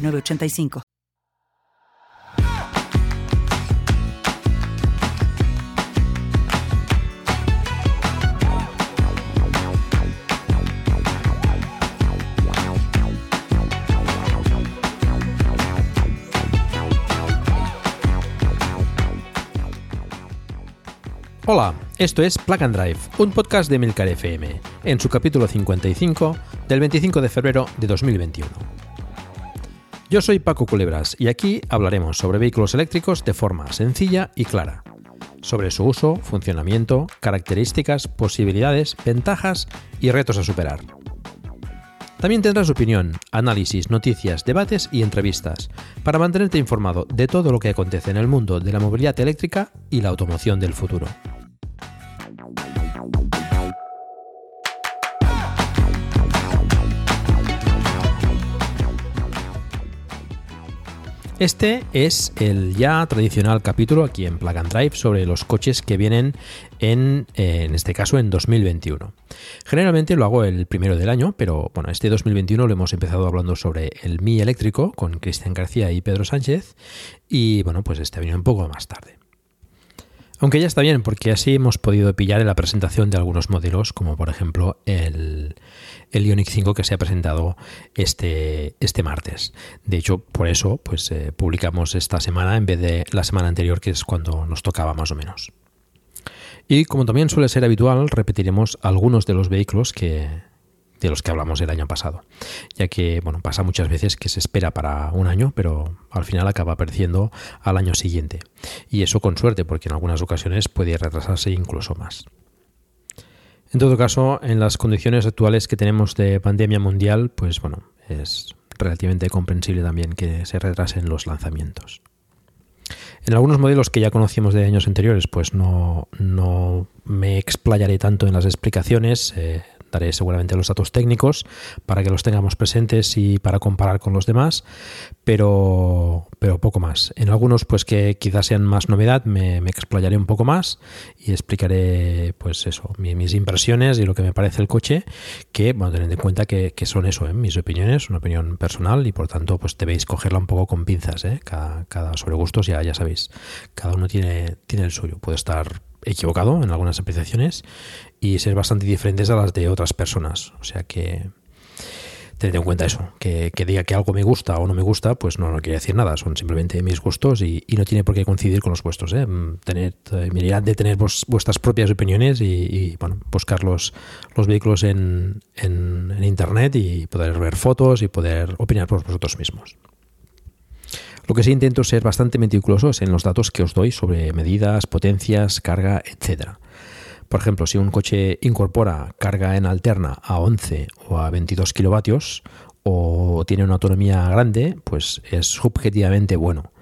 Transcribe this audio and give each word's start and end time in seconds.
985. 0.00 0.82
Hola, 21.50 21.72
esto 21.96 22.22
es 22.22 22.36
Plug 22.36 22.62
and 22.62 22.76
Drive, 22.76 22.98
un 23.16 23.30
podcast 23.30 23.70
de 23.70 23.78
Milcar 23.78 24.06
FM, 24.06 24.60
en 24.84 25.00
su 25.00 25.08
capítulo 25.08 25.48
55 25.48 26.36
del 26.68 26.80
25 26.80 27.22
de 27.22 27.28
febrero 27.30 27.64
de 27.78 27.86
2021. 27.86 28.87
Yo 30.10 30.22
soy 30.22 30.38
Paco 30.38 30.64
Culebras 30.64 31.16
y 31.18 31.28
aquí 31.28 31.60
hablaremos 31.68 32.16
sobre 32.16 32.38
vehículos 32.38 32.72
eléctricos 32.72 33.26
de 33.26 33.34
forma 33.34 33.70
sencilla 33.74 34.30
y 34.34 34.46
clara, 34.46 34.82
sobre 35.42 35.70
su 35.70 35.84
uso, 35.84 36.16
funcionamiento, 36.16 37.06
características, 37.20 38.08
posibilidades, 38.08 38.96
ventajas 39.04 39.68
y 40.00 40.10
retos 40.10 40.38
a 40.38 40.44
superar. 40.44 40.80
También 42.18 42.40
tendrás 42.40 42.70
opinión, 42.70 43.18
análisis, 43.32 43.90
noticias, 43.90 44.46
debates 44.46 44.88
y 44.90 45.02
entrevistas 45.02 45.68
para 46.02 46.18
mantenerte 46.18 46.56
informado 46.56 47.06
de 47.12 47.26
todo 47.26 47.52
lo 47.52 47.58
que 47.58 47.68
acontece 47.68 48.10
en 48.10 48.16
el 48.16 48.28
mundo 48.28 48.60
de 48.60 48.72
la 48.72 48.80
movilidad 48.80 49.20
eléctrica 49.20 49.72
y 49.90 50.00
la 50.00 50.08
automoción 50.08 50.58
del 50.58 50.72
futuro. 50.72 51.06
Este 61.38 61.84
es 61.92 62.32
el 62.40 62.74
ya 62.74 63.06
tradicional 63.06 63.62
capítulo 63.62 64.02
aquí 64.02 64.26
en 64.26 64.38
Plug 64.38 64.56
and 64.56 64.72
Drive 64.72 64.96
sobre 64.96 65.24
los 65.24 65.44
coches 65.44 65.82
que 65.82 65.96
vienen 65.96 66.34
en, 66.80 67.28
en 67.34 67.76
este 67.76 67.94
caso 67.94 68.18
en 68.18 68.28
2021. 68.28 69.12
Generalmente 69.64 70.16
lo 70.16 70.24
hago 70.24 70.42
el 70.42 70.66
primero 70.66 70.96
del 70.96 71.08
año, 71.08 71.36
pero 71.36 71.70
bueno, 71.74 71.92
este 71.92 72.10
2021 72.10 72.66
lo 72.66 72.72
hemos 72.72 72.92
empezado 72.92 73.24
hablando 73.24 73.54
sobre 73.54 73.92
el 74.02 74.20
Mi 74.20 74.40
eléctrico 74.40 74.90
con 74.90 75.20
Cristian 75.20 75.54
García 75.54 75.92
y 75.92 76.00
Pedro 76.00 76.24
Sánchez 76.24 76.74
y 77.28 77.62
bueno, 77.62 77.84
pues 77.84 78.00
este 78.00 78.18
venido 78.18 78.36
un 78.36 78.42
poco 78.42 78.68
más 78.68 78.88
tarde. 78.88 79.16
Aunque 80.40 80.60
ya 80.60 80.66
está 80.66 80.82
bien, 80.82 81.02
porque 81.02 81.30
así 81.30 81.54
hemos 81.54 81.78
podido 81.78 82.14
pillar 82.14 82.40
en 82.40 82.48
la 82.48 82.56
presentación 82.56 83.10
de 83.10 83.16
algunos 83.16 83.48
modelos, 83.48 83.92
como 83.92 84.16
por 84.16 84.28
ejemplo 84.28 84.80
el, 84.86 85.54
el 86.12 86.26
Ioniq 86.26 86.48
5 86.48 86.74
que 86.74 86.84
se 86.84 86.94
ha 86.94 86.98
presentado 86.98 87.56
este, 87.94 88.74
este 88.80 89.02
martes. 89.02 89.52
De 89.84 89.96
hecho, 89.96 90.18
por 90.18 90.48
eso 90.48 90.78
pues, 90.78 91.10
eh, 91.10 91.32
publicamos 91.32 91.94
esta 91.94 92.20
semana 92.20 92.56
en 92.56 92.66
vez 92.66 92.80
de 92.80 93.04
la 93.12 93.24
semana 93.24 93.48
anterior, 93.48 93.80
que 93.80 93.90
es 93.90 94.04
cuando 94.04 94.46
nos 94.46 94.62
tocaba 94.62 94.94
más 94.94 95.10
o 95.10 95.14
menos. 95.14 95.52
Y 96.66 96.84
como 96.84 97.06
también 97.06 97.30
suele 97.30 97.48
ser 97.48 97.64
habitual, 97.64 98.08
repetiremos 98.08 98.78
algunos 98.82 99.24
de 99.24 99.34
los 99.34 99.48
vehículos 99.48 99.92
que, 99.94 100.28
de 101.00 101.08
los 101.08 101.22
que 101.22 101.30
hablamos 101.30 101.60
el 101.60 101.70
año 101.70 101.86
pasado, 101.86 102.22
ya 102.74 102.88
que 102.88 103.20
bueno, 103.22 103.40
pasa 103.40 103.62
muchas 103.62 103.88
veces 103.88 104.16
que 104.16 104.28
se 104.28 104.38
espera 104.38 104.72
para 104.72 105.10
un 105.12 105.26
año, 105.26 105.52
pero 105.54 105.96
al 106.10 106.24
final 106.24 106.46
acaba 106.46 106.72
apareciendo 106.72 107.30
al 107.62 107.78
año 107.78 107.94
siguiente. 107.94 108.40
Y 108.90 109.02
eso 109.02 109.20
con 109.20 109.38
suerte, 109.38 109.64
porque 109.64 109.88
en 109.88 109.94
algunas 109.94 110.20
ocasiones 110.22 110.68
puede 110.68 110.98
retrasarse 110.98 111.50
incluso 111.50 111.94
más. 111.94 112.26
En 113.72 113.80
todo 113.80 113.96
caso, 113.96 114.40
en 114.42 114.60
las 114.60 114.78
condiciones 114.78 115.26
actuales 115.26 115.68
que 115.68 115.76
tenemos 115.76 116.14
de 116.14 116.40
pandemia 116.40 116.78
mundial, 116.78 117.30
pues 117.30 117.60
bueno, 117.60 117.82
es 118.08 118.54
relativamente 118.78 119.28
comprensible 119.28 119.82
también 119.82 120.12
que 120.14 120.46
se 120.46 120.58
retrasen 120.58 121.08
los 121.08 121.26
lanzamientos. 121.26 122.00
En 123.26 123.34
algunos 123.34 123.58
modelos 123.58 123.90
que 123.90 124.00
ya 124.00 124.10
conocíamos 124.10 124.54
de 124.54 124.64
años 124.64 124.86
anteriores, 124.86 125.26
pues 125.28 125.52
no, 125.52 126.08
no 126.18 126.86
me 127.04 127.36
explayaré 127.36 127.98
tanto 127.98 128.26
en 128.26 128.32
las 128.32 128.46
explicaciones. 128.46 129.34
Eh, 129.36 129.62
daré 129.90 130.12
seguramente 130.12 130.56
los 130.56 130.68
datos 130.68 130.92
técnicos 130.92 131.46
para 131.86 132.02
que 132.02 132.10
los 132.10 132.22
tengamos 132.22 132.56
presentes 132.56 133.16
y 133.16 133.38
para 133.38 133.58
comparar 133.58 134.00
con 134.00 134.12
los 134.12 134.26
demás, 134.26 134.64
pero, 135.24 136.28
pero 136.38 136.58
poco 136.58 136.80
más. 136.80 137.12
En 137.16 137.28
algunos, 137.30 137.64
pues 137.64 137.84
que 137.84 138.18
quizás 138.18 138.46
sean 138.46 138.64
más 138.64 138.88
novedad, 138.88 139.24
me, 139.24 139.58
explayaré 139.58 140.16
un 140.16 140.26
poco 140.26 140.44
más 140.44 140.78
y 141.16 141.32
explicaré, 141.32 142.34
pues 142.38 142.66
eso, 142.66 142.92
mis, 142.98 143.34
impresiones 143.34 143.98
y 143.98 144.04
lo 144.04 144.14
que 144.14 144.22
me 144.22 144.32
parece 144.32 144.62
el 144.62 144.68
coche, 144.68 145.04
que, 145.52 145.72
bueno, 145.72 145.92
tened 145.92 146.10
en 146.10 146.18
cuenta 146.18 146.46
que, 146.46 146.72
son 146.84 147.06
eso, 147.06 147.28
¿eh? 147.28 147.34
mis 147.34 147.56
opiniones, 147.56 148.08
una 148.08 148.18
opinión 148.18 148.56
personal 148.56 149.06
y 149.06 149.12
por 149.12 149.28
tanto, 149.28 149.58
pues 149.58 149.76
debéis 149.76 150.06
cogerla 150.06 150.38
un 150.38 150.46
poco 150.46 150.66
con 150.66 150.84
pinzas, 150.84 151.24
¿eh? 151.24 151.40
cada, 151.44 151.84
cada 151.86 152.16
sobre 152.16 152.34
gustos, 152.34 152.66
ya, 152.66 152.82
ya 152.82 152.94
sabéis, 152.94 153.30
cada 153.74 153.94
uno 153.94 154.08
tiene, 154.08 154.56
tiene 154.66 154.86
el 154.86 154.90
suyo, 154.90 155.18
puede 155.18 155.36
estar 155.36 155.82
equivocado 156.10 156.62
en 156.62 156.70
algunas 156.70 156.98
apreciaciones 156.98 157.62
y 158.20 158.38
ser 158.38 158.54
bastante 158.54 158.86
diferentes 158.86 159.30
a 159.30 159.36
las 159.36 159.52
de 159.52 159.68
otras 159.68 159.92
personas. 159.92 160.52
O 160.60 160.64
sea 160.64 160.82
que 160.82 161.30
tened 162.38 162.54
en 162.54 162.62
cuenta 162.62 162.86
eso, 162.86 163.12
que, 163.18 163.50
diga 163.66 163.82
que 163.82 163.94
algo 163.94 164.12
me 164.12 164.22
gusta 164.22 164.56
o 164.56 164.66
no 164.66 164.74
me 164.74 164.82
gusta, 164.82 165.16
pues 165.16 165.38
no, 165.38 165.50
no 165.50 165.60
quiere 165.60 165.78
decir 165.78 165.94
nada, 165.94 166.16
son 166.16 166.36
simplemente 166.36 166.82
mis 166.82 167.00
gustos 167.00 167.42
y, 167.42 167.64
no 167.76 167.84
tiene 167.84 168.04
por 168.04 168.14
qué 168.14 168.24
coincidir 168.24 168.60
con 168.60 168.70
los 168.70 168.82
vuestros. 168.82 169.12
¿eh? 169.12 169.26
Tener, 169.64 169.94
eh, 170.12 170.60
de 170.62 170.74
tener 170.74 170.96
vuestras 170.96 171.58
propias 171.58 171.90
opiniones 171.90 172.40
y, 172.40 172.96
bueno, 172.98 173.18
buscar 173.30 173.64
los, 173.64 173.92
los 174.36 174.46
vehículos 174.46 174.84
en, 174.84 175.42
en, 175.56 176.12
en, 176.16 176.24
Internet 176.24 176.76
y 176.76 177.06
poder 177.06 177.38
ver 177.38 177.56
fotos 177.56 178.02
y 178.02 178.08
poder 178.08 178.54
opinar 178.58 178.86
por 178.86 179.04
vosotros 179.04 179.38
mismos. 179.38 179.76
Lo 181.28 181.34
que 181.34 181.42
sí 181.42 181.52
intento 181.52 181.84
ser 181.84 182.02
bastante 182.02 182.38
meticuloso 182.38 182.90
en 183.00 183.12
los 183.12 183.22
datos 183.22 183.50
que 183.50 183.62
os 183.62 183.74
doy 183.74 183.92
sobre 183.92 184.32
medidas, 184.32 184.86
potencias, 184.86 185.60
carga, 185.60 186.02
etc. 186.06 186.52
Por 187.28 187.40
ejemplo, 187.40 187.66
si 187.66 187.76
un 187.76 187.90
coche 187.90 188.38
incorpora 188.40 189.14
carga 189.18 189.58
en 189.58 189.66
alterna 189.66 190.14
a 190.22 190.38
11 190.38 190.88
o 191.06 191.18
a 191.18 191.28
22 191.28 191.74
kilovatios 191.74 192.42
o 192.82 193.44
tiene 193.46 193.62
una 193.62 193.74
autonomía 193.74 194.26
grande, 194.30 194.80
pues 194.84 195.20
es 195.30 195.48
subjetivamente 195.48 196.36
bueno. 196.36 196.72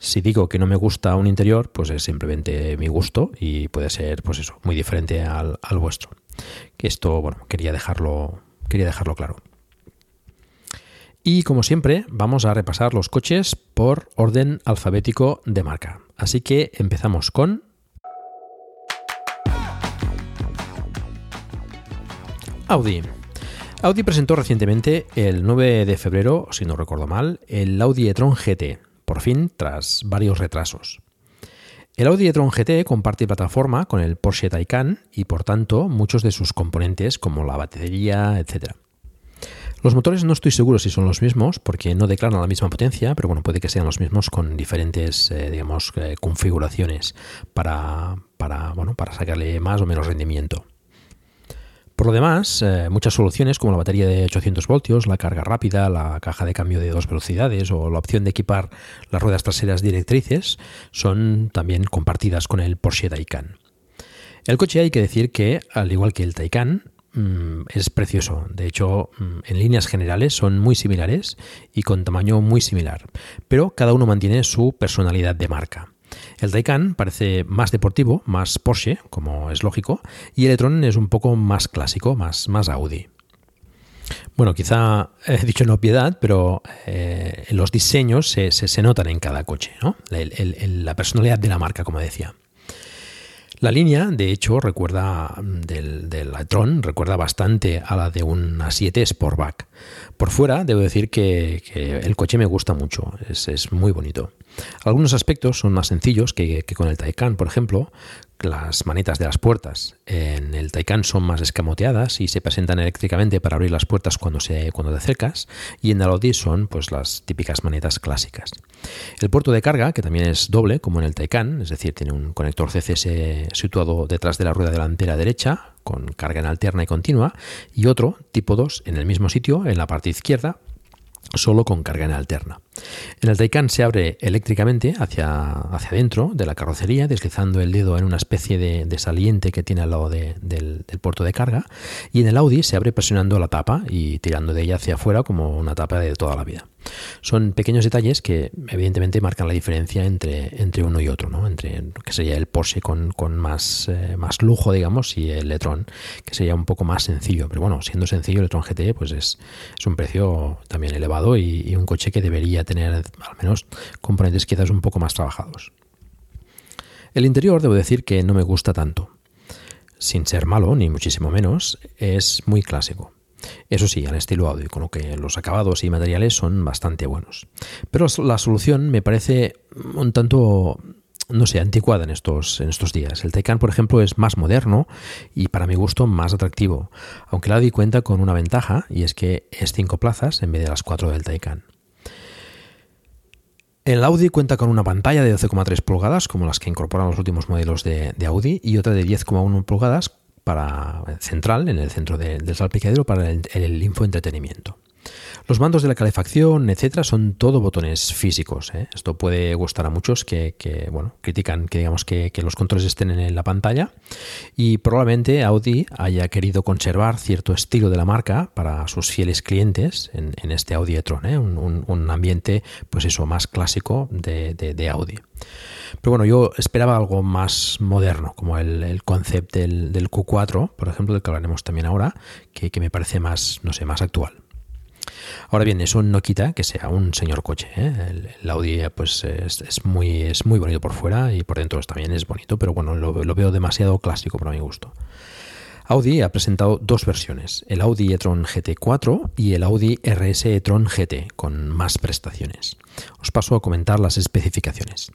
Si 0.00 0.20
digo 0.20 0.48
que 0.48 0.58
no 0.58 0.66
me 0.66 0.74
gusta 0.74 1.14
un 1.14 1.28
interior, 1.28 1.70
pues 1.70 1.90
es 1.90 2.02
simplemente 2.02 2.76
mi 2.78 2.88
gusto 2.88 3.30
y 3.38 3.68
puede 3.68 3.88
ser, 3.90 4.24
pues 4.24 4.40
eso, 4.40 4.58
muy 4.64 4.74
diferente 4.74 5.22
al, 5.22 5.60
al 5.62 5.78
vuestro. 5.78 6.10
Que 6.76 6.88
esto, 6.88 7.22
bueno, 7.22 7.46
quería 7.46 7.70
dejarlo, 7.70 8.40
quería 8.68 8.86
dejarlo 8.86 9.14
claro. 9.14 9.36
Y 11.28 11.42
como 11.42 11.64
siempre, 11.64 12.04
vamos 12.08 12.44
a 12.44 12.54
repasar 12.54 12.94
los 12.94 13.08
coches 13.08 13.56
por 13.56 14.10
orden 14.14 14.60
alfabético 14.64 15.40
de 15.44 15.64
marca. 15.64 16.02
Así 16.16 16.40
que 16.40 16.70
empezamos 16.74 17.32
con... 17.32 17.64
Audi. 22.68 23.02
Audi 23.82 24.04
presentó 24.04 24.36
recientemente 24.36 25.08
el 25.16 25.44
9 25.44 25.84
de 25.84 25.96
febrero, 25.96 26.46
si 26.52 26.64
no 26.64 26.76
recuerdo 26.76 27.08
mal, 27.08 27.40
el 27.48 27.82
Audi 27.82 28.08
e-tron 28.08 28.36
GT, 28.36 28.78
por 29.04 29.20
fin 29.20 29.50
tras 29.56 30.02
varios 30.04 30.38
retrasos. 30.38 31.02
El 31.96 32.06
Audi 32.06 32.28
e-tron 32.28 32.50
GT 32.50 32.84
comparte 32.84 33.26
plataforma 33.26 33.86
con 33.86 33.98
el 33.98 34.14
Porsche 34.14 34.48
Taycan 34.48 35.00
y 35.10 35.24
por 35.24 35.42
tanto 35.42 35.88
muchos 35.88 36.22
de 36.22 36.30
sus 36.30 36.52
componentes 36.52 37.18
como 37.18 37.42
la 37.42 37.56
batería, 37.56 38.38
etc. 38.38 38.76
Los 39.82 39.94
motores 39.94 40.24
no 40.24 40.32
estoy 40.32 40.52
seguro 40.52 40.78
si 40.78 40.90
son 40.90 41.04
los 41.04 41.22
mismos, 41.22 41.58
porque 41.58 41.94
no 41.94 42.06
declaran 42.06 42.40
la 42.40 42.46
misma 42.46 42.70
potencia, 42.70 43.14
pero 43.14 43.28
bueno, 43.28 43.42
puede 43.42 43.60
que 43.60 43.68
sean 43.68 43.84
los 43.84 44.00
mismos 44.00 44.30
con 44.30 44.56
diferentes, 44.56 45.30
eh, 45.30 45.50
digamos, 45.50 45.92
eh, 45.96 46.16
configuraciones 46.20 47.14
para, 47.54 48.16
para, 48.36 48.72
bueno, 48.72 48.94
para 48.94 49.12
sacarle 49.12 49.60
más 49.60 49.80
o 49.82 49.86
menos 49.86 50.06
rendimiento. 50.06 50.64
Por 51.96 52.08
lo 52.08 52.12
demás, 52.12 52.60
eh, 52.60 52.88
muchas 52.90 53.14
soluciones 53.14 53.58
como 53.58 53.72
la 53.72 53.78
batería 53.78 54.06
de 54.06 54.24
800 54.24 54.66
voltios, 54.66 55.06
la 55.06 55.16
carga 55.16 55.42
rápida, 55.42 55.88
la 55.88 56.20
caja 56.20 56.44
de 56.44 56.52
cambio 56.52 56.78
de 56.78 56.90
dos 56.90 57.06
velocidades 57.06 57.70
o 57.70 57.88
la 57.88 57.98
opción 57.98 58.22
de 58.24 58.30
equipar 58.30 58.68
las 59.10 59.22
ruedas 59.22 59.42
traseras 59.42 59.80
directrices 59.80 60.58
son 60.90 61.48
también 61.54 61.84
compartidas 61.84 62.48
con 62.48 62.60
el 62.60 62.76
Porsche 62.76 63.08
Taycan. 63.08 63.56
El 64.46 64.58
coche 64.58 64.80
hay 64.80 64.90
que 64.90 65.00
decir 65.00 65.32
que, 65.32 65.60
al 65.72 65.90
igual 65.90 66.12
que 66.12 66.22
el 66.22 66.34
Taycan, 66.34 66.84
mm, 67.16 67.62
es 67.70 67.90
precioso. 67.90 68.46
De 68.50 68.66
hecho, 68.66 69.10
mm, 69.18 69.38
en 69.44 69.58
líneas 69.58 69.86
generales 69.86 70.34
son 70.34 70.58
muy 70.58 70.74
similares 70.74 71.36
y 71.74 71.82
con 71.82 72.04
tamaño 72.04 72.40
muy 72.40 72.60
similar, 72.60 73.06
pero 73.48 73.70
cada 73.70 73.92
uno 73.92 74.06
mantiene 74.06 74.44
su 74.44 74.76
personalidad 74.78 75.34
de 75.34 75.48
marca. 75.48 75.92
El 76.38 76.52
Taycan 76.52 76.94
parece 76.94 77.44
más 77.44 77.72
deportivo, 77.72 78.22
más 78.26 78.58
Porsche, 78.58 78.98
como 79.10 79.50
es 79.50 79.62
lógico, 79.62 80.00
y 80.34 80.46
el 80.46 80.52
e-tron 80.52 80.84
es 80.84 80.96
un 80.96 81.08
poco 81.08 81.34
más 81.34 81.68
clásico, 81.68 82.14
más, 82.14 82.48
más 82.48 82.68
Audi. 82.68 83.08
Bueno, 84.36 84.54
quizá 84.54 85.10
he 85.26 85.44
dicho 85.44 85.64
en 85.64 85.70
obviedad, 85.70 86.18
pero 86.20 86.62
eh, 86.86 87.46
los 87.50 87.72
diseños 87.72 88.30
se, 88.30 88.50
se, 88.52 88.82
notan 88.82 89.08
en 89.08 89.18
cada 89.18 89.44
coche, 89.44 89.72
¿no? 89.82 89.96
la 90.10 90.94
personalidad 90.94 91.38
de 91.38 91.48
la 91.48 91.58
marca, 91.58 91.84
como 91.84 91.98
decía. 91.98 92.34
La 93.60 93.70
línea, 93.70 94.06
de 94.10 94.30
hecho, 94.32 94.60
recuerda 94.60 95.34
mm, 95.42 95.60
del, 95.62 96.10
del 96.10 96.32
e-tron, 96.38 96.82
recuerda 96.82 97.16
bastante 97.16 97.82
a 97.84 97.96
la 97.96 98.10
de 98.10 98.22
un 98.22 98.58
A7 98.58 99.04
Sportback. 99.06 99.66
Por 100.16 100.30
fuera, 100.30 100.64
debo 100.64 100.80
decir 100.80 101.10
que, 101.10 101.62
el 101.74 102.16
coche 102.16 102.38
me 102.38 102.46
gusta 102.46 102.74
mucho, 102.74 103.12
es, 103.28 103.72
muy 103.72 103.92
bonito. 103.92 104.32
Algunos 104.84 105.12
aspectos 105.12 105.58
son 105.58 105.72
más 105.72 105.88
sencillos 105.88 106.32
que, 106.32 106.62
que 106.62 106.74
con 106.74 106.88
el 106.88 106.96
Taycan, 106.96 107.36
por 107.36 107.46
ejemplo, 107.46 107.92
las 108.40 108.86
manetas 108.86 109.18
de 109.18 109.26
las 109.26 109.38
puertas 109.38 109.96
en 110.06 110.54
el 110.54 110.72
Taycan 110.72 111.04
son 111.04 111.22
más 111.22 111.40
escamoteadas 111.40 112.20
y 112.20 112.28
se 112.28 112.40
presentan 112.40 112.78
eléctricamente 112.78 113.40
para 113.40 113.56
abrir 113.56 113.70
las 113.70 113.86
puertas 113.86 114.18
cuando, 114.18 114.40
se, 114.40 114.72
cuando 114.72 114.92
te 114.92 114.98
acercas 114.98 115.48
y 115.80 115.90
en 115.90 116.00
el 116.00 116.08
Audi 116.08 116.34
son 116.34 116.68
pues 116.68 116.92
las 116.92 117.22
típicas 117.24 117.64
manetas 117.64 117.98
clásicas. 117.98 118.50
El 119.20 119.30
puerto 119.30 119.52
de 119.52 119.62
carga, 119.62 119.92
que 119.92 120.02
también 120.02 120.26
es 120.26 120.50
doble 120.50 120.80
como 120.80 121.00
en 121.00 121.06
el 121.06 121.14
Taycan, 121.14 121.62
es 121.62 121.70
decir, 121.70 121.94
tiene 121.94 122.12
un 122.12 122.32
conector 122.32 122.70
CCS 122.70 123.08
situado 123.52 124.06
detrás 124.06 124.38
de 124.38 124.44
la 124.44 124.52
rueda 124.52 124.70
delantera 124.70 125.16
derecha 125.16 125.72
con 125.82 126.06
carga 126.06 126.40
en 126.40 126.46
alterna 126.46 126.82
y 126.82 126.86
continua 126.86 127.34
y 127.74 127.86
otro 127.86 128.18
tipo 128.32 128.56
2 128.56 128.82
en 128.86 128.96
el 128.96 129.06
mismo 129.06 129.28
sitio 129.28 129.66
en 129.66 129.78
la 129.78 129.86
parte 129.86 130.10
izquierda 130.10 130.58
solo 131.34 131.64
con 131.64 131.82
carga 131.82 132.04
en 132.04 132.12
alterna. 132.12 132.60
En 133.20 133.30
el 133.30 133.36
Taycan 133.36 133.68
se 133.68 133.82
abre 133.82 134.16
eléctricamente 134.20 134.94
hacia, 134.98 135.50
hacia 135.50 135.90
adentro 135.90 136.30
de 136.34 136.46
la 136.46 136.54
carrocería, 136.54 137.08
deslizando 137.08 137.60
el 137.60 137.72
dedo 137.72 137.98
en 137.98 138.04
una 138.04 138.16
especie 138.16 138.58
de, 138.58 138.98
saliente 138.98 139.52
que 139.52 139.62
tiene 139.62 139.82
al 139.82 139.90
lado 139.90 140.08
del, 140.08 140.36
del, 140.40 140.84
puerto 141.00 141.24
de 141.24 141.32
carga, 141.32 141.66
y 142.12 142.20
en 142.20 142.28
el 142.28 142.36
Audi 142.36 142.62
se 142.62 142.76
abre 142.76 142.92
presionando 142.92 143.38
la 143.38 143.48
tapa 143.48 143.82
y 143.88 144.18
tirando 144.20 144.54
de 144.54 144.62
ella 144.62 144.76
hacia 144.76 144.94
afuera 144.94 145.22
como 145.22 145.58
una 145.58 145.74
tapa 145.74 146.00
de 146.00 146.14
toda 146.14 146.36
la 146.36 146.44
vida. 146.44 146.66
Son 147.20 147.52
pequeños 147.52 147.84
detalles 147.84 148.22
que 148.22 148.50
evidentemente 148.68 149.20
marcan 149.20 149.48
la 149.48 149.54
diferencia 149.54 150.04
entre, 150.04 150.62
entre 150.62 150.82
uno 150.82 151.00
y 151.00 151.08
otro, 151.08 151.28
¿no? 151.28 151.46
entre 151.46 151.82
que 152.04 152.12
sería 152.12 152.36
el 152.36 152.46
Porsche 152.46 152.80
con, 152.80 153.36
más, 153.36 153.88
eh, 153.88 154.16
más 154.16 154.42
lujo, 154.42 154.72
digamos, 154.72 155.16
y 155.16 155.30
el 155.30 155.50
e-tron, 155.50 155.86
que 156.24 156.34
sería 156.34 156.54
un 156.54 156.64
poco 156.64 156.84
más 156.84 157.04
sencillo. 157.04 157.48
Pero 157.48 157.60
bueno, 157.60 157.82
siendo 157.82 158.06
sencillo, 158.06 158.40
el 158.40 158.46
e-tron 158.46 158.62
GT 158.62 158.94
pues 158.94 159.12
es, 159.12 159.38
es 159.78 159.86
un 159.86 159.96
precio 159.96 160.58
también 160.68 160.94
elevado 160.94 161.36
y, 161.36 161.74
un 161.76 161.84
coche 161.84 162.10
que 162.10 162.22
debería 162.22 162.64
tener 162.64 162.94
al 162.94 163.04
menos 163.42 163.66
componentes 164.00 164.46
quizás 164.46 164.70
un 164.70 164.80
poco 164.80 164.98
más 164.98 165.12
trabajados. 165.12 165.72
El 167.12 167.26
interior, 167.26 167.60
debo 167.60 167.74
decir 167.74 168.04
que 168.04 168.22
no 168.22 168.34
me 168.34 168.42
gusta 168.42 168.72
tanto. 168.72 169.10
Sin 169.98 170.26
ser 170.26 170.46
malo, 170.46 170.74
ni 170.74 170.90
muchísimo 170.90 171.30
menos, 171.30 171.78
es 171.96 172.42
muy 172.46 172.62
clásico. 172.62 173.15
Eso 173.68 173.88
sí, 173.88 174.06
al 174.06 174.14
estilo 174.14 174.48
Audi, 174.48 174.66
con 174.66 174.82
lo 174.82 174.88
que 174.88 175.16
los 175.16 175.38
acabados 175.38 175.84
y 175.84 175.90
materiales 175.90 176.34
son 176.34 176.64
bastante 176.64 177.06
buenos. 177.06 177.46
Pero 177.90 178.06
la 178.18 178.38
solución 178.38 178.90
me 178.90 179.02
parece 179.02 179.54
un 179.94 180.12
tanto 180.12 180.80
no 181.28 181.46
sé, 181.46 181.60
anticuada 181.60 182.04
en 182.04 182.10
estos, 182.10 182.60
en 182.60 182.68
estos 182.68 182.92
días. 182.92 183.24
El 183.24 183.32
Taycan, 183.32 183.58
por 183.58 183.68
ejemplo, 183.68 184.00
es 184.00 184.16
más 184.16 184.36
moderno 184.36 184.86
y 185.34 185.48
para 185.48 185.66
mi 185.66 185.74
gusto 185.74 186.06
más 186.06 186.32
atractivo, 186.34 186.90
aunque 187.28 187.48
el 187.48 187.54
Audi 187.54 187.70
cuenta 187.70 188.02
con 188.02 188.20
una 188.20 188.32
ventaja 188.32 188.86
y 188.88 189.02
es 189.02 189.14
que 189.14 189.48
es 189.50 189.72
5 189.72 189.98
plazas 189.98 190.42
en 190.42 190.52
vez 190.52 190.62
de 190.62 190.68
las 190.68 190.82
4 190.82 191.10
del 191.10 191.24
Taycan. 191.24 191.64
El 193.84 194.02
Audi 194.02 194.28
cuenta 194.28 194.56
con 194.56 194.68
una 194.68 194.82
pantalla 194.82 195.22
de 195.22 195.34
12,3 195.34 195.80
pulgadas, 195.82 196.26
como 196.26 196.44
las 196.46 196.58
que 196.58 196.70
incorporan 196.70 197.08
los 197.08 197.18
últimos 197.18 197.48
modelos 197.48 197.84
de, 197.84 198.14
de 198.16 198.26
Audi, 198.26 198.60
y 198.62 198.78
otra 198.78 198.92
de 198.92 199.04
10,1 199.04 199.64
pulgadas 199.64 200.10
para 200.46 201.02
central, 201.18 201.68
en 201.68 201.80
el 201.80 201.90
centro 201.90 202.16
del 202.16 202.54
salpicadero, 202.54 203.02
para 203.02 203.28
el, 203.28 203.82
infoentretenimiento. 203.82 204.78
Los 205.48 205.60
mandos 205.60 205.82
de 205.82 205.88
la 205.88 205.94
calefacción, 205.94 206.70
etcétera, 206.70 207.04
son 207.04 207.34
todo 207.34 207.60
botones 207.60 208.12
físicos. 208.12 208.72
¿eh? 208.74 208.88
Esto 208.94 209.16
puede 209.16 209.54
gustar 209.54 209.86
a 209.86 209.90
muchos 209.90 210.24
que, 210.24 210.88
bueno, 210.90 211.14
critican 211.20 211.66
que 211.66 211.78
digamos 211.78 212.04
que, 212.04 212.32
los 212.42 212.54
controles 212.54 212.86
estén 212.86 213.10
en 213.10 213.34
la 213.34 213.42
pantalla 213.42 213.90
y 214.56 214.78
probablemente 214.78 215.42
Audi 215.42 215.86
haya 215.96 216.28
querido 216.28 216.62
conservar 216.62 217.18
cierto 217.18 217.52
estilo 217.52 217.90
de 217.90 217.96
la 217.96 218.04
marca 218.04 218.50
para 218.54 218.86
sus 218.88 219.10
fieles 219.10 219.42
clientes 219.42 220.10
en, 220.12 220.50
este 220.50 220.74
Audi 220.74 220.96
e-tron, 220.96 221.26
¿eh? 221.26 221.38
un, 221.38 222.10
ambiente, 222.10 222.62
pues 222.88 223.04
eso, 223.04 223.26
más 223.26 223.46
clásico 223.46 224.08
de 224.10 224.88
Audi. 224.90 225.18
Pero 226.00 226.10
bueno, 226.12 226.24
yo 226.24 226.50
esperaba 226.56 226.96
algo 226.96 227.22
más 227.22 227.78
moderno, 227.80 228.32
como 228.34 228.58
el, 228.58 229.02
concepto 229.04 229.58
del, 229.58 230.10
Q4, 230.10 230.70
por 230.74 230.88
ejemplo, 230.88 231.14
del 231.14 231.22
que 231.22 231.30
hablaremos 231.30 231.64
también 231.64 231.86
ahora, 231.86 232.14
que, 232.52 232.70
me 232.80 232.90
parece 232.90 233.20
más, 233.20 233.60
no 233.62 233.72
sé, 233.72 233.84
más 233.84 234.02
actual. 234.02 234.34
Ahora 235.50 235.64
bien, 235.64 235.80
eso 235.80 236.02
no 236.02 236.20
quita 236.22 236.52
que 236.52 236.64
sea 236.64 236.88
un 236.88 237.14
señor 237.14 237.42
coche. 237.42 237.68
¿eh? 237.76 238.32
El, 238.42 238.50
Audi 238.50 238.80
pues 238.94 239.24
es, 239.24 239.84
muy, 239.84 240.22
es 240.22 240.46
muy 240.46 240.58
bonito 240.58 240.80
por 240.80 240.92
fuera 240.92 241.32
y 241.32 241.42
por 241.42 241.58
dentro 241.58 241.80
también 241.80 242.12
es 242.12 242.26
bonito, 242.26 242.58
pero 242.58 242.72
bueno, 242.74 242.94
lo, 242.94 243.24
lo 243.24 243.34
veo 243.34 243.50
demasiado 243.50 243.98
clásico 243.98 244.38
para 244.38 244.52
mi 244.52 244.60
gusto. 244.60 244.92
Audi 245.88 246.20
ha 246.22 246.32
presentado 246.32 246.80
dos 246.82 247.06
versiones, 247.06 247.64
el 247.68 247.80
Audi 247.80 248.12
e-tron 248.12 248.44
GT4 248.44 249.30
y 249.36 249.54
el 249.54 249.62
Audi 249.62 250.00
RS 250.02 250.46
e-tron 250.46 250.86
GT, 250.86 251.32
con 251.36 251.68
más 251.68 251.98
prestaciones. 251.98 252.76
Os 253.20 253.30
paso 253.30 253.54
a 253.54 253.62
comentar 253.62 254.00
las 254.00 254.18
especificaciones. 254.18 255.12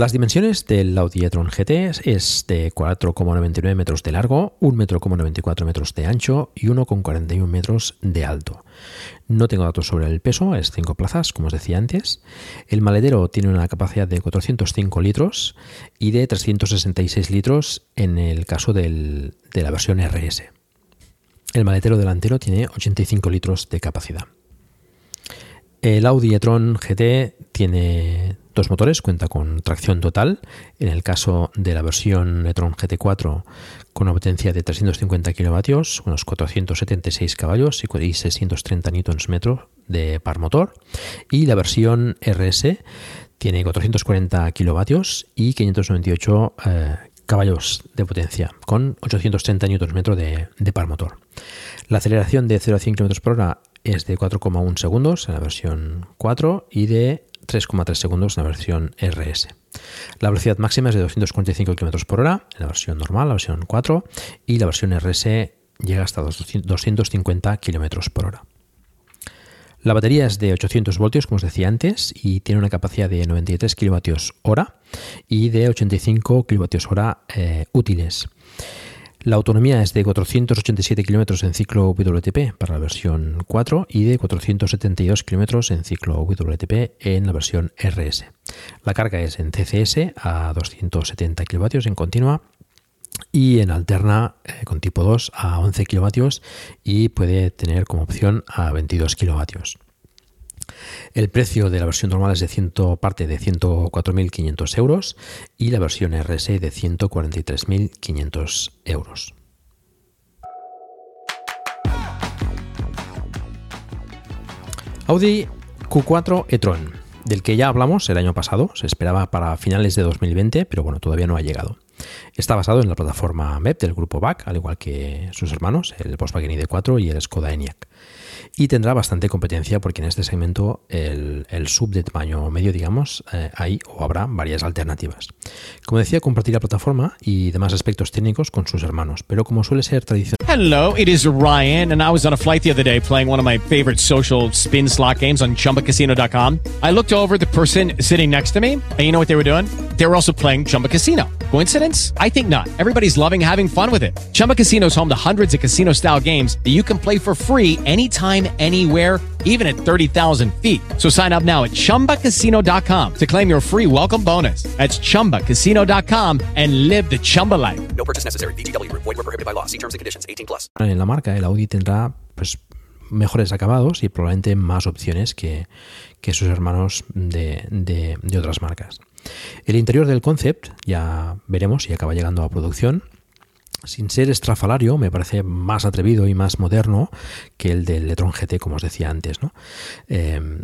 Las 0.00 0.12
dimensiones 0.12 0.64
del 0.64 0.96
Audi 0.96 1.26
e-tron 1.26 1.48
GT 1.48 2.08
es 2.08 2.46
de 2.48 2.72
4,99 2.72 3.74
metros 3.74 4.02
de 4.02 4.12
largo, 4.12 4.56
1,94 4.62 5.66
metros 5.66 5.94
de 5.94 6.06
ancho 6.06 6.52
y 6.54 6.68
1,41 6.68 7.46
metros 7.46 7.98
de 8.00 8.24
alto. 8.24 8.64
No 9.28 9.46
tengo 9.46 9.64
datos 9.64 9.88
sobre 9.88 10.06
el 10.06 10.20
peso, 10.20 10.54
es 10.54 10.70
5 10.70 10.94
plazas, 10.94 11.34
como 11.34 11.48
os 11.48 11.52
decía 11.52 11.76
antes. 11.76 12.22
El 12.66 12.80
maletero 12.80 13.28
tiene 13.28 13.50
una 13.50 13.68
capacidad 13.68 14.08
de 14.08 14.22
405 14.22 15.02
litros 15.02 15.54
y 15.98 16.12
de 16.12 16.26
366 16.26 17.28
litros 17.28 17.86
en 17.94 18.16
el 18.16 18.46
caso 18.46 18.72
de 18.72 19.34
la 19.52 19.70
versión 19.70 20.00
RS. 20.00 20.44
El 21.52 21.66
maletero 21.66 21.98
delantero 21.98 22.38
tiene 22.38 22.68
85 22.68 23.28
litros 23.28 23.68
de 23.68 23.80
capacidad. 23.80 24.28
El 25.82 26.04
Audi 26.04 26.34
e-tron 26.34 26.74
GT 26.74 27.36
tiene 27.52 28.36
dos 28.54 28.68
motores, 28.68 29.00
cuenta 29.00 29.28
con 29.28 29.62
tracción 29.62 30.00
total. 30.00 30.40
En 30.78 30.88
el 30.88 31.02
caso 31.02 31.50
de 31.54 31.72
la 31.72 31.80
versión 31.80 32.46
e-tron 32.46 32.74
GT4 32.74 33.44
con 33.94 34.06
una 34.06 34.12
potencia 34.12 34.52
de 34.52 34.62
350 34.62 35.32
kilovatios, 35.32 36.02
unos 36.04 36.26
476 36.26 37.34
caballos 37.34 37.82
y 37.82 38.12
630 38.12 38.90
Nm 38.90 39.58
de 39.88 40.20
par 40.20 40.38
motor. 40.38 40.74
Y 41.30 41.46
la 41.46 41.54
versión 41.54 42.18
RS 42.20 42.76
tiene 43.38 43.64
440 43.64 44.52
kilovatios 44.52 45.28
y 45.34 45.54
598 45.54 46.54
eh, 46.66 46.96
caballos 47.24 47.84
de 47.94 48.04
potencia, 48.04 48.50
con 48.66 48.98
830 49.00 49.66
Nm 49.66 50.02
de, 50.14 50.48
de 50.58 50.72
par 50.74 50.88
motor. 50.88 51.16
La 51.88 51.98
aceleración 51.98 52.48
de 52.48 52.58
0 52.58 52.76
a 52.76 52.80
100 52.80 52.96
km 52.96 53.20
por 53.20 53.32
hora 53.32 53.60
es 53.84 54.06
de 54.06 54.16
4,1 54.16 54.78
segundos 54.78 55.28
en 55.28 55.34
la 55.34 55.40
versión 55.40 56.06
4 56.18 56.68
y 56.70 56.86
de 56.86 57.26
3,3 57.46 57.94
segundos 57.94 58.36
en 58.36 58.44
la 58.44 58.48
versión 58.48 58.94
RS. 59.00 59.48
La 60.18 60.30
velocidad 60.30 60.58
máxima 60.58 60.90
es 60.90 60.94
de 60.94 61.02
245 61.02 61.76
km 61.76 62.04
por 62.04 62.20
hora 62.20 62.46
en 62.54 62.60
la 62.60 62.66
versión 62.66 62.98
normal, 62.98 63.28
la 63.28 63.34
versión 63.34 63.64
4, 63.66 64.04
y 64.46 64.58
la 64.58 64.66
versión 64.66 64.92
RS 64.92 65.24
llega 65.78 66.02
hasta 66.02 66.22
250 66.22 67.56
km 67.58 68.10
por 68.10 68.26
hora. 68.26 68.44
La 69.82 69.94
batería 69.94 70.26
es 70.26 70.38
de 70.38 70.52
800 70.52 70.98
voltios, 70.98 71.26
como 71.26 71.36
os 71.36 71.42
decía 71.42 71.66
antes, 71.66 72.12
y 72.14 72.40
tiene 72.40 72.58
una 72.58 72.68
capacidad 72.68 73.08
de 73.08 73.24
93 73.26 73.74
kWh 73.74 74.62
y 75.26 75.48
de 75.48 75.68
85 75.70 76.46
kWh 76.46 77.12
eh, 77.34 77.64
útiles. 77.72 78.28
La 79.22 79.36
autonomía 79.36 79.82
es 79.82 79.92
de 79.92 80.02
487 80.02 81.04
km 81.04 81.44
en 81.44 81.52
ciclo 81.52 81.90
WTP 81.90 82.56
para 82.56 82.72
la 82.72 82.80
versión 82.80 83.44
4 83.46 83.86
y 83.90 84.04
de 84.04 84.16
472 84.18 85.24
km 85.24 85.72
en 85.74 85.84
ciclo 85.84 86.22
WTP 86.22 86.92
en 86.98 87.26
la 87.26 87.32
versión 87.32 87.70
RS. 87.76 88.24
La 88.82 88.94
carga 88.94 89.20
es 89.20 89.38
en 89.38 89.50
CCS 89.50 90.14
a 90.16 90.54
270 90.54 91.44
kW 91.44 91.66
en 91.84 91.94
continua 91.94 92.40
y 93.30 93.60
en 93.60 93.70
alterna 93.70 94.36
eh, 94.42 94.64
con 94.64 94.80
tipo 94.80 95.04
2 95.04 95.32
a 95.34 95.58
11 95.58 95.84
kW 95.84 96.28
y 96.82 97.10
puede 97.10 97.50
tener 97.50 97.84
como 97.84 98.04
opción 98.04 98.42
a 98.46 98.72
22 98.72 99.16
kW. 99.16 99.42
El 101.14 101.30
precio 101.30 101.70
de 101.70 101.78
la 101.78 101.84
versión 101.84 102.10
normal 102.10 102.32
es 102.32 102.40
de 102.40 102.48
100, 102.48 102.72
parte 103.00 103.26
de 103.26 103.38
104.500 103.38 104.78
euros 104.78 105.16
y 105.56 105.70
la 105.70 105.78
versión 105.78 106.12
RSI 106.12 106.58
de 106.58 106.70
143.500 106.70 108.72
euros. 108.84 109.34
Audi 115.06 115.48
Q4 115.88 116.44
e-tron, 116.48 116.92
del 117.24 117.42
que 117.42 117.56
ya 117.56 117.66
hablamos 117.66 118.08
el 118.08 118.16
año 118.16 118.32
pasado, 118.32 118.70
se 118.74 118.86
esperaba 118.86 119.32
para 119.32 119.56
finales 119.56 119.96
de 119.96 120.02
2020, 120.02 120.66
pero 120.66 120.84
bueno, 120.84 121.00
todavía 121.00 121.26
no 121.26 121.36
ha 121.36 121.40
llegado. 121.40 121.78
Está 122.36 122.54
basado 122.54 122.80
en 122.80 122.88
la 122.88 122.94
plataforma 122.94 123.58
MEP 123.58 123.80
del 123.80 123.94
grupo 123.94 124.20
BAC, 124.20 124.46
al 124.46 124.56
igual 124.56 124.78
que 124.78 125.28
sus 125.32 125.52
hermanos, 125.52 125.94
el 125.98 126.16
Volkswagen 126.16 126.52
ID4 126.52 127.02
y 127.02 127.10
el 127.10 127.20
Skoda 127.20 127.52
ENIAC 127.52 127.88
y 128.56 128.68
tendrá 128.68 128.94
bastante 128.94 129.28
competencia 129.28 129.80
porque 129.80 130.02
en 130.02 130.08
este 130.08 130.24
segmento 130.24 130.80
el, 130.88 131.46
sub 131.66 131.90
de 131.90 132.02
tamaño 132.02 132.50
medio, 132.50 132.72
digamos, 132.72 133.24
eh, 133.32 133.50
hay 133.54 133.78
o 133.86 134.04
habrá 134.04 134.26
varias 134.26 134.62
alternativas. 134.62 135.28
Como 135.84 135.98
decía, 135.98 136.20
compartirá 136.20 136.60
plataforma 136.60 137.16
y 137.20 137.50
demás 137.50 137.72
aspectos 137.72 138.10
técnicos 138.10 138.50
con 138.50 138.66
sus 138.66 138.82
hermanos, 138.82 139.22
pero 139.26 139.44
como 139.44 139.64
suele 139.64 139.82
ser 139.82 140.04
tradicional. 140.04 140.36
Hello, 140.46 140.96
it 140.96 141.08
is 141.08 141.26
Ryan, 141.26 141.92
and 141.92 142.02
I 142.02 142.10
was 142.10 142.26
on 142.26 142.32
a 142.32 142.36
flight 142.36 142.62
the 142.62 142.72
other 142.72 142.82
day 142.82 143.00
playing 143.00 143.28
one 143.28 143.38
of 143.38 143.44
my 143.44 143.58
favorite 143.58 143.98
social 143.98 144.50
spin 144.52 144.88
slot 144.88 145.20
games 145.20 145.42
on 145.42 145.54
chumbacasino.com. 145.54 146.58
I 146.82 146.90
looked 146.90 147.12
over 147.12 147.38
the 147.38 147.46
person 147.46 147.92
sitting 148.00 148.30
next 148.30 148.50
to 148.52 148.60
me, 148.60 148.74
and 148.74 149.00
you 149.00 149.12
know 149.12 149.20
what 149.20 149.28
they 149.28 149.36
were 149.36 149.44
doing? 149.44 149.66
They 149.96 150.06
were 150.06 150.16
also 150.16 150.32
playing 150.32 150.64
Chumba 150.64 150.88
Casino. 150.88 151.28
Coincidence? 151.50 152.12
I 152.16 152.28
think 152.30 152.48
not. 152.48 152.68
Everybody's 152.78 153.16
loving 153.16 153.40
having 153.40 153.68
fun 153.68 153.90
with 153.92 154.02
it. 154.02 154.18
Chumba 154.32 154.54
Casino 154.54 154.86
is 154.86 154.94
home 154.94 155.08
to 155.08 155.14
hundreds 155.14 155.54
of 155.54 155.60
casino 155.60 155.92
style 155.92 156.18
games 156.18 156.58
that 156.64 156.70
you 156.70 156.82
can 156.82 156.98
play 156.98 157.18
for 157.18 157.34
free 157.34 157.78
anytime, 157.86 158.39
anywhere, 158.58 159.20
even 159.44 159.66
at 159.68 159.76
30,000 159.76 160.52
feet. 160.54 160.80
So 160.98 161.08
sign 161.08 161.32
up 161.32 161.44
now 161.44 161.62
at 161.64 161.70
chumbacasino.com 161.70 163.14
to 163.14 163.26
claim 163.26 163.48
your 163.48 163.60
free 163.60 163.86
welcome 163.86 164.24
bonus. 164.24 164.64
That's 164.76 164.98
chumbacasino.com 164.98 166.40
and 166.56 166.88
live 166.88 167.08
the 167.08 167.18
Chumba 167.18 167.54
life. 167.56 167.80
No 167.94 168.04
purchase 168.04 168.24
necessary. 168.24 168.54
DTW, 168.54 168.90
void, 168.92 169.04
were 169.04 169.14
prohibited 169.22 169.46
by 169.46 169.52
law. 169.52 169.66
See 169.66 169.78
terms 169.78 169.94
and 169.94 170.00
conditions 170.00 170.26
18 170.28 170.46
plus. 170.46 170.68
En 170.78 170.98
la 170.98 171.06
marca, 171.06 171.36
el 171.36 171.44
Audi 171.44 171.66
tendrá 171.66 172.14
pues, 172.34 172.58
mejores 173.10 173.52
acabados 173.52 174.02
y 174.02 174.08
probablemente 174.08 174.56
más 174.56 174.86
opciones 174.86 175.34
que, 175.34 175.66
que 176.20 176.32
sus 176.32 176.48
hermanos 176.48 177.04
de, 177.14 177.66
de, 177.70 178.18
de 178.22 178.38
otras 178.38 178.62
marcas. 178.62 179.00
El 179.66 179.76
interior 179.76 180.06
del 180.06 180.20
concept, 180.20 180.68
ya 180.86 181.36
veremos 181.46 181.84
si 181.84 181.92
acaba 181.92 182.14
llegando 182.14 182.42
a 182.42 182.48
producción, 182.48 183.04
sin 183.84 184.10
ser 184.10 184.30
estrafalario, 184.30 184.98
me 184.98 185.10
parece 185.10 185.42
más 185.42 185.84
atrevido 185.84 186.28
y 186.28 186.34
más 186.34 186.58
moderno 186.58 187.10
que 187.56 187.72
el 187.72 187.84
del 187.84 188.06
Letron 188.06 188.32
GT, 188.32 188.58
como 188.58 188.76
os 188.76 188.82
decía 188.82 189.10
antes. 189.10 189.42
¿no? 189.42 189.52
Em, 190.08 190.60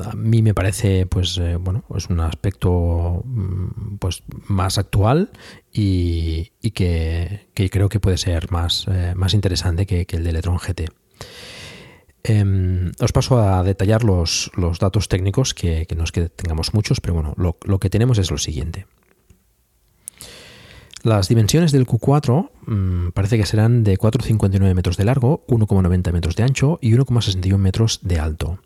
a 0.00 0.14
mí 0.14 0.42
me 0.42 0.54
parece, 0.54 1.06
pues, 1.06 1.38
eh, 1.38 1.56
bueno, 1.56 1.84
es 1.96 2.08
un 2.08 2.20
aspecto 2.20 3.22
mm, 3.24 3.96
pues, 3.98 4.22
más 4.46 4.78
actual 4.78 5.30
y, 5.72 6.52
que, 6.74 7.48
creo 7.54 7.88
que 7.88 8.00
puede 8.00 8.18
ser 8.18 8.50
más, 8.50 8.86
eh, 8.88 9.12
más 9.16 9.34
interesante 9.34 9.86
que, 9.86 10.06
el 10.08 10.24
del 10.24 10.34
Letron 10.34 10.58
GT. 10.58 10.88
Em, 12.24 12.92
os 13.00 13.12
paso 13.12 13.40
a 13.42 13.64
detallar 13.64 14.04
los, 14.04 14.50
datos 14.80 15.08
técnicos, 15.08 15.54
que, 15.54 15.86
no 15.96 16.04
es 16.04 16.12
que 16.12 16.28
tengamos 16.28 16.72
muchos, 16.72 17.00
pero 17.00 17.14
bueno, 17.14 17.34
lo, 17.36 17.78
que 17.78 17.90
tenemos 17.90 18.18
es 18.18 18.30
lo 18.30 18.38
siguiente. 18.38 18.86
Las 21.04 21.28
dimensiones 21.28 21.72
del 21.72 21.84
Q4 21.84 22.50
mm, 22.66 23.08
parece 23.10 23.36
que 23.36 23.44
serán 23.44 23.82
de 23.82 23.98
4,59 23.98 24.72
metros 24.74 24.96
de 24.96 25.04
largo, 25.04 25.44
1,90 25.48 26.12
metros 26.12 26.36
de 26.36 26.44
ancho 26.44 26.78
y 26.80 26.92
1,61 26.92 27.58
metros 27.58 27.98
de 28.02 28.20
alto. 28.20 28.60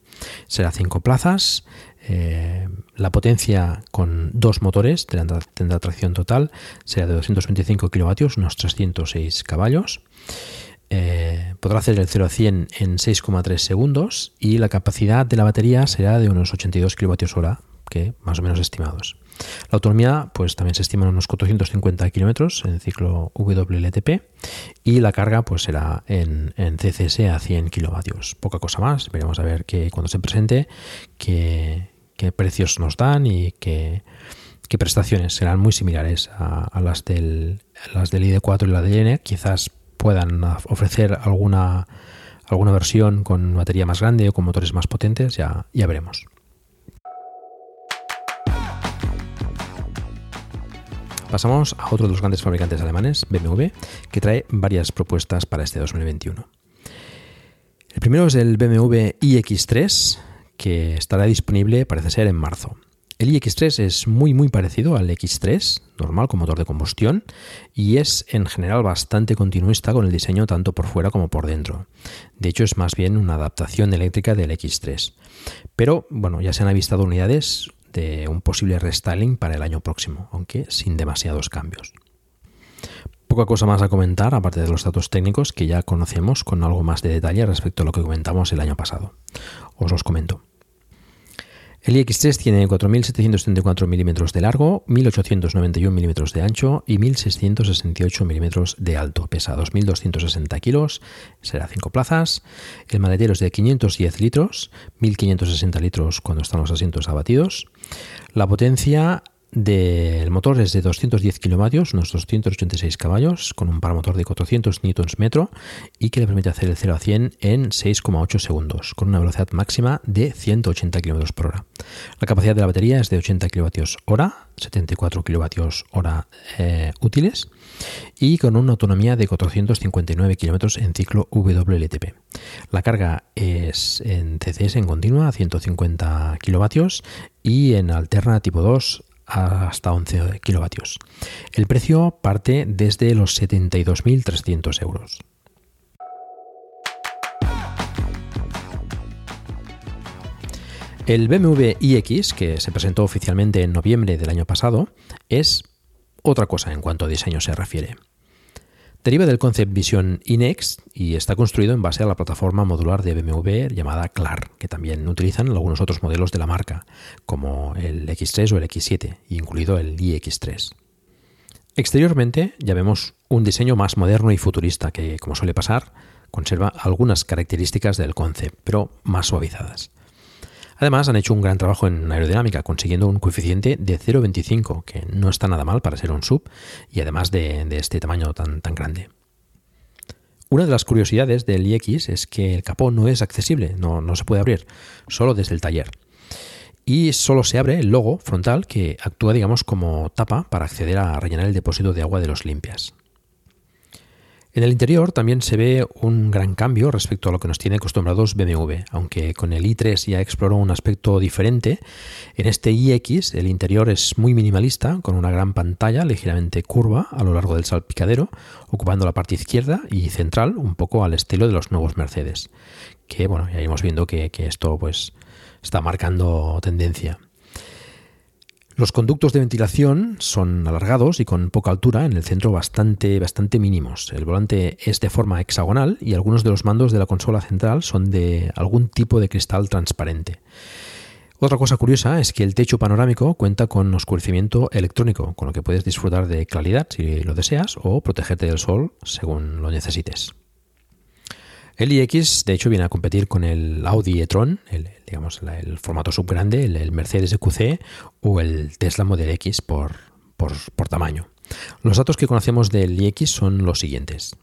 Será 0.46 0.70
5 0.70 1.00
plazas. 1.00 1.64
Eh, 2.08 2.68
la 2.94 3.10
potencia 3.10 3.82
con 3.90 4.30
dos 4.34 4.60
motores 4.60 5.06
tendrá, 5.06 5.78
tracción 5.80 6.12
total, 6.12 6.50
será 6.84 7.06
de 7.06 7.14
225 7.14 7.88
kilovatios, 7.90 8.36
unos 8.36 8.56
306 8.56 9.42
caballos. 9.42 10.02
Eh, 10.90 11.54
podrá 11.60 11.78
hacer 11.78 11.98
el 11.98 12.06
0 12.06 12.26
a 12.26 12.28
100 12.28 12.68
en 12.78 12.98
6,3 12.98 13.58
segundos 13.58 14.34
y 14.38 14.58
la 14.58 14.68
capacidad 14.68 15.24
de 15.24 15.36
la 15.36 15.44
batería 15.44 15.86
será 15.86 16.18
de 16.18 16.28
unos 16.28 16.52
82 16.52 16.96
kWh, 16.96 17.56
que 17.88 18.12
más 18.20 18.38
o 18.38 18.42
menos 18.42 18.60
estimados. 18.60 19.16
La 19.70 19.76
autonomía 19.76 20.30
pues 20.32 20.56
también 20.56 20.74
se 20.74 20.82
estima 20.82 21.04
en 21.04 21.10
unos 21.10 21.26
450 21.26 22.10
kilómetros 22.10 22.62
en 22.64 22.80
ciclo 22.80 23.32
WLTP 23.34 24.22
y 24.84 25.00
la 25.00 25.12
carga 25.12 25.42
pues 25.42 25.62
será 25.62 26.04
en, 26.06 26.54
CCS 26.56 27.20
a 27.20 27.38
100 27.38 27.70
kilovatios. 27.70 28.34
Poca 28.34 28.58
cosa 28.58 28.80
más, 28.80 29.10
veremos 29.10 29.38
a 29.38 29.42
ver 29.42 29.64
que 29.64 29.90
cuando 29.90 30.08
se 30.08 30.18
presente 30.18 30.68
qué, 31.18 31.90
precios 32.34 32.78
nos 32.78 32.96
dan 32.96 33.26
y 33.26 33.52
qué, 33.52 34.02
prestaciones 34.78 35.34
serán 35.34 35.58
muy 35.58 35.72
similares 35.72 36.30
a, 36.38 36.80
las, 36.80 37.04
del, 37.04 37.62
las 37.94 38.10
del 38.10 38.24
ID4 38.24 38.68
y 38.68 38.70
la 38.70 38.82
de 38.82 39.00
N, 39.00 39.18
quizás 39.20 39.70
puedan 39.96 40.44
ofrecer 40.44 41.18
alguna, 41.22 41.86
alguna 42.46 42.72
versión 42.72 43.24
con 43.24 43.54
batería 43.54 43.86
más 43.86 44.00
grande 44.00 44.28
o 44.28 44.32
con 44.32 44.44
motores 44.44 44.72
más 44.74 44.86
potentes, 44.86 45.36
ya, 45.36 45.66
ya 45.72 45.86
veremos. 45.86 46.26
Pasamos 51.30 51.74
a 51.78 51.92
otro 51.92 52.06
de 52.06 52.12
los 52.12 52.20
grandes 52.20 52.42
fabricantes 52.42 52.80
alemanes, 52.80 53.26
BMW, 53.28 53.66
que 54.10 54.20
trae 54.20 54.46
varias 54.48 54.92
propuestas 54.92 55.44
para 55.44 55.64
este 55.64 55.80
2021. 55.80 56.46
El 57.92 58.00
primero 58.00 58.26
es 58.26 58.34
el 58.36 58.56
BMW 58.56 59.16
iX3, 59.20 60.18
que 60.56 60.94
estará 60.94 61.24
disponible, 61.24 61.84
parece 61.84 62.10
ser, 62.10 62.26
en 62.28 62.36
marzo. 62.36 62.76
El 63.18 63.30
iX3 63.30 63.82
es 63.82 64.06
muy 64.06 64.34
muy 64.34 64.48
parecido 64.48 64.96
al 64.96 65.08
X3, 65.08 65.80
normal 65.98 66.28
con 66.28 66.38
motor 66.38 66.58
de 66.58 66.66
combustión, 66.66 67.24
y 67.74 67.96
es 67.96 68.26
en 68.28 68.44
general 68.44 68.82
bastante 68.82 69.34
continuista 69.34 69.94
con 69.94 70.04
el 70.04 70.12
diseño 70.12 70.46
tanto 70.46 70.74
por 70.74 70.86
fuera 70.86 71.10
como 71.10 71.28
por 71.28 71.46
dentro. 71.46 71.86
De 72.38 72.50
hecho 72.50 72.62
es 72.62 72.76
más 72.76 72.94
bien 72.94 73.16
una 73.16 73.34
adaptación 73.34 73.94
eléctrica 73.94 74.34
del 74.34 74.50
X3. 74.50 75.14
Pero 75.74 76.06
bueno, 76.10 76.42
ya 76.42 76.52
se 76.52 76.62
han 76.62 76.68
avistado 76.68 77.04
unidades 77.04 77.70
de 77.92 78.28
un 78.28 78.40
posible 78.40 78.78
restyling 78.78 79.36
para 79.36 79.54
el 79.54 79.62
año 79.62 79.80
próximo, 79.80 80.28
aunque 80.32 80.66
sin 80.68 80.96
demasiados 80.96 81.48
cambios. 81.48 81.92
Poca 83.28 83.46
cosa 83.46 83.66
más 83.66 83.82
a 83.82 83.88
comentar, 83.88 84.34
aparte 84.34 84.60
de 84.60 84.68
los 84.68 84.84
datos 84.84 85.10
técnicos 85.10 85.52
que 85.52 85.66
ya 85.66 85.82
conocemos 85.82 86.44
con 86.44 86.62
algo 86.62 86.82
más 86.82 87.02
de 87.02 87.08
detalle 87.08 87.44
respecto 87.44 87.82
a 87.82 87.86
lo 87.86 87.92
que 87.92 88.02
comentamos 88.02 88.52
el 88.52 88.60
año 88.60 88.76
pasado. 88.76 89.14
Os 89.76 89.90
los 89.90 90.04
comento. 90.04 90.42
El 91.86 91.94
iX3 91.94 92.36
tiene 92.36 92.66
4.734 92.66 93.86
milímetros 93.86 94.32
de 94.32 94.40
largo, 94.40 94.84
1.891 94.88 95.88
milímetros 95.92 96.32
de 96.32 96.42
ancho 96.42 96.82
y 96.84 96.98
1.668 96.98 98.24
milímetros 98.24 98.74
de 98.76 98.96
alto. 98.96 99.28
Pesa 99.28 99.56
2.260 99.56 100.60
kilos, 100.60 101.00
será 101.42 101.68
5 101.68 101.90
plazas. 101.90 102.42
El 102.88 102.98
maletero 102.98 103.34
es 103.34 103.38
de 103.38 103.52
510 103.52 104.20
litros, 104.20 104.72
1.560 105.00 105.80
litros 105.80 106.20
cuando 106.20 106.42
están 106.42 106.60
los 106.60 106.72
asientos 106.72 107.08
abatidos. 107.08 107.68
La 108.34 108.48
potencia 108.48 109.22
del 109.52 110.30
motor 110.30 110.60
es 110.60 110.72
de 110.72 110.82
210 110.82 111.38
kilovatios, 111.38 111.94
unos 111.94 112.12
286 112.12 112.96
caballos, 112.96 113.54
con 113.54 113.68
un 113.68 113.80
paramotor 113.80 114.16
de 114.16 114.24
400 114.24 114.80
Nm 114.82 115.48
y 115.98 116.10
que 116.10 116.20
le 116.20 116.26
permite 116.26 116.48
hacer 116.48 116.68
el 116.68 116.76
0 116.76 116.94
a 116.94 116.98
100 116.98 117.36
en 117.40 117.70
6,8 117.70 118.38
segundos, 118.38 118.94
con 118.94 119.08
una 119.08 119.18
velocidad 119.18 119.48
máxima 119.52 120.00
de 120.04 120.32
180 120.32 121.00
km 121.00 121.32
por 121.32 121.46
hora. 121.46 121.64
La 122.20 122.26
capacidad 122.26 122.54
de 122.54 122.60
la 122.60 122.66
batería 122.66 123.00
es 123.00 123.08
de 123.08 123.18
80 123.18 123.48
kWh, 123.48 124.32
74 124.56 125.22
kWh 125.22 125.68
eh, 126.58 126.92
útiles 127.00 127.48
y 128.18 128.38
con 128.38 128.56
una 128.56 128.72
autonomía 128.72 129.16
de 129.16 129.28
459 129.28 130.36
km 130.36 130.78
en 130.78 130.94
ciclo 130.94 131.28
WLTP. 131.30 132.14
La 132.70 132.82
carga 132.82 133.24
es 133.34 134.02
en 134.04 134.38
CCS 134.38 134.76
en 134.76 134.86
continua 134.86 135.28
a 135.28 135.32
150 135.32 136.38
kW 136.44 136.86
y 137.42 137.74
en 137.74 137.90
alterna 137.90 138.40
tipo 138.40 138.62
2 138.62 139.04
hasta 139.26 139.92
11 139.92 140.40
kilovatios. 140.40 140.98
El 141.52 141.66
precio 141.66 142.18
parte 142.22 142.64
desde 142.66 143.14
los 143.14 143.40
72.300 143.40 144.82
euros. 144.82 145.18
El 151.06 151.28
BMW 151.28 151.76
iX, 151.78 152.32
que 152.32 152.60
se 152.60 152.72
presentó 152.72 153.04
oficialmente 153.04 153.62
en 153.62 153.72
noviembre 153.72 154.16
del 154.16 154.28
año 154.28 154.44
pasado, 154.44 154.88
es 155.28 155.62
otra 156.22 156.46
cosa 156.46 156.72
en 156.72 156.80
cuanto 156.80 157.04
a 157.04 157.08
diseño 157.08 157.40
se 157.40 157.54
refiere. 157.54 157.96
Deriva 159.06 159.24
del 159.24 159.38
Concept 159.38 159.72
Vision 159.72 160.20
Inex 160.24 160.78
y 160.92 161.14
está 161.14 161.36
construido 161.36 161.72
en 161.74 161.80
base 161.80 162.02
a 162.02 162.06
la 162.06 162.16
plataforma 162.16 162.64
modular 162.64 163.04
de 163.04 163.14
BMW 163.14 163.72
llamada 163.72 164.08
CLAR, 164.08 164.50
que 164.58 164.66
también 164.66 165.06
utilizan 165.06 165.46
algunos 165.46 165.80
otros 165.80 166.02
modelos 166.02 166.32
de 166.32 166.40
la 166.40 166.48
marca, 166.48 166.86
como 167.24 167.76
el 167.76 168.08
X3 168.08 168.50
o 168.50 168.56
el 168.56 168.64
X7, 168.64 169.18
incluido 169.28 169.78
el 169.78 169.96
iX3. 169.96 170.72
Exteriormente 171.76 172.54
ya 172.58 172.74
vemos 172.74 173.14
un 173.28 173.44
diseño 173.44 173.76
más 173.76 173.96
moderno 173.96 174.32
y 174.32 174.38
futurista 174.38 174.90
que, 174.90 175.20
como 175.20 175.36
suele 175.36 175.54
pasar, 175.54 175.92
conserva 176.32 176.66
algunas 176.66 177.24
características 177.24 177.98
del 177.98 178.12
concept, 178.12 178.58
pero 178.64 178.90
más 179.04 179.26
suavizadas. 179.28 179.92
Además, 180.78 181.08
han 181.08 181.16
hecho 181.16 181.32
un 181.32 181.40
gran 181.40 181.58
trabajo 181.58 181.86
en 181.86 182.10
aerodinámica, 182.12 182.62
consiguiendo 182.62 183.08
un 183.08 183.18
coeficiente 183.18 183.76
de 183.78 183.98
0,25, 183.98 184.84
que 184.84 185.06
no 185.10 185.30
está 185.30 185.48
nada 185.48 185.64
mal 185.64 185.80
para 185.80 185.96
ser 185.96 186.12
un 186.12 186.22
sub, 186.22 186.48
y 186.90 187.00
además 187.00 187.30
de, 187.30 187.66
este 187.70 187.98
tamaño 187.98 188.34
tan, 188.34 188.60
grande. 188.74 189.08
Una 190.50 190.64
de 190.64 190.70
las 190.70 190.84
curiosidades 190.84 191.46
del 191.46 191.66
iX 191.66 192.08
es 192.10 192.26
que 192.26 192.54
el 192.54 192.62
capó 192.62 192.90
no 192.90 193.08
es 193.08 193.22
accesible, 193.22 193.74
no, 193.78 194.00
no 194.00 194.16
se 194.16 194.24
puede 194.24 194.40
abrir, 194.40 194.66
solo 195.08 195.34
desde 195.34 195.54
el 195.54 195.60
taller. 195.60 195.90
Y 196.84 197.14
solo 197.14 197.42
se 197.42 197.58
abre 197.58 197.80
el 197.80 197.90
logo 197.90 198.18
frontal 198.18 198.66
que 198.66 198.96
actúa, 199.02 199.32
digamos, 199.32 199.64
como 199.64 200.10
tapa 200.10 200.44
para 200.48 200.66
acceder 200.66 200.98
a 200.98 201.18
rellenar 201.18 201.46
el 201.46 201.54
depósito 201.54 201.94
de 201.94 202.02
agua 202.02 202.20
de 202.20 202.28
los 202.28 202.44
limpias. 202.44 202.94
En 204.56 204.62
el 204.62 204.72
interior 204.72 205.12
también 205.12 205.42
se 205.42 205.58
ve 205.58 205.86
un 206.00 206.30
gran 206.30 206.54
cambio 206.54 206.90
respecto 206.90 207.28
a 207.28 207.32
lo 207.32 207.38
que 207.38 207.46
nos 207.46 207.58
tiene 207.58 207.76
acostumbrados 207.76 208.34
BMW, 208.36 208.84
aunque 208.90 209.34
con 209.34 209.52
el 209.52 209.64
i3 209.66 210.10
ya 210.10 210.22
exploró 210.22 210.56
un 210.56 210.70
aspecto 210.70 211.18
diferente. 211.20 211.78
En 212.36 212.46
este 212.46 212.72
iX 212.72 213.34
el 213.34 213.48
interior 213.48 213.90
es 213.90 214.16
muy 214.16 214.32
minimalista, 214.32 215.00
con 215.02 215.14
una 215.14 215.30
gran 215.30 215.52
pantalla 215.52 216.06
ligeramente 216.06 216.62
curva 216.62 217.06
a 217.10 217.22
lo 217.22 217.34
largo 217.34 217.54
del 217.54 217.66
salpicadero, 217.66 218.30
ocupando 218.70 219.04
la 219.04 219.12
parte 219.12 219.34
izquierda 219.34 219.82
y 219.90 220.08
central, 220.08 220.56
un 220.56 220.74
poco 220.74 221.04
al 221.04 221.12
estilo 221.12 221.46
de 221.46 221.52
los 221.52 221.70
nuevos 221.70 221.98
Mercedes. 221.98 222.48
Que 223.08 223.26
bueno, 223.26 223.50
ya 223.50 223.58
iremos 223.58 223.82
viendo 223.82 224.06
que, 224.06 224.30
que 224.30 224.46
esto 224.46 224.78
pues 224.78 225.12
está 225.62 225.82
marcando 225.82 226.60
tendencia. 226.62 227.18
Los 228.76 228.92
conductos 228.92 229.32
de 229.32 229.40
ventilación 229.40 230.16
son 230.18 230.68
alargados 230.68 231.18
y 231.18 231.24
con 231.24 231.48
poca 231.48 231.70
altura, 231.70 232.04
en 232.04 232.12
el 232.12 232.22
centro 232.24 232.52
bastante, 232.52 233.18
bastante 233.18 233.58
mínimos. 233.58 234.12
El 234.12 234.26
volante 234.26 234.76
es 234.84 235.00
de 235.00 235.08
forma 235.08 235.40
hexagonal 235.40 235.96
y 235.98 236.12
algunos 236.12 236.44
de 236.44 236.50
los 236.50 236.66
mandos 236.66 236.92
de 236.92 236.98
la 236.98 237.06
consola 237.06 237.40
central 237.40 237.82
son 237.82 238.10
de 238.10 238.52
algún 238.54 238.90
tipo 238.90 239.18
de 239.18 239.30
cristal 239.30 239.70
transparente. 239.70 240.40
Otra 241.38 241.56
cosa 241.56 241.78
curiosa 241.78 242.20
es 242.20 242.34
que 242.34 242.44
el 242.44 242.54
techo 242.54 242.78
panorámico 242.78 243.32
cuenta 243.32 243.66
con 243.66 243.94
oscurecimiento 243.94 244.68
electrónico, 244.72 245.32
con 245.32 245.46
lo 245.46 245.54
que 245.54 245.62
puedes 245.62 245.82
disfrutar 245.82 246.28
de 246.28 246.44
claridad 246.44 246.86
si 246.90 247.22
lo 247.22 247.32
deseas 247.32 247.76
o 247.82 248.02
protegerte 248.02 248.44
del 248.44 248.58
sol 248.58 248.92
según 249.02 249.62
lo 249.62 249.70
necesites. 249.70 250.34
El 251.76 251.92
iX, 251.92 252.44
de 252.46 252.54
hecho, 252.54 252.70
viene 252.70 252.84
a 252.84 252.88
competir 252.88 253.28
con 253.28 253.44
el 253.44 253.86
Audi 253.86 254.22
e-tron, 254.22 254.60
el, 254.70 254.88
digamos, 255.06 255.42
el 255.42 255.78
formato 255.78 256.10
subgrande, 256.10 256.64
el, 256.64 256.92
Mercedes 256.92 257.34
EQC 257.34 257.80
o 258.20 258.40
el 258.40 258.78
Tesla 258.78 259.04
Model 259.04 259.28
X 259.30 259.60
por, 259.60 259.96
tamaño. 260.88 261.28
Los 261.82 261.98
datos 261.98 262.16
que 262.16 262.26
conocemos 262.26 262.70
del 262.70 263.00
iX 263.00 263.28
son 263.30 263.64
los 263.64 263.80
siguientes. 263.80 264.36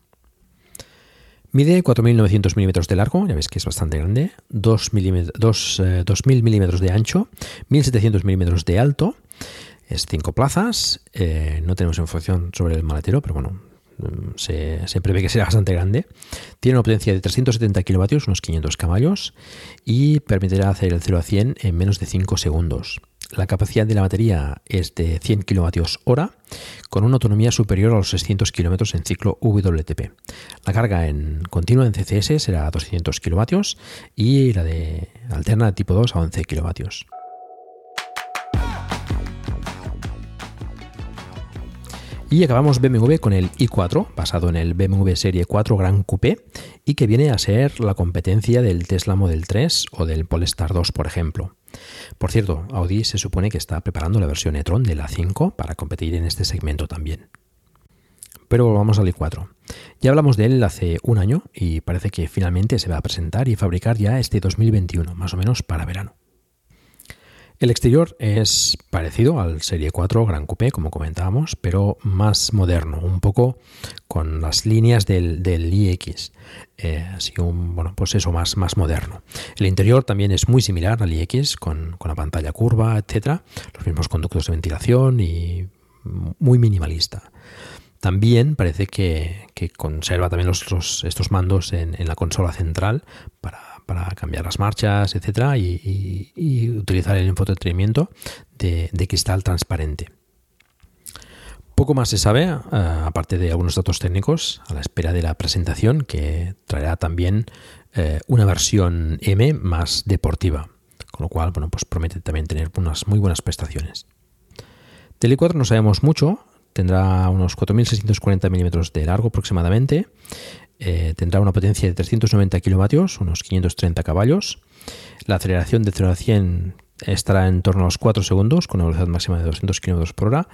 Mide 1.52 1.84
4.900 1.84 2.56
milímetros 2.56 2.88
de 2.88 2.96
largo, 2.96 3.28
ya 3.28 3.36
ves 3.36 3.48
que 3.48 3.60
es 3.60 3.66
bastante 3.66 3.98
grande, 3.98 4.32
2 4.50 4.92
2.000 4.94 6.38
eh, 6.38 6.42
milímetros 6.42 6.80
de 6.80 6.92
ancho, 6.92 7.30
1.700 7.70 8.24
milímetros 8.24 8.66
de 8.66 8.80
alto, 8.80 9.16
es 9.88 10.06
5 10.08 10.34
plazas, 10.34 11.02
eh, 11.14 11.62
no 11.64 11.76
tenemos 11.76 11.98
información 12.00 12.50
sobre 12.54 12.76
el 12.76 12.84
maletero, 12.84 13.22
pero 13.22 13.36
bueno, 13.36 13.60
se, 14.36 15.02
prevé 15.02 15.22
que 15.22 15.30
será 15.30 15.46
bastante 15.46 15.74
grande. 15.74 16.06
Tiene 16.60 16.78
una 16.78 16.84
potencia 16.84 17.14
de 17.14 17.22
370 17.22 17.84
kilovatios, 17.84 18.28
unos 18.28 18.42
500 18.42 18.78
caballos, 18.78 19.34
y 19.86 20.20
permitirá 20.22 20.70
hacer 20.70 20.94
el 20.94 21.02
0 21.02 21.18
a 21.18 21.22
100 21.22 21.56
en 21.62 21.78
menos 21.78 22.00
de 22.00 22.06
5 22.06 22.38
segundos. 22.38 23.02
La 23.32 23.48
capacidad 23.48 23.88
de 23.88 23.96
la 23.96 24.02
batería 24.02 24.62
es 24.68 24.94
de 24.94 25.20
100 25.20 25.44
kilovatios 25.44 26.00
hora, 26.04 26.32
con 26.90 27.04
una 27.04 27.16
autonomía 27.16 27.52
superior 27.52 27.92
a 27.94 27.96
los 27.96 28.12
600 28.12 28.52
kilómetros 28.52 28.94
en 28.94 29.04
ciclo 29.04 29.40
WTP. 29.42 30.12
La 30.66 30.74
carga 30.74 31.08
en 31.08 31.42
continua 31.50 31.88
en 31.88 31.94
CCS 31.94 32.44
será 32.44 32.70
200 32.70 33.20
kilovatios 33.20 33.78
y 34.16 34.54
la 34.54 34.64
de 34.64 35.10
alterna 35.32 35.74
tipo 35.74 35.96
2 35.96 36.16
a 36.16 36.20
11 36.20 36.44
kilovatios. 36.44 37.08
Y 42.34 42.44
acabamos 42.44 42.82
BMW 42.82 43.18
con 43.18 43.32
el 43.32 43.52
i4, 43.52 44.08
basado 44.16 44.50
en 44.50 44.56
el 44.56 44.74
BMW 44.74 45.14
Serie 45.14 45.46
4 45.46 45.78
Gran 45.78 46.02
Coupé, 46.02 46.44
y 46.84 46.96
que 46.96 47.06
viene 47.06 47.30
a 47.30 47.38
ser 47.38 47.80
la 47.80 47.94
competencia 47.94 48.64
del 48.64 48.88
Tesla 48.88 49.16
Model 49.16 49.46
3 49.46 49.86
o 49.92 50.08
del 50.08 50.26
Polestar 50.26 50.74
2, 50.74 50.92
por 50.94 51.06
ejemplo. 51.06 51.56
Por 52.18 52.32
cierto, 52.32 52.66
Audi 52.72 53.04
se 53.04 53.20
supone 53.20 53.52
que 53.52 53.60
está 53.60 53.80
preparando 53.82 54.20
la 54.20 54.26
versión 54.26 54.56
e-tron 54.56 54.82
de 54.82 54.96
la 54.96 55.08
5 55.08 55.52
para 55.56 55.76
competir 55.76 56.16
en 56.16 56.26
este 56.26 56.44
segmento 56.44 56.88
también. 56.88 57.30
Pero 58.48 58.74
vamos 58.74 58.98
al 58.98 59.14
i4. 59.14 59.50
Ya 60.02 60.10
hablamos 60.10 60.36
de 60.36 60.46
él 60.46 60.64
hace 60.64 60.98
un 61.04 61.20
año 61.20 61.44
y 61.54 61.82
parece 61.82 62.10
que 62.10 62.28
finalmente 62.28 62.80
se 62.80 62.90
va 62.90 62.98
a 62.98 63.04
presentar 63.04 63.48
y 63.48 63.56
fabricar 63.56 64.00
ya 64.00 64.20
este 64.20 64.40
2021, 64.40 65.14
más 65.14 65.36
o 65.36 65.38
menos 65.38 65.62
para 65.62 65.86
verano. 65.86 66.16
El 67.64 67.72
exterior 67.72 68.14
es 68.20 68.78
parecido 68.90 69.40
al 69.40 69.62
Serie 69.62 69.90
4 69.92 70.26
Gran 70.26 70.46
Coupé, 70.46 70.70
como 70.70 70.92
comentábamos, 70.92 71.56
pero 71.56 71.98
más 72.04 72.52
moderno, 72.52 73.00
un 73.00 73.22
poco 73.22 73.58
con 74.10 74.42
las 74.42 74.66
líneas 74.66 75.06
del, 75.06 75.74
iX. 75.74 76.34
Eh, 76.78 77.08
así 77.16 77.32
un, 77.40 77.74
bueno, 77.74 77.94
pues 77.96 78.16
eso, 78.16 78.34
más, 78.34 78.58
más 78.58 78.76
moderno. 78.76 79.22
El 79.56 79.68
interior 79.68 80.04
también 80.04 80.34
es 80.34 80.50
muy 80.50 80.62
similar 80.62 81.02
al 81.02 81.14
iX, 81.14 81.56
con, 81.56 81.96
la 82.04 82.16
pantalla 82.16 82.52
curva, 82.52 82.98
etcétera, 82.98 83.44
los 83.74 83.88
mismos 83.88 84.10
conductos 84.10 84.48
de 84.48 84.52
ventilación 84.52 85.22
y 85.22 85.66
muy 86.04 86.60
minimalista. 86.60 87.32
También 88.02 88.58
parece 88.58 88.88
que, 88.88 89.48
conserva 89.78 90.28
también 90.28 90.50
los, 90.50 91.06
estos 91.06 91.32
mandos 91.32 91.72
en, 91.72 91.96
en 91.98 92.10
la 92.10 92.16
consola 92.16 92.52
central 92.52 93.06
para 93.40 93.63
para 93.86 94.06
cambiar 94.16 94.46
las 94.46 94.60
marchas, 94.60 95.16
etcétera, 95.16 95.58
y, 95.58 96.70
utilizar 96.78 97.18
el 97.18 97.28
infoentretenimiento 97.28 98.10
de, 98.58 98.90
cristal 99.08 99.44
transparente. 99.44 100.10
Poco 101.76 101.94
más 101.94 102.10
se 102.10 102.18
sabe, 102.18 102.44
eh, 102.44 102.58
aparte 102.72 103.38
de 103.38 103.52
algunos 103.52 103.76
datos 103.76 104.00
técnicos, 104.00 104.62
a 104.68 104.76
la 104.76 104.82
espera 104.82 105.12
de 105.12 105.24
la 105.24 105.34
presentación, 105.36 106.02
que 106.02 106.56
traerá 106.68 106.98
también 106.98 107.46
eh, 107.96 108.20
una 108.28 108.46
versión 108.46 109.18
M 109.22 109.54
más 109.54 110.04
deportiva, 110.06 110.70
con 111.12 111.24
lo 111.24 111.30
cual, 111.30 111.52
bueno, 111.52 111.70
pues 111.70 111.86
promete 111.86 112.20
también 112.22 112.46
tener 112.46 112.72
unas 112.78 113.08
muy 113.08 113.20
buenas 113.20 113.42
prestaciones. 113.42 114.06
Del 115.20 115.38
i4 115.38 115.54
no 115.54 115.66
sabemos 115.66 116.04
mucho, 116.04 116.46
tendrá 116.74 117.30
unos 117.30 117.56
4.640 117.56 118.50
milímetros 118.50 118.92
de 118.94 119.06
largo 119.06 119.30
aproximadamente, 119.30 120.08
eh, 120.80 121.14
tendrá 121.16 121.40
una 121.40 121.54
potencia 121.54 121.88
de 121.88 121.96
390 121.96 122.60
kilovatios, 122.60 123.20
unos 123.20 123.44
530 123.44 124.04
caballos. 124.04 124.60
La 125.26 125.36
aceleración 125.36 125.84
de 125.84 125.92
0 125.92 126.10
a 126.10 126.16
100 126.16 126.76
estará 127.06 127.48
en 127.48 127.62
torno 127.62 127.82
a 127.82 127.86
los 127.86 127.98
4 127.98 128.24
segundos, 128.24 128.68
con 128.68 128.82
una 128.82 128.90
velocidad 128.90 129.08
máxima 129.08 129.38
de 129.38 129.46
200 129.46 129.80
km 129.80 130.14
por 130.14 130.30
hora. 130.30 130.48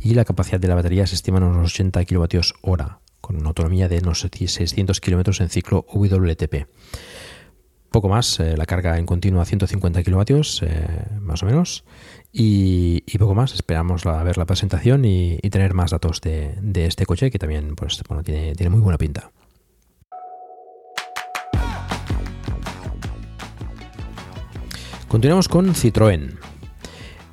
Y 0.00 0.14
la 0.14 0.24
capacidad 0.24 0.60
de 0.60 0.68
la 0.68 0.74
batería 0.74 1.06
se 1.06 1.14
estima 1.14 1.38
en 1.38 1.44
unos 1.44 1.72
80 1.72 2.04
kilovatios 2.04 2.54
hora, 2.62 3.00
con 3.20 3.36
una 3.36 3.48
autonomía 3.48 3.88
de 3.88 3.98
unos 3.98 4.20
600 4.20 5.00
km 5.00 5.40
en 5.40 5.48
ciclo 5.48 5.86
WTP. 5.92 6.66
Poco 7.90 8.08
más, 8.08 8.40
eh, 8.40 8.56
la 8.56 8.66
carga 8.66 8.98
en 8.98 9.06
continuo 9.06 9.40
a 9.40 9.46
150 9.46 10.02
kilovatios, 10.02 10.62
eh, 10.62 11.06
más 11.20 11.42
o 11.42 11.46
menos. 11.46 11.84
Y, 12.30 13.00
poco 13.18 13.34
más, 13.34 13.54
esperamos 13.54 14.04
ver 14.04 14.36
la 14.36 14.44
presentación 14.44 15.06
y, 15.06 15.38
tener 15.50 15.72
más 15.72 15.92
datos 15.92 16.20
de, 16.20 16.58
este 16.74 17.06
coche 17.06 17.30
que 17.30 17.38
también 17.38 17.74
pues, 17.74 18.02
tiene 18.24 18.68
muy 18.68 18.80
buena 18.80 18.98
pinta. 18.98 19.32
Continuamos 25.08 25.46
con 25.46 25.72
Citroën. 25.72 26.36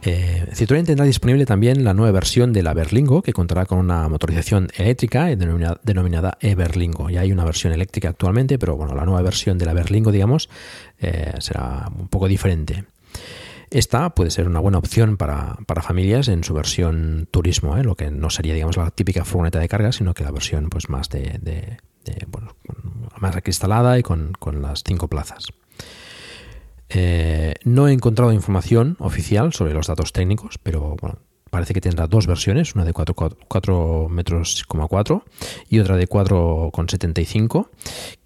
Eh, 0.04 0.46
Citroën 0.54 0.86
tendrá 0.86 1.06
disponible 1.06 1.46
también 1.46 1.84
la 1.84 1.96
nueva 1.96 2.12
versión 2.12 2.54
de 2.54 2.62
la 2.62 2.76
Berlingo, 2.76 3.24
que 3.24 3.34
contará 3.34 3.66
con 3.66 3.80
una 3.80 4.08
motorización 4.10 4.68
eléctrica 4.76 5.26
denominada, 5.26 5.80
denominada 5.84 6.38
e-Berlingo. 6.40 7.10
Ya 7.10 7.22
hay 7.22 7.32
una 7.32 7.46
versión 7.46 7.74
eléctrica 7.74 8.10
actualmente, 8.10 8.60
pero 8.60 8.76
bueno, 8.76 8.94
la 8.94 9.06
nueva 9.06 9.24
versión 9.24 9.58
de 9.58 9.66
la 9.66 9.74
Berlingo, 9.74 10.12
digamos, 10.12 10.50
eh, 11.00 11.34
será 11.40 11.90
un 11.98 12.10
poco 12.10 12.28
diferente. 12.28 12.86
Esta 13.72 14.12
puede 14.12 14.30
ser 14.30 14.48
una 14.48 14.60
buena 14.60 14.78
opción 14.78 15.18
para, 15.18 15.58
familias 15.82 16.28
en 16.28 16.44
su 16.44 16.54
versión 16.54 17.28
turismo, 17.32 17.76
¿eh? 17.78 17.84
lo 17.84 17.96
que 17.96 18.12
no 18.12 18.30
sería, 18.30 18.54
digamos, 18.54 18.78
la 18.78 18.92
típica 18.92 19.26
furgoneta 19.26 19.58
de 19.58 19.68
carga, 19.68 19.92
sino 19.92 20.14
que 20.14 20.24
la 20.24 20.30
versión 20.32 20.70
pues, 20.70 20.90
más 20.90 21.10
de, 21.10 21.80
bueno, 22.28 22.56
más 23.18 23.36
acristalada 23.36 23.98
y 23.98 24.04
con 24.04 24.62
las 24.62 24.84
cinco 24.86 25.08
plazas. 25.08 25.48
Eh, 26.94 27.54
no 27.64 27.88
he 27.88 27.94
encontrado 27.94 28.32
información 28.34 28.96
oficial 29.00 29.54
sobre 29.54 29.74
los 29.74 29.88
datos 29.88 30.14
técnicos, 30.14 30.58
pero 30.62 30.96
bueno, 31.02 31.20
parece 31.54 31.76
que 31.76 31.82
tendrá 31.82 32.08
dos 32.08 32.26
versiones, 32.26 32.74
una 32.74 32.84
de 32.84 32.94
4, 32.94 34.10
metros, 34.10 34.66
y 35.70 35.80
otra 35.80 35.98
de 35.98 36.10
4,75, 36.10 37.70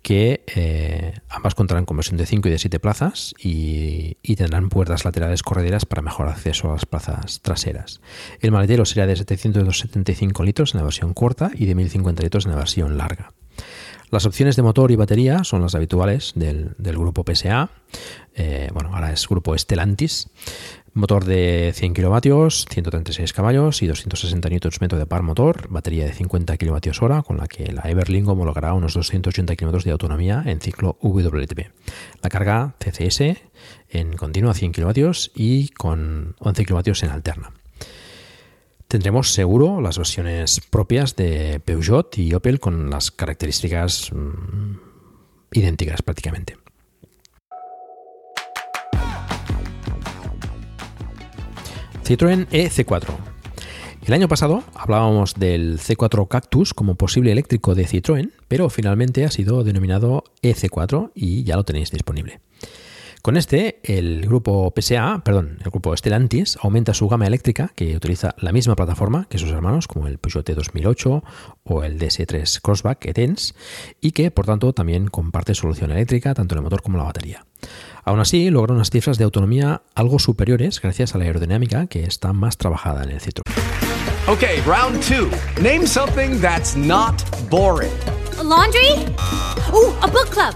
que 0.01 0.45
eh, 0.55 1.13
ambas 1.27 1.53
contarán 1.53 1.85
con 1.85 1.97
versión 1.97 2.15
de 2.15 2.25
5 2.25 2.47
y 2.47 2.51
de 2.51 2.57
7 2.57 2.79
plazas 2.79 3.35
y, 3.37 4.15
tendrán 4.37 4.69
puertas 4.69 5.03
laterales 5.03 5.43
correderas 5.43 5.85
para 5.85 6.01
mejor 6.01 6.29
acceso 6.29 6.69
a 6.69 6.73
las 6.73 6.85
plazas 6.85 7.41
traseras. 7.41 7.99
El 8.39 8.51
maletero 8.51 8.85
será 8.85 9.05
de 9.07 9.15
775 9.17 10.43
litros 10.43 10.73
en 10.73 10.79
la 10.79 10.85
versión 10.85 11.13
corta 11.13 11.51
y 11.53 11.65
de 11.65 11.75
1050 11.75 12.23
litros 12.23 12.45
en 12.45 12.51
la 12.51 12.57
versión 12.57 12.97
larga. 12.97 13.33
Las 14.09 14.25
opciones 14.25 14.55
de 14.55 14.61
motor 14.61 14.91
y 14.91 14.95
batería 14.95 15.43
son 15.43 15.61
las 15.61 15.75
habituales 15.75 16.31
del, 16.35 16.75
grupo 16.79 17.25
PSA. 17.27 17.69
Eh, 18.35 18.69
bueno, 18.73 18.95
ahora 18.95 19.11
es 19.11 19.27
grupo 19.27 19.57
Stellantis. 19.57 20.29
Motor 20.93 21.25
de 21.25 21.73
100 21.75 21.93
kilovatios, 21.93 22.65
136 22.71 23.33
caballos 23.33 23.81
y 23.83 23.87
260 23.87 24.49
Nm 24.49 24.97
de 24.97 25.05
par 25.05 25.23
motor, 25.23 25.67
batería 25.69 26.05
de 26.05 26.13
50 26.13 26.57
kWh 26.57 27.21
con 27.23 27.37
la 27.37 27.47
que 27.47 27.71
la 27.71 27.81
Everling 27.83 28.27
homologará 28.27 28.73
unos 28.73 28.93
280 28.93 29.55
km 29.55 29.83
de 29.83 29.91
autonomía 29.91 30.41
en 30.45 30.61
ciclo 30.61 30.97
WLTP. 31.01 31.69
La 32.23 32.29
carga 32.29 32.75
CCS 32.79 33.37
en 33.89 34.13
continua 34.15 34.53
100 34.53 34.71
kW 34.71 35.11
y 35.35 35.67
con 35.69 36.35
11 36.39 36.65
kW 36.65 36.79
en 37.03 37.09
alterna. 37.09 37.51
Tendremos 38.87 39.33
seguro 39.33 39.81
las 39.81 39.97
versiones 39.97 40.61
propias 40.61 41.17
de 41.17 41.59
Peugeot 41.59 42.17
y 42.17 42.33
Opel 42.33 42.61
con 42.61 42.89
las 42.89 43.11
características 43.11 44.13
mm, 44.13 44.77
idénticas 45.51 46.01
prácticamente. 46.01 46.55
Citroën 52.05 52.47
EC4. 52.47 53.09
El 54.05 54.13
año 54.13 54.29
pasado 54.29 54.63
hablábamos 54.73 55.33
del 55.33 55.79
C4 55.79 56.25
Cactus 56.29 56.73
como 56.73 56.95
posible 56.95 57.33
eléctrico 57.33 57.75
de 57.75 57.85
Citroën, 57.85 58.31
pero 58.47 58.69
finalmente 58.69 59.25
ha 59.25 59.31
sido 59.31 59.65
denominado 59.65 60.23
EC4 60.41 61.11
y 61.13 61.43
ya 61.43 61.57
lo 61.57 61.65
tenéis 61.65 61.91
disponible. 61.91 62.39
Con 63.27 63.35
este, 63.35 63.81
el 63.83 64.21
grupo 64.21 64.73
PSA, 64.73 65.21
perdón, 65.25 65.57
el 65.61 65.69
grupo 65.69 65.97
Stellantis 65.97 66.57
aumenta 66.61 66.93
su 66.93 67.09
gama 67.09 67.27
eléctrica, 67.27 67.73
que 67.75 67.93
utiliza 67.93 68.33
la 68.37 68.53
misma 68.53 68.77
plataforma 68.77 69.27
que 69.29 69.37
sus 69.37 69.49
hermanos, 69.49 69.85
como 69.85 70.07
el 70.07 70.17
Peugeot 70.17 70.49
2008 70.49 71.23
o 71.65 71.83
el 71.83 71.99
DS3 71.99 72.61
Crossback 72.61 73.05
E-Tense, 73.05 73.53
y 73.99 74.11
que, 74.11 74.31
por 74.31 74.45
tanto, 74.45 74.71
también 74.71 75.09
comparte 75.09 75.55
solución 75.55 75.91
eléctrica, 75.91 76.33
tanto 76.33 76.55
en 76.55 76.59
el 76.59 76.63
motor 76.63 76.81
como 76.81 76.97
la 76.97 77.03
batería. 77.03 77.45
Aún 78.05 78.21
así, 78.21 78.49
logra 78.49 78.73
unas 78.73 78.91
cifras 78.91 79.17
de 79.17 79.25
autonomía 79.25 79.81
algo 79.93 80.19
superiores 80.19 80.79
gracias 80.79 81.13
a 81.13 81.17
la 81.17 81.25
aerodinámica 81.25 81.87
que 81.87 82.05
está 82.05 82.31
más 82.31 82.55
trabajada 82.55 83.03
en 83.03 83.09
el 83.09 83.19
Citroën. 83.19 83.41
Okay, 84.29 84.61
round 84.61 85.03
two. 85.03 85.29
Name 85.61 85.85
something 85.85 86.39
that's 86.39 86.77
not 86.77 87.21
boring. 87.49 87.91
laundry? 88.41 89.05
Oh, 89.73 89.93
a 90.01 90.07
book 90.07 90.29
club. 90.29 90.55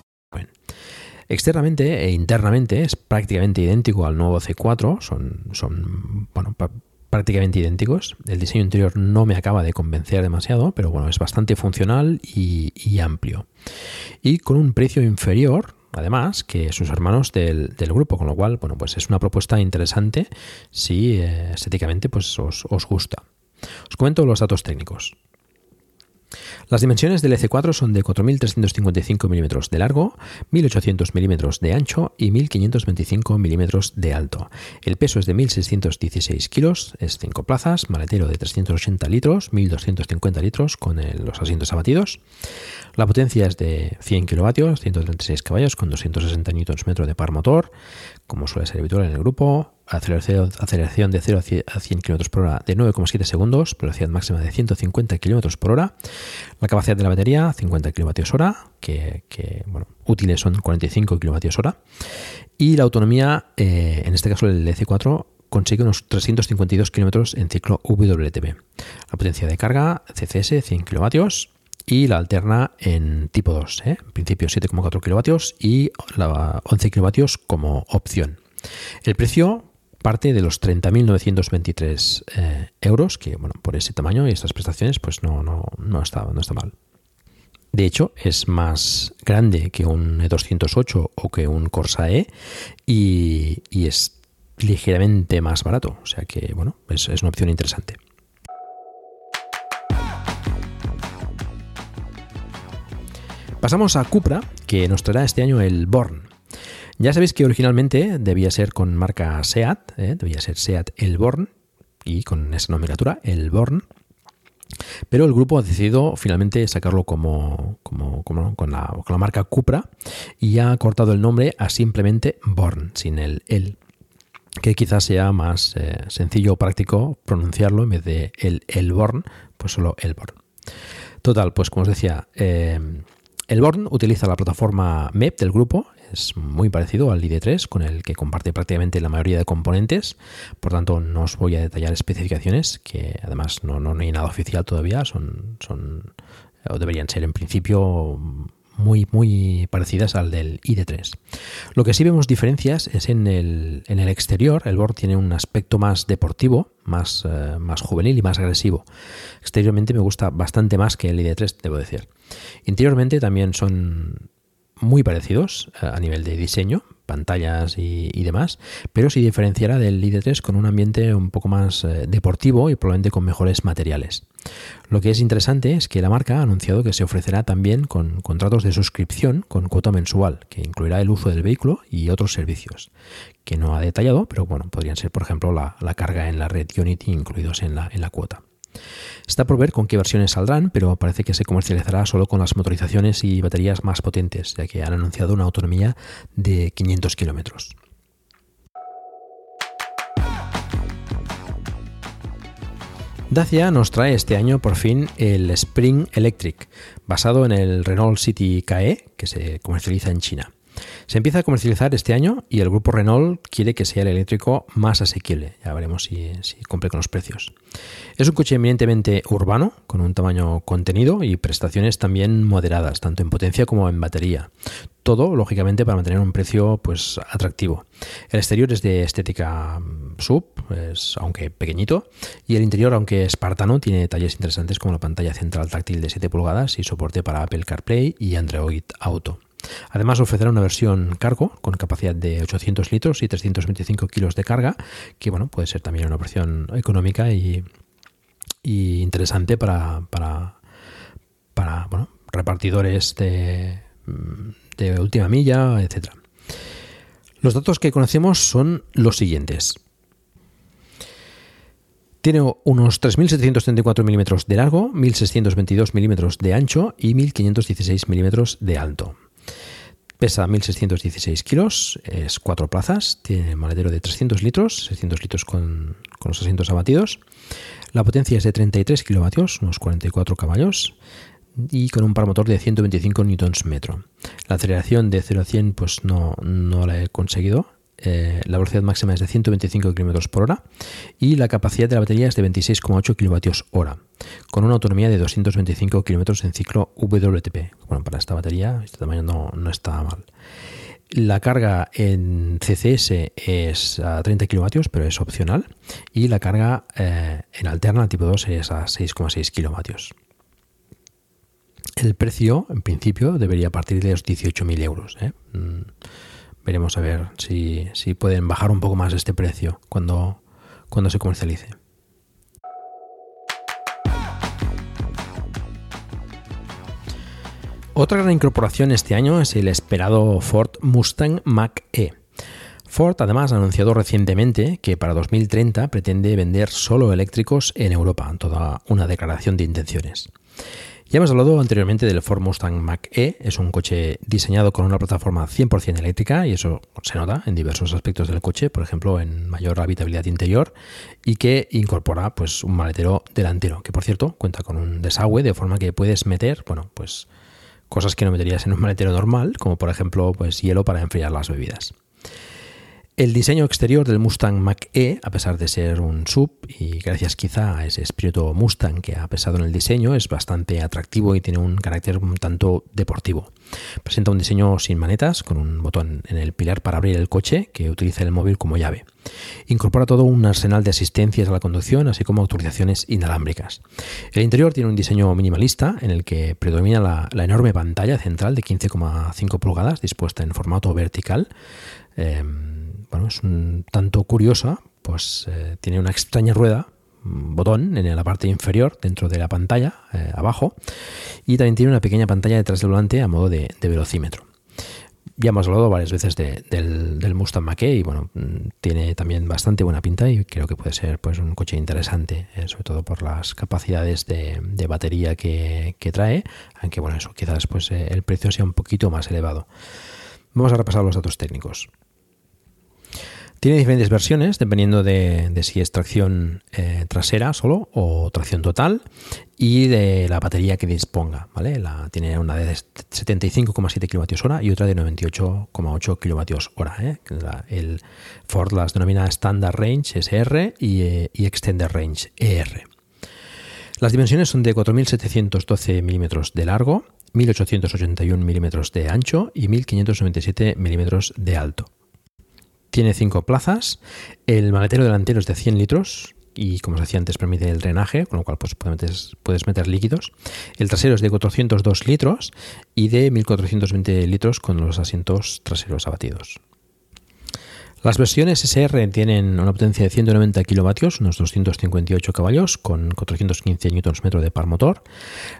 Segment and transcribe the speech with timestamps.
[1.31, 4.99] Externamente e internamente es prácticamente idéntico al nuevo C4.
[4.99, 6.27] Son,
[7.09, 8.17] prácticamente idénticos.
[8.27, 12.99] El diseño interior no me acaba de convencer demasiado, pero bueno, es bastante funcional y,
[12.99, 13.47] amplio.
[14.21, 18.77] Y con un precio inferior además que sus hermanos del, grupo, con lo cual, bueno,
[18.77, 20.27] pues es una propuesta interesante
[20.69, 23.23] si eh, estéticamente pues os gusta.
[23.89, 25.15] Os comento los datos técnicos.
[26.71, 30.17] Las dimensiones del EC4 son de 4.355 milímetros de largo,
[30.53, 34.49] 1.800 milímetros de ancho y 1.525 milímetros de alto.
[34.81, 40.77] El peso es de 1.616 kilos, es 5 plazas, maletero de 380 litros, 1.250 litros
[40.77, 42.21] con los asientos abatidos.
[42.95, 47.73] La potencia es de 100 kilovatios, 136 caballos con 260 Nm de par motor,
[48.31, 49.73] como suele ser habitual en el grupo.
[49.85, 55.17] Aceleración, de 0 a 100 km por hora de 9,7 segundos, velocidad máxima de 150
[55.17, 55.95] km por hora.
[56.61, 59.65] La capacidad de la batería, 50 kWh, que, que
[60.05, 61.71] útiles son 45 kWh.
[62.57, 67.81] Y la autonomía, eh, en este caso el DC4, consigue unos 352 km en ciclo
[67.83, 68.45] WLTP.
[68.45, 71.27] La potencia de carga, CCS, 100 kW
[71.91, 73.97] y la alterna en tipo 2, ¿eh?
[73.99, 78.39] en principio 7,4 kilovatios y la 11 kilovatios como opción.
[79.03, 79.65] El precio
[80.01, 85.21] parte de los 30.923 eh, euros, que bueno, por ese tamaño y estas prestaciones pues
[85.21, 86.71] no, no, no, está, no está mal.
[87.73, 92.27] De hecho, es más grande que un E208 o que un Corsa E
[92.85, 94.17] y, es
[94.57, 95.97] ligeramente más barato.
[96.01, 97.95] O sea que, bueno, es una opción interesante.
[103.61, 106.23] Pasamos a Cupra, que nos traerá este año el Born.
[106.97, 110.15] Ya sabéis que originalmente debía ser con marca SEAT, ¿eh?
[110.15, 111.47] debía ser SEAT el Born,
[112.03, 113.83] y con esa nomenclatura, el Born.
[115.09, 119.91] Pero el grupo ha decidido finalmente sacarlo como, con, la, marca Cupra
[120.39, 123.77] y ha cortado el nombre a simplemente Born, sin el el
[124.59, 129.23] que quizás sea más eh, sencillo o práctico pronunciarlo en vez de el, el Born,
[129.57, 130.33] pues solo el Born.
[131.21, 132.79] Total, pues como os decía, eh,
[133.51, 138.01] el Born utiliza la plataforma MEP del grupo, es muy parecido al ID3 con el
[138.01, 140.15] que comparte prácticamente la mayoría de componentes,
[140.61, 144.63] por tanto no os voy a detallar especificaciones que además no, no, hay nada oficial
[144.63, 146.13] todavía, son, son
[146.69, 148.17] o deberían ser en principio
[148.83, 151.13] muy, muy parecidas al del ID3.
[151.73, 154.63] Lo que sí vemos diferencias es en el, en el exterior.
[154.65, 158.85] El board tiene un aspecto más deportivo, más, eh, más juvenil y más agresivo.
[159.41, 162.09] Exteriormente me gusta bastante más que el ID3, debo decir.
[162.65, 164.29] Interiormente también son
[164.81, 168.59] muy parecidos eh, a nivel de diseño, pantallas y, demás,
[168.93, 173.11] pero se diferenciará del ID3 con un ambiente un poco más eh, deportivo y probablemente
[173.11, 174.27] con mejores materiales.
[174.89, 178.21] Lo que es interesante es que la marca ha anunciado que se ofrecerá también con
[178.21, 182.91] contratos de suscripción con cuota mensual, que incluirá el uso del vehículo y otros servicios,
[183.43, 186.67] que no ha detallado, pero bueno, podrían ser, por ejemplo, la, carga en la red
[186.77, 188.41] Unity incluidos en la, en la cuota.
[189.27, 192.55] Está por ver con qué versiones saldrán, pero parece que se comercializará solo con las
[192.55, 195.95] motorizaciones y baterías más potentes, ya que han anunciado una autonomía
[196.35, 197.75] de 500 kilómetros.
[203.31, 206.67] Dacia nos trae este año por fin el Spring Electric,
[207.07, 210.51] basado en el Renault City KE que se comercializa en China.
[211.11, 214.65] Se empieza a comercializar este año y el grupo Renault quiere que sea el eléctrico
[214.75, 215.55] más asequible.
[215.65, 216.31] Ya veremos si,
[216.69, 217.51] cumple con los precios.
[218.15, 223.29] Es un coche eminentemente urbano, con un tamaño contenido y prestaciones también moderadas, tanto en
[223.29, 224.51] potencia como en batería.
[225.03, 227.85] Todo, lógicamente, para mantener un precio pues, atractivo.
[228.29, 232.07] El exterior es de estética mm, sub, es, aunque pequeñito,
[232.47, 236.29] y el interior, aunque espartano, tiene detalles interesantes como la pantalla central táctil de 7
[236.29, 239.39] pulgadas y soporte para Apple CarPlay y Android Auto.
[239.89, 244.75] Además ofrecerá una versión cargo con capacidad de 800 litros y 325 kilos de carga,
[245.19, 247.63] que bueno, puede ser también una opción económica y,
[248.63, 250.59] interesante para, para,
[252.31, 253.81] repartidores de,
[254.77, 256.09] de última milla, etc.
[257.41, 259.75] Los datos que conocemos son los siguientes.
[262.21, 269.15] Tiene unos 3.734 milímetros de largo, 1.622 milímetros de ancho y 1.516 milímetros de alto.
[270.17, 276.39] Pesa 1.616 kilos, es cuatro plazas, tiene maletero de 300 litros, 600 litros con, los
[276.39, 277.19] asientos abatidos.
[277.91, 280.93] La potencia es de 33 kilovatios, unos 44 caballos,
[281.71, 284.03] y con un par motor de 125 newtons metro.
[284.47, 287.65] La aceleración de 0 a 100 pues no, no la he conseguido,
[288.03, 290.63] eh, la velocidad máxima es de 125 km por hora
[291.19, 293.89] y la capacidad de la batería es de 26,8 kWh,
[294.51, 297.73] con una autonomía de 225 km en ciclo WTP.
[297.87, 300.25] Bueno, para esta batería, este tamaño no, está mal.
[301.11, 305.65] La carga en CCS es a 30 kW, pero es opcional.
[306.13, 309.93] Y la carga eh, en alterna tipo 2 es a 6,6 kW.
[311.97, 315.17] El precio, en principio, debería partir de los 18.000 euros.
[315.21, 315.33] ¿eh?
[316.65, 320.41] Veremos a ver si, pueden bajar un poco más este precio cuando,
[320.89, 321.69] cuando se comercialice.
[327.93, 332.13] Otra gran incorporación este año es el esperado Ford Mustang Mach-E.
[332.87, 338.81] Ford además ha anunciado recientemente que para 2030 pretende vender solo eléctricos en Europa, toda
[338.87, 340.29] una declaración de intenciones.
[341.11, 345.45] Ya hemos hablado anteriormente del Ford Mustang Mach-E, es un coche diseñado con una plataforma
[345.45, 349.81] 100% eléctrica y eso se nota en diversos aspectos del coche, por ejemplo en mayor
[349.81, 350.73] habitabilidad interior
[351.25, 355.53] y que incorpora pues un maletero delantero, que por cierto cuenta con un desagüe de
[355.53, 357.27] forma que puedes meter, bueno, pues
[357.89, 361.33] cosas que no meterías en un maletero normal, como por ejemplo pues hielo para enfriar
[361.33, 361.93] las bebidas.
[363.21, 367.77] El diseño exterior del Mustang Mach-E, a pesar de ser un sub, y gracias quizá
[367.77, 371.59] a ese espíritu Mustang que ha pesado en el diseño, es bastante atractivo y tiene
[371.59, 373.51] un carácter un tanto deportivo.
[374.01, 377.69] Presenta un diseño sin manetas, con un botón en el pilar para abrir el coche,
[377.71, 379.05] que utiliza el móvil como llave.
[379.67, 383.83] Incorpora todo un arsenal de asistencias a la conducción, así como autorizaciones inalámbricas.
[384.33, 388.63] El interior tiene un diseño minimalista, en el que predomina la, enorme pantalla central de
[388.63, 391.49] 15,5 pulgadas, dispuesta en formato vertical.
[392.17, 392.43] Eh,
[393.11, 396.87] bueno, es un tanto curiosa, pues eh, tiene una extraña rueda,
[397.25, 400.73] un botón en la parte inferior dentro de la pantalla, eh, abajo,
[401.45, 404.45] y también tiene una pequeña pantalla detrás del volante a modo de, velocímetro.
[405.37, 410.01] Ya hemos hablado varias veces del, Mustang mach y bueno, mm, tiene también bastante buena
[410.01, 413.55] pinta y creo que puede ser pues un coche interesante, eh, sobre todo por las
[413.55, 416.43] capacidades de, batería que, trae,
[416.79, 419.67] aunque bueno, eso quizás pues el precio sea un poquito más elevado.
[420.53, 421.89] Vamos a repasar los datos técnicos.
[423.61, 429.03] Tiene diferentes versiones dependiendo de, si es tracción eh, trasera solo o tracción total
[429.55, 431.47] y de la batería que disponga.
[431.53, 431.79] ¿vale?
[432.09, 437.05] Tiene una de 75,7 kWh y otra de 98,8 kWh.
[437.05, 437.19] ¿eh?
[437.67, 438.01] el
[438.47, 442.85] Ford las denomina Standard Range SR y, eh, y Extended Range ER.
[443.99, 451.35] Las dimensiones son de 4.712 milímetros de largo, 1.881 milímetros de ancho y 1.597 milímetros
[451.37, 451.85] de alto.
[452.91, 453.99] Tiene cinco plazas.
[454.47, 458.25] El maletero delantero es de 100 litros y, como os decía antes, permite el drenaje,
[458.25, 460.33] con lo cual pues, puedes meter líquidos.
[460.77, 462.51] El trasero es de 402 litros
[462.93, 466.59] y de 1420 litros con los asientos traseros abatidos.
[468.03, 474.41] Las versiones SR tienen una potencia de 190 kilovatios, unos 258 caballos, con 415 Nm
[474.41, 475.03] de par motor.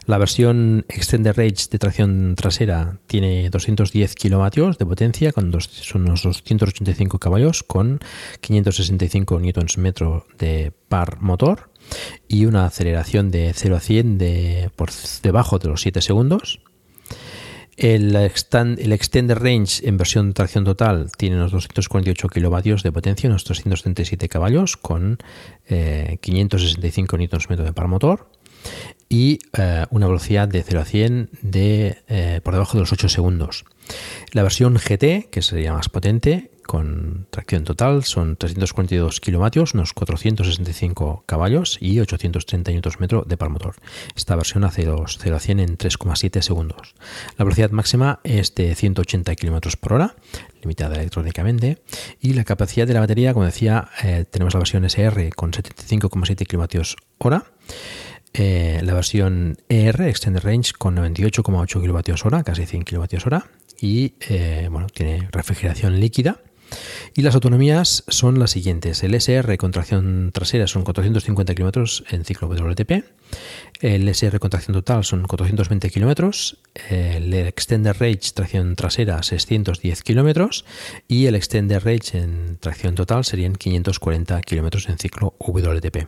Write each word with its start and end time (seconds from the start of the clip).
La 0.08 0.18
versión 0.18 0.84
Extended 0.90 1.36
Range 1.36 1.68
de 1.70 1.78
tracción 1.78 2.34
trasera 2.36 2.98
tiene 3.06 3.52
210 3.52 4.16
kilovatios 4.16 4.80
de 4.80 4.88
potencia, 4.88 5.32
con 5.34 5.52
unos 5.54 6.24
285 6.24 7.20
caballos, 7.20 7.62
con 7.62 8.00
565 8.40 9.40
Nm 9.40 9.94
de 10.40 10.74
par 10.90 11.22
motor 11.22 11.70
y 12.28 12.46
una 12.46 12.66
aceleración 12.66 13.30
de 13.30 13.52
0 13.54 13.76
a 13.76 13.80
100 13.80 14.18
de, 14.18 14.72
por 14.76 14.90
debajo 15.22 15.60
de 15.60 15.70
los 15.70 15.82
7 15.82 16.02
segundos. 16.02 16.60
El, 17.78 18.16
el 18.16 18.92
Extended 18.94 19.38
Range 19.38 19.88
en 19.88 19.98
versión 19.98 20.28
de 20.28 20.34
tracción 20.34 20.66
total 20.66 21.12
tiene 21.18 21.38
unos 21.38 21.52
248 21.52 22.28
kilovatios 22.28 22.84
de 22.84 22.92
potencia, 22.92 23.30
unos 23.30 23.44
337 23.44 24.30
caballos, 24.30 24.78
con 24.78 25.18
565 25.68 27.16
eh, 27.16 27.28
Nm 27.28 27.64
de 27.64 27.74
par 27.74 27.88
motor 27.88 28.28
y 29.10 29.40
eh, 29.58 29.86
una 29.90 30.08
velocidad 30.08 30.48
de 30.48 30.64
0 30.64 30.80
a 30.80 30.86
100 30.86 31.30
de, 31.42 31.98
eh, 32.08 32.42
por 32.44 32.54
debajo 32.54 32.78
de 32.78 32.82
los 32.82 32.94
8 32.94 33.10
segundos. 33.10 33.66
La 34.32 34.44
versión 34.44 34.76
GT, 34.76 35.30
que 35.30 35.42
sería 35.42 35.74
más 35.74 35.90
potente, 35.90 36.51
con 36.66 37.28
tracción 37.30 37.64
total, 37.64 38.04
son 38.04 38.36
342 38.38 39.20
kilovatios, 39.20 39.74
unos 39.74 39.94
465 39.94 41.24
caballos 41.26 41.78
y 41.82 42.00
830 42.00 42.72
Nm 42.72 43.24
de 43.26 43.38
par 43.38 43.50
motor. 43.50 43.76
Esta 44.16 44.36
versión 44.36 44.64
hace 44.64 44.84
0 44.84 45.36
a 45.36 45.40
100 45.40 45.60
en 45.60 45.78
3,7 45.78 46.42
segundos. 46.42 46.96
La 47.38 47.46
velocidad 47.46 47.72
máxima 47.72 48.20
es 48.24 48.56
de 48.56 48.74
180 48.76 49.36
km 49.36 49.76
por 49.78 49.94
hora, 49.94 50.16
limitada 50.62 50.96
electrónicamente, 50.96 51.82
y 52.20 52.34
la 52.34 52.44
capacidad 52.44 52.88
de 52.88 52.94
la 52.94 53.00
batería, 53.00 53.34
como 53.34 53.46
decía, 53.46 53.90
eh, 54.04 54.26
tenemos 54.30 54.54
la 54.54 54.60
versión 54.60 54.86
SR 54.86 55.30
con 55.32 55.52
75,7 55.52 56.48
kWh 56.48 56.96
hora. 57.18 57.46
Eh, 58.34 58.80
la 58.84 58.94
versión 58.94 59.58
ER, 59.68 60.02
Extended 60.04 60.42
Range, 60.42 60.72
con 60.78 60.96
98,8 60.96 61.82
kWh, 61.82 62.44
casi 62.44 62.66
100 62.66 62.84
kWh, 62.84 63.44
y 63.82 64.14
eh, 64.30 64.70
bueno, 64.72 64.88
tiene 64.88 65.28
refrigeración 65.32 66.00
líquida 66.00 66.40
y 67.16 67.22
las 67.22 67.36
autonomías 67.36 68.04
son 68.08 68.40
las 68.40 68.52
siguientes. 68.52 69.04
El 69.04 69.14
SR 69.16 69.58
con 69.58 69.72
tracción 69.72 70.32
trasera 70.34 70.68
son 70.68 70.84
450 70.84 71.56
km 71.56 72.04
en 72.10 72.26
ciclo 72.26 72.48
WLTP. 72.48 73.04
El 73.82 74.08
SR 74.10 74.40
con 74.40 74.50
tracción 74.50 74.76
total 74.76 75.04
son 75.04 75.24
420 75.24 75.90
km. 75.90 76.32
El 76.90 77.34
Extender 77.34 77.98
Range 78.00 78.32
tracción 78.34 78.76
trasera 78.76 79.24
610 79.24 80.04
km. 80.04 80.64
Y 81.08 81.26
el 81.26 81.36
Extender 81.36 81.84
Range 81.84 82.18
en 82.18 82.58
tracción 82.60 82.96
total 82.96 83.26
serían 83.26 83.56
540 83.56 84.42
km 84.42 84.90
en 84.90 84.98
ciclo 84.98 85.34
WLTP. 85.40 86.08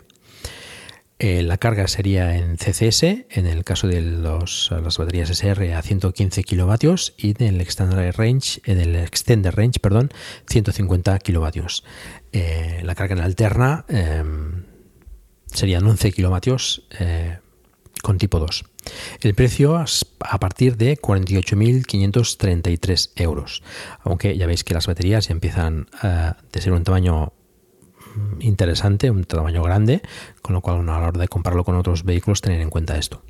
Eh, 1.23 1.41
la 1.41 1.57
carga 1.57 1.87
sería 1.87 2.35
en 2.35 2.57
CCS, 2.57 3.03
en 3.29 3.47
el 3.47 3.63
caso 3.63 3.87
de 3.87 4.01
las 4.01 4.97
baterías 4.97 5.29
SR 5.29 5.73
a 5.73 5.81
115 5.81 6.43
kilovatios 6.43 7.13
y 7.17 7.41
en 7.41 7.55
el 7.55 7.61
Extender 7.61 8.13
Range, 8.17 8.59
en 8.65 8.81
el 8.81 8.97
Extender 8.97 9.55
Range, 9.55 9.79
perdón, 9.79 10.11
150 10.49 11.17
kilovatios. 11.19 11.85
Eh, 12.33 12.81
la 12.83 12.93
carga 12.93 13.15
en 13.15 13.21
alterna 13.21 13.85
em, 13.87 14.65
serían 15.45 15.87
11 15.87 16.11
kilovatios 16.11 16.89
eh, 16.99 17.37
con 18.01 18.17
tipo 18.17 18.39
2. 18.39 18.65
El 19.21 19.33
precio 19.33 19.77
a 19.77 19.85
partir 20.39 20.75
de 20.75 20.97
48.533 20.97 23.11
euros. 23.15 23.63
Aunque 24.01 24.37
ya 24.37 24.45
veis 24.45 24.65
que 24.65 24.73
las 24.73 24.87
baterías 24.87 25.29
ya 25.29 25.31
empiezan 25.31 25.87
de 26.51 26.61
ser 26.61 26.73
un 26.73 26.83
tamaño 26.83 27.31
interesante, 28.39 29.09
un 29.09 29.23
tamaño 29.23 29.63
grande, 29.63 30.01
con 30.41 30.53
lo 30.53 30.61
cual 30.61 30.79
a 30.81 30.83
la 30.83 31.07
hora 31.07 31.19
de 31.19 31.27
compararlo 31.27 31.63
con 31.63 31.75
otros 31.75 32.03
vehículos 32.03 32.41
tener 32.41 32.61
en 32.61 32.69
cuenta 32.69 32.97
esto. 32.97 33.21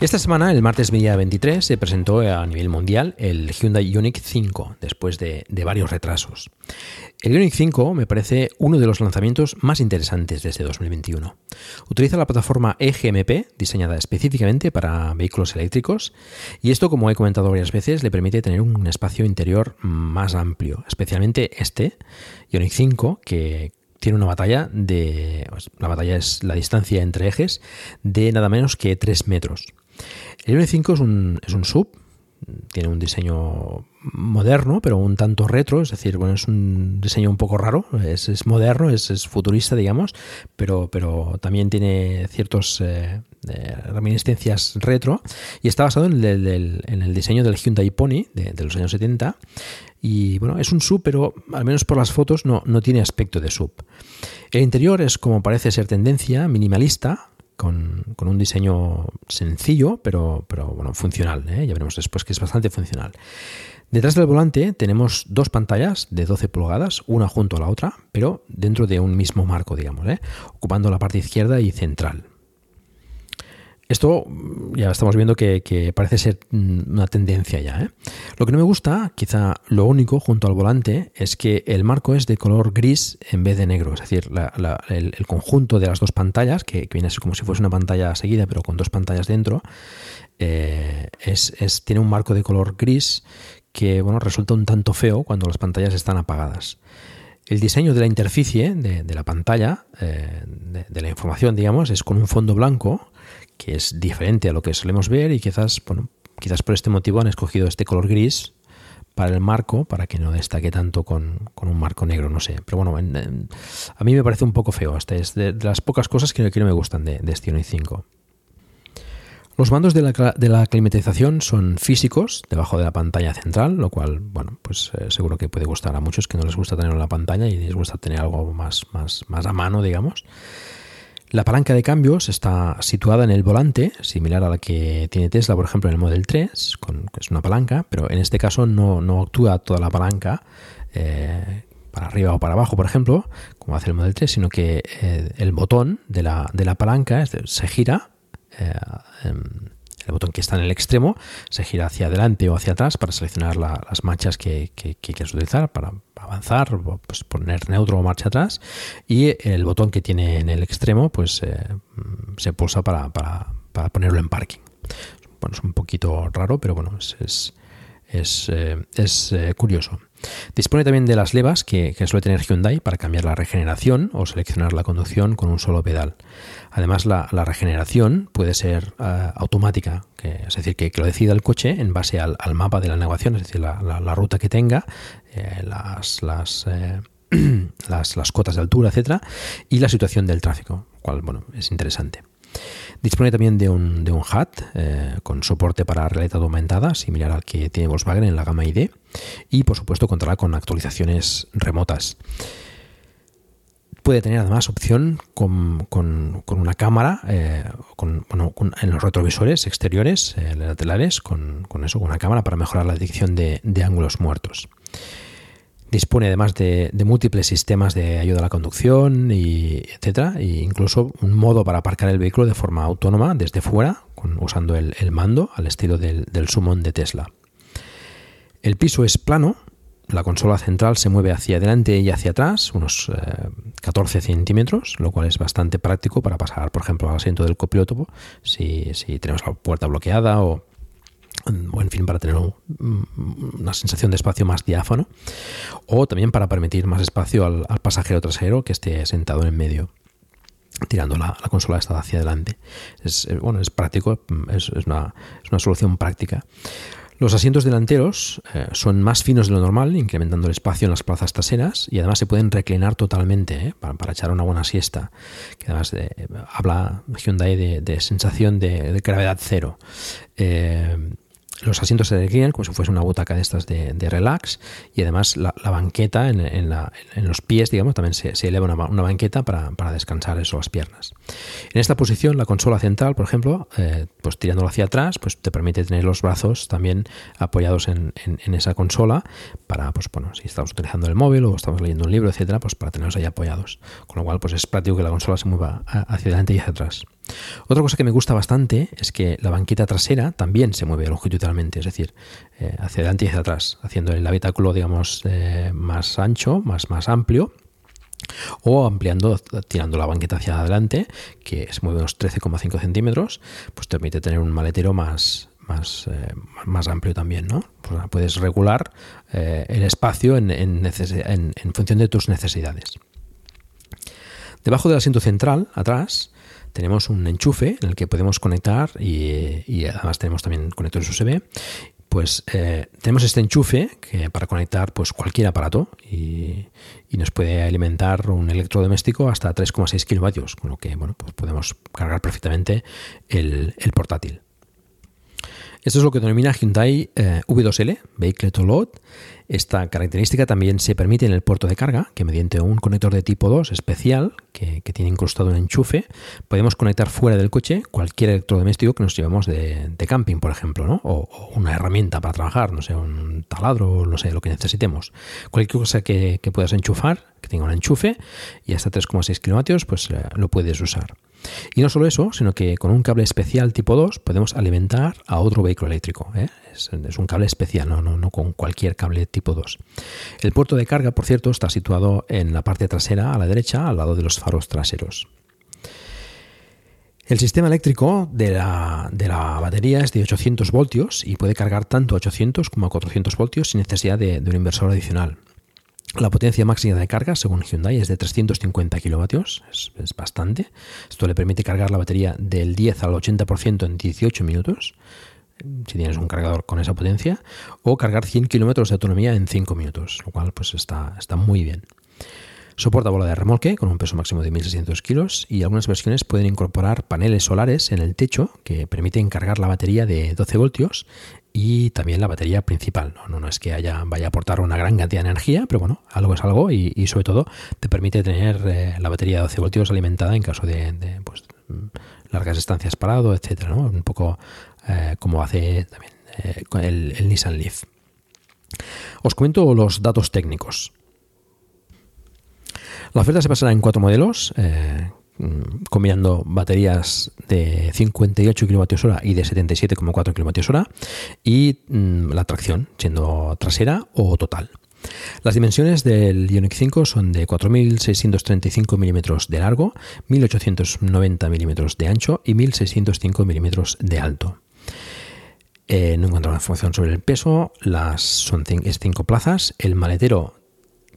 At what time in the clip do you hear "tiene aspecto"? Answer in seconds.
52.80-53.40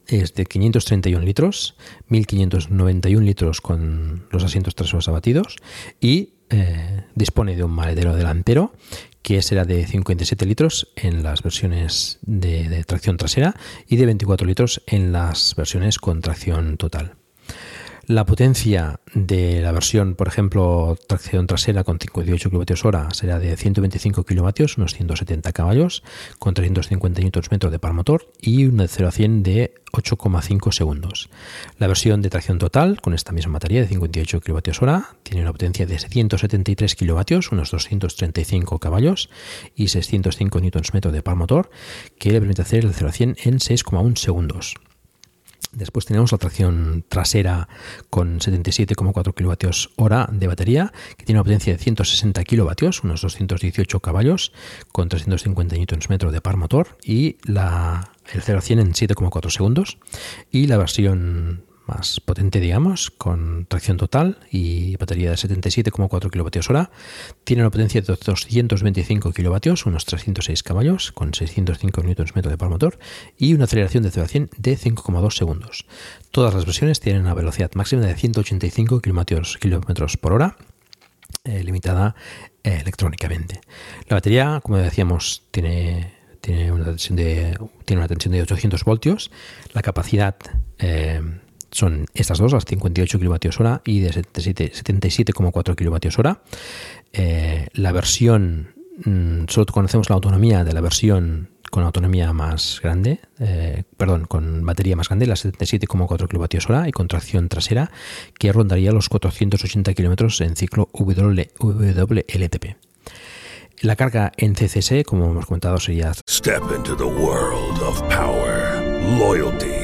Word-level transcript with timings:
es 0.06 0.34
de 0.34 0.44
531 0.46 1.24
litros, 1.24 1.76
1591 2.08 3.24
litros 3.24 3.60
con 3.60 4.26
los 4.30 4.44
asientos 4.44 4.74
traseros 4.74 5.08
abatidos 5.08 5.56
y 6.00 6.34
eh, 6.50 7.04
dispone 7.14 7.56
de 7.56 7.64
un 7.64 7.72
maletero 7.72 8.14
delantero 8.14 8.72
que 9.22 9.40
será 9.40 9.64
de 9.64 9.86
57 9.86 10.44
litros 10.44 10.92
en 10.96 11.22
las 11.22 11.42
versiones 11.42 12.18
de, 12.22 12.68
de 12.68 12.84
tracción 12.84 13.16
trasera 13.16 13.54
y 13.88 13.96
de 13.96 14.06
24 14.06 14.46
litros 14.46 14.82
en 14.86 15.12
las 15.12 15.54
versiones 15.56 15.98
con 15.98 16.20
tracción 16.20 16.76
total. 16.76 17.16
La 18.06 18.26
potencia 18.26 19.00
de 19.14 19.62
la 19.62 19.72
versión, 19.72 20.14
por 20.14 20.28
ejemplo, 20.28 20.98
tracción 21.06 21.46
trasera 21.46 21.84
con 21.84 21.98
58 21.98 22.50
kWh 22.50 23.12
será 23.12 23.38
de 23.38 23.56
125 23.56 24.24
kilovatios, 24.24 24.76
unos 24.76 24.92
170 24.92 25.52
caballos, 25.52 26.02
con 26.38 26.52
350 26.52 27.22
Nm 27.22 27.70
de 27.70 27.78
par 27.78 27.94
motor 27.94 28.30
y 28.42 28.66
un 28.66 28.86
0 28.86 29.08
a 29.08 29.10
100 29.10 29.42
de 29.42 29.74
8,5 29.92 30.72
segundos. 30.72 31.30
La 31.78 31.86
versión 31.86 32.20
de 32.20 32.28
tracción 32.28 32.58
total, 32.58 33.00
con 33.00 33.14
esta 33.14 33.32
misma 33.32 33.54
batería 33.54 33.80
de 33.80 33.88
58 33.88 34.40
kWh, 34.42 35.02
tiene 35.22 35.40
una 35.40 35.52
potencia 35.52 35.86
de 35.86 35.98
173 35.98 36.96
kilovatios, 36.96 37.52
unos 37.52 37.70
235 37.70 38.80
caballos 38.80 39.30
y 39.74 39.88
605 39.88 40.60
Nm 40.60 41.00
de 41.10 41.22
par 41.22 41.36
motor, 41.36 41.70
que 42.18 42.32
le 42.32 42.40
permite 42.40 42.60
hacer 42.60 42.84
el 42.84 42.92
0 42.92 43.08
a 43.08 43.12
100 43.12 43.36
en 43.44 43.58
6,1 43.60 44.16
segundos. 44.16 44.74
Después 45.74 46.06
tenemos 46.06 46.32
la 46.32 46.38
tracción 46.38 47.04
trasera 47.08 47.68
con 48.10 48.40
77,4 48.40 49.34
kWh 49.34 50.38
de 50.38 50.46
batería, 50.46 50.92
que 51.16 51.24
tiene 51.24 51.40
una 51.40 51.44
potencia 51.44 51.72
de 51.72 51.78
160 51.78 52.44
kW, 52.44 52.90
unos 53.02 53.22
218 53.22 54.00
caballos, 54.00 54.52
con 54.92 55.08
350 55.08 55.76
Nm 55.76 56.30
de 56.30 56.40
par 56.40 56.56
motor, 56.56 56.98
y 57.02 57.36
la, 57.44 58.10
el 58.32 58.42
0 58.42 58.58
a 58.58 58.62
100 58.62 58.78
en 58.78 58.92
7,4 58.92 59.50
segundos. 59.50 59.98
Y 60.50 60.66
la 60.66 60.76
versión 60.76 61.64
más 61.86 62.20
potente, 62.20 62.60
digamos, 62.60 63.10
con 63.10 63.66
tracción 63.66 63.96
total 63.96 64.38
y 64.50 64.96
batería 64.96 65.30
de 65.30 65.36
77,4 65.36 66.30
kWh, 66.30 66.90
tiene 67.44 67.62
una 67.62 67.70
potencia 67.70 68.00
de 68.00 68.06
225 68.06 69.32
kW, 69.32 69.74
unos 69.86 70.04
306 70.04 70.62
caballos, 70.62 71.12
con 71.12 71.34
605 71.34 72.02
Nm 72.02 72.42
de 72.42 72.56
par 72.56 72.68
motor 72.68 72.98
y 73.36 73.54
una 73.54 73.64
aceleración 73.64 74.02
de 74.02 74.10
0 74.10 74.24
a 74.24 74.28
100 74.28 74.50
de 74.56 74.78
5,2 74.78 75.30
segundos. 75.36 75.86
Todas 76.30 76.54
las 76.54 76.64
versiones 76.64 77.00
tienen 77.00 77.22
una 77.22 77.34
velocidad 77.34 77.70
máxima 77.74 78.02
de 78.02 78.14
185 78.14 79.00
km 79.00 80.18
por 80.20 80.32
hora, 80.32 80.56
eh, 81.44 81.62
limitada 81.62 82.14
eh, 82.62 82.78
electrónicamente. 82.80 83.60
La 84.08 84.16
batería, 84.16 84.60
como 84.62 84.78
decíamos, 84.78 85.42
tiene, 85.50 86.12
tiene, 86.40 86.72
una 86.72 86.84
tensión 86.86 87.16
de, 87.16 87.58
tiene 87.84 88.00
una 88.00 88.08
tensión 88.08 88.32
de 88.32 88.42
800 88.42 88.84
voltios. 88.84 89.30
La 89.74 89.82
capacidad 89.82 90.36
eh, 90.78 91.20
son 91.74 92.06
estas 92.14 92.38
dos, 92.38 92.52
las 92.52 92.64
58 92.64 93.18
kWh 93.18 93.80
y 93.84 94.00
de 94.00 94.10
77,4 94.12 95.74
kWh. 95.74 96.38
Eh, 97.12 97.66
la 97.72 97.92
versión, 97.92 98.74
mmm, 99.04 99.44
solo 99.48 99.66
conocemos 99.66 100.08
la 100.08 100.14
autonomía 100.14 100.62
de 100.64 100.72
la 100.72 100.80
versión 100.80 101.50
con 101.70 101.82
autonomía 101.82 102.32
más 102.32 102.80
grande, 102.80 103.18
eh, 103.40 103.82
perdón, 103.96 104.26
con 104.26 104.64
batería 104.64 104.94
más 104.94 105.08
grande, 105.08 105.26
la 105.26 105.34
77,4 105.34 106.28
kWh 106.28 106.88
y 106.88 106.92
con 106.92 107.08
tracción 107.08 107.48
trasera, 107.48 107.90
que 108.38 108.52
rondaría 108.52 108.92
los 108.92 109.08
480 109.08 109.94
km 109.94 110.40
en 110.44 110.54
ciclo 110.54 110.88
WLTP. 110.92 112.76
La 113.80 113.96
carga 113.96 114.30
en 114.36 114.54
CCS, 114.54 115.02
como 115.04 115.28
hemos 115.28 115.46
comentado, 115.46 115.80
sería 115.80 116.12
Step 116.30 116.62
into 116.76 116.96
the 116.96 117.02
world 117.02 117.82
of 117.82 118.00
power, 118.02 118.80
loyalty, 119.18 119.83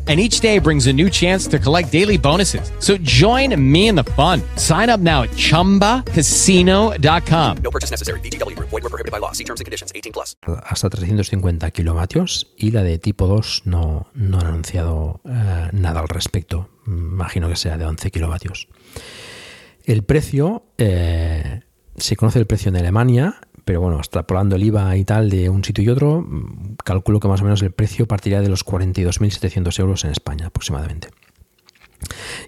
And 0.11 0.19
each 0.19 0.41
day 0.41 0.59
brings 0.59 0.87
a 0.87 0.93
new 0.93 1.09
chance 1.09 1.47
to 1.47 1.57
collect 1.57 1.89
daily 1.89 2.17
bonuses. 2.17 2.69
So 2.79 2.97
join 2.97 3.55
me 3.55 3.87
in 3.87 3.95
the 3.95 4.03
fun. 4.03 4.41
Sign 4.57 4.89
up 4.89 4.99
now 4.99 5.23
at 5.23 5.29
chumbacasino.com. 5.37 7.57
No 7.63 7.71
purchase 7.71 7.91
necessary. 7.91 8.19
VGW 8.19 8.57
Group. 8.57 8.71
Void 8.71 8.83
were 8.83 8.89
prohibited 8.89 9.13
by 9.13 9.19
law. 9.19 9.31
See 9.31 9.45
terms 9.45 9.61
and 9.61 9.65
conditions. 9.65 9.93
18 9.95 10.11
plus. 10.11 10.35
hasta 10.65 10.89
350 10.89 11.71
kilovatios 11.71 12.51
y 12.57 12.71
la 12.71 12.83
de 12.83 12.99
tipo 12.99 13.27
2 13.27 13.61
no, 13.67 14.07
no 14.13 14.39
han 14.39 14.47
anunciado 14.47 15.21
eh, 15.23 15.69
nada 15.71 16.01
al 16.01 16.09
respecto. 16.09 16.67
Imagino 16.87 17.47
que 17.47 17.55
sea 17.55 17.77
de 17.77 17.85
11 17.85 18.11
kilovatios. 18.11 18.67
El 19.85 20.03
precio, 20.03 20.65
eh, 20.77 21.61
se 21.95 22.17
conoce 22.17 22.39
el 22.39 22.47
precio 22.47 22.67
en 22.67 22.75
Alemania, 22.75 23.39
pero 23.65 23.81
bueno, 23.81 23.97
extrapolando 23.97 24.55
el 24.55 24.63
IVA 24.63 24.97
y 24.97 25.05
tal 25.05 25.29
de 25.29 25.49
un 25.49 25.63
sitio 25.63 25.83
y 25.83 25.89
otro, 25.89 26.27
calculo 26.83 27.19
que 27.19 27.27
más 27.27 27.41
o 27.41 27.43
menos 27.43 27.61
el 27.61 27.71
precio 27.71 28.07
partiría 28.07 28.41
de 28.41 28.49
los 28.49 28.65
42.700 28.65 29.79
euros 29.79 30.03
en 30.05 30.11
España 30.11 30.47
aproximadamente. 30.47 31.09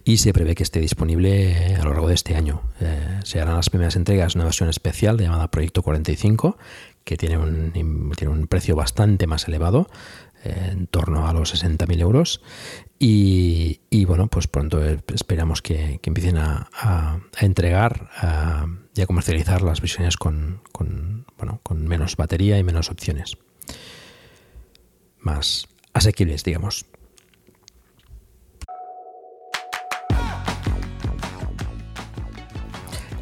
Y 0.04 0.18
se 0.18 0.34
prevé 0.34 0.56
que 0.56 0.64
esté 0.64 0.80
disponible 0.80 1.76
a 1.76 1.84
lo 1.84 1.92
largo 1.92 2.08
de 2.08 2.16
este 2.16 2.36
año. 2.36 2.62
Eh, 2.80 3.20
se 3.24 3.40
harán 3.40 3.56
las 3.56 3.70
primeras 3.70 3.96
entregas 3.96 4.36
una 4.36 4.46
versión 4.46 4.70
especial 4.70 5.18
llamada 5.18 5.50
Proyecto 5.50 5.84
45, 5.84 6.58
que 7.04 7.18
tiene 7.18 7.38
un, 7.38 8.48
precio 8.50 8.76
bastante 8.76 9.28
más 9.28 9.48
elevado, 9.48 9.90
eh, 10.44 10.70
en 10.72 10.88
torno 10.88 11.28
a 11.28 11.34
los 11.34 11.54
60.000 11.54 12.02
euros. 12.02 12.42
Y, 13.00 14.06
bueno, 14.06 14.28
pues 14.28 14.48
pronto 14.48 14.82
esperamos 15.14 15.62
que, 15.62 16.00
empiecen 16.02 16.38
a, 16.38 17.20
entregar 17.40 18.10
y 18.96 19.02
a 19.02 19.08
comercializar 19.08 19.62
las 19.62 19.82
versiones 19.82 20.18
con, 20.18 20.62
bueno, 21.38 21.60
con 21.64 21.88
menos 21.88 22.16
batería 22.16 22.58
y 22.58 22.64
menos 22.64 22.92
opciones. 22.92 23.38
Más 25.20 25.68
asequibles, 25.94 26.44
digamos. 26.44 26.86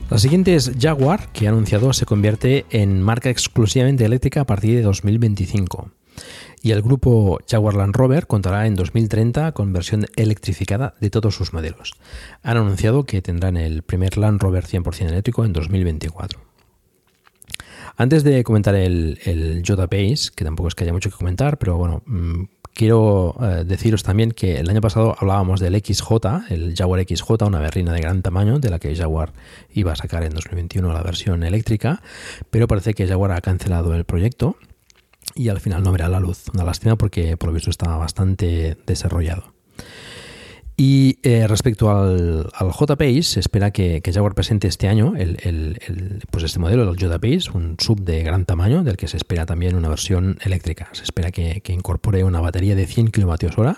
La 0.09 0.17
siguiente 0.17 0.55
es 0.55 0.73
Jaguar, 0.77 1.31
que 1.31 1.47
ha 1.47 1.51
anunciado 1.51 1.93
se 1.93 2.05
convierte 2.05 2.65
en 2.69 3.01
marca 3.01 3.29
exclusivamente 3.29 4.03
eléctrica 4.03 4.41
a 4.41 4.45
partir 4.45 4.75
de 4.75 4.81
2025. 4.81 5.89
Y 6.61 6.71
el 6.71 6.81
grupo 6.81 7.39
Jaguar 7.49 7.73
Land 7.73 7.95
Rover 7.95 8.27
contará 8.27 8.67
en 8.67 8.75
2030 8.75 9.51
con 9.53 9.73
versión 9.73 10.05
electrificada 10.15 10.93
de 10.99 11.09
todos 11.09 11.35
sus 11.35 11.53
modelos. 11.53 11.93
Han 12.43 12.57
anunciado 12.57 13.03
que 13.03 13.21
tendrán 13.21 13.57
el 13.57 13.81
primer 13.81 14.17
Land 14.17 14.41
Rover 14.41 14.65
100% 14.65 15.07
eléctrico 15.07 15.43
en 15.43 15.53
2024. 15.53 16.39
Antes 17.97 18.23
de 18.23 18.43
comentar 18.43 18.75
el, 18.75 19.19
el 19.25 19.63
Yoda 19.63 19.87
Base, 19.87 20.29
que 20.35 20.45
tampoco 20.45 20.67
es 20.67 20.75
que 20.75 20.83
haya 20.83 20.93
mucho 20.93 21.09
que 21.09 21.17
comentar, 21.17 21.57
pero 21.57 21.77
bueno, 21.77 22.03
mmm, 22.05 22.43
quiero 22.73 23.35
eh, 23.41 23.63
deciros 23.65 24.03
también 24.03 24.31
que 24.31 24.59
el 24.59 24.69
año 24.69 24.81
pasado 24.81 25.15
hablábamos 25.19 25.59
del 25.59 25.75
XJ, 25.75 26.11
el 26.49 26.75
Jaguar 26.75 27.05
XJ, 27.07 27.45
una 27.45 27.59
berrina 27.59 27.93
de 27.93 28.01
gran 28.01 28.21
tamaño 28.21 28.59
de 28.59 28.69
la 28.69 28.79
que 28.79 28.95
Jaguar 28.95 29.33
iba 29.73 29.93
a 29.93 29.95
sacar 29.95 30.23
en 30.23 30.33
2021 30.33 30.91
la 30.93 31.03
versión 31.03 31.43
eléctrica, 31.43 32.01
pero 32.49 32.67
parece 32.67 32.93
que 32.93 33.07
Jaguar 33.07 33.31
ha 33.31 33.41
cancelado 33.41 33.93
el 33.93 34.05
proyecto 34.05 34.57
y 35.35 35.49
al 35.49 35.59
final 35.59 35.83
no 35.83 35.91
verá 35.91 36.09
la 36.09 36.19
luz. 36.19 36.45
Una 36.53 36.63
lástima 36.63 36.95
porque 36.95 37.37
por 37.37 37.49
lo 37.49 37.53
visto 37.53 37.69
estaba 37.69 37.97
bastante 37.97 38.77
desarrollado. 38.85 39.53
Y 40.83 41.19
eh, 41.21 41.45
respecto 41.47 41.91
al, 41.91 42.49
al 42.55 42.71
J-Pace, 42.71 43.21
se 43.21 43.39
espera 43.39 43.69
que, 43.69 44.01
Jaguar 44.03 44.33
presente 44.33 44.67
este 44.67 44.87
año 44.87 45.13
el, 45.15 45.37
el, 45.43 45.79
el, 45.85 46.23
pues 46.31 46.43
este 46.43 46.57
modelo, 46.57 46.89
el 46.89 46.99
J-Pace, 46.99 47.51
un 47.53 47.75
sub 47.77 48.01
de 48.01 48.23
gran 48.23 48.45
tamaño, 48.45 48.83
del 48.83 48.97
que 48.97 49.07
se 49.07 49.15
espera 49.15 49.45
también 49.45 49.75
una 49.75 49.89
versión 49.89 50.39
eléctrica. 50.41 50.89
Se 50.93 51.03
espera 51.03 51.29
que, 51.29 51.61
incorpore 51.67 52.23
una 52.23 52.41
batería 52.41 52.73
de 52.73 52.87
100 52.87 53.11
kWh 53.11 53.73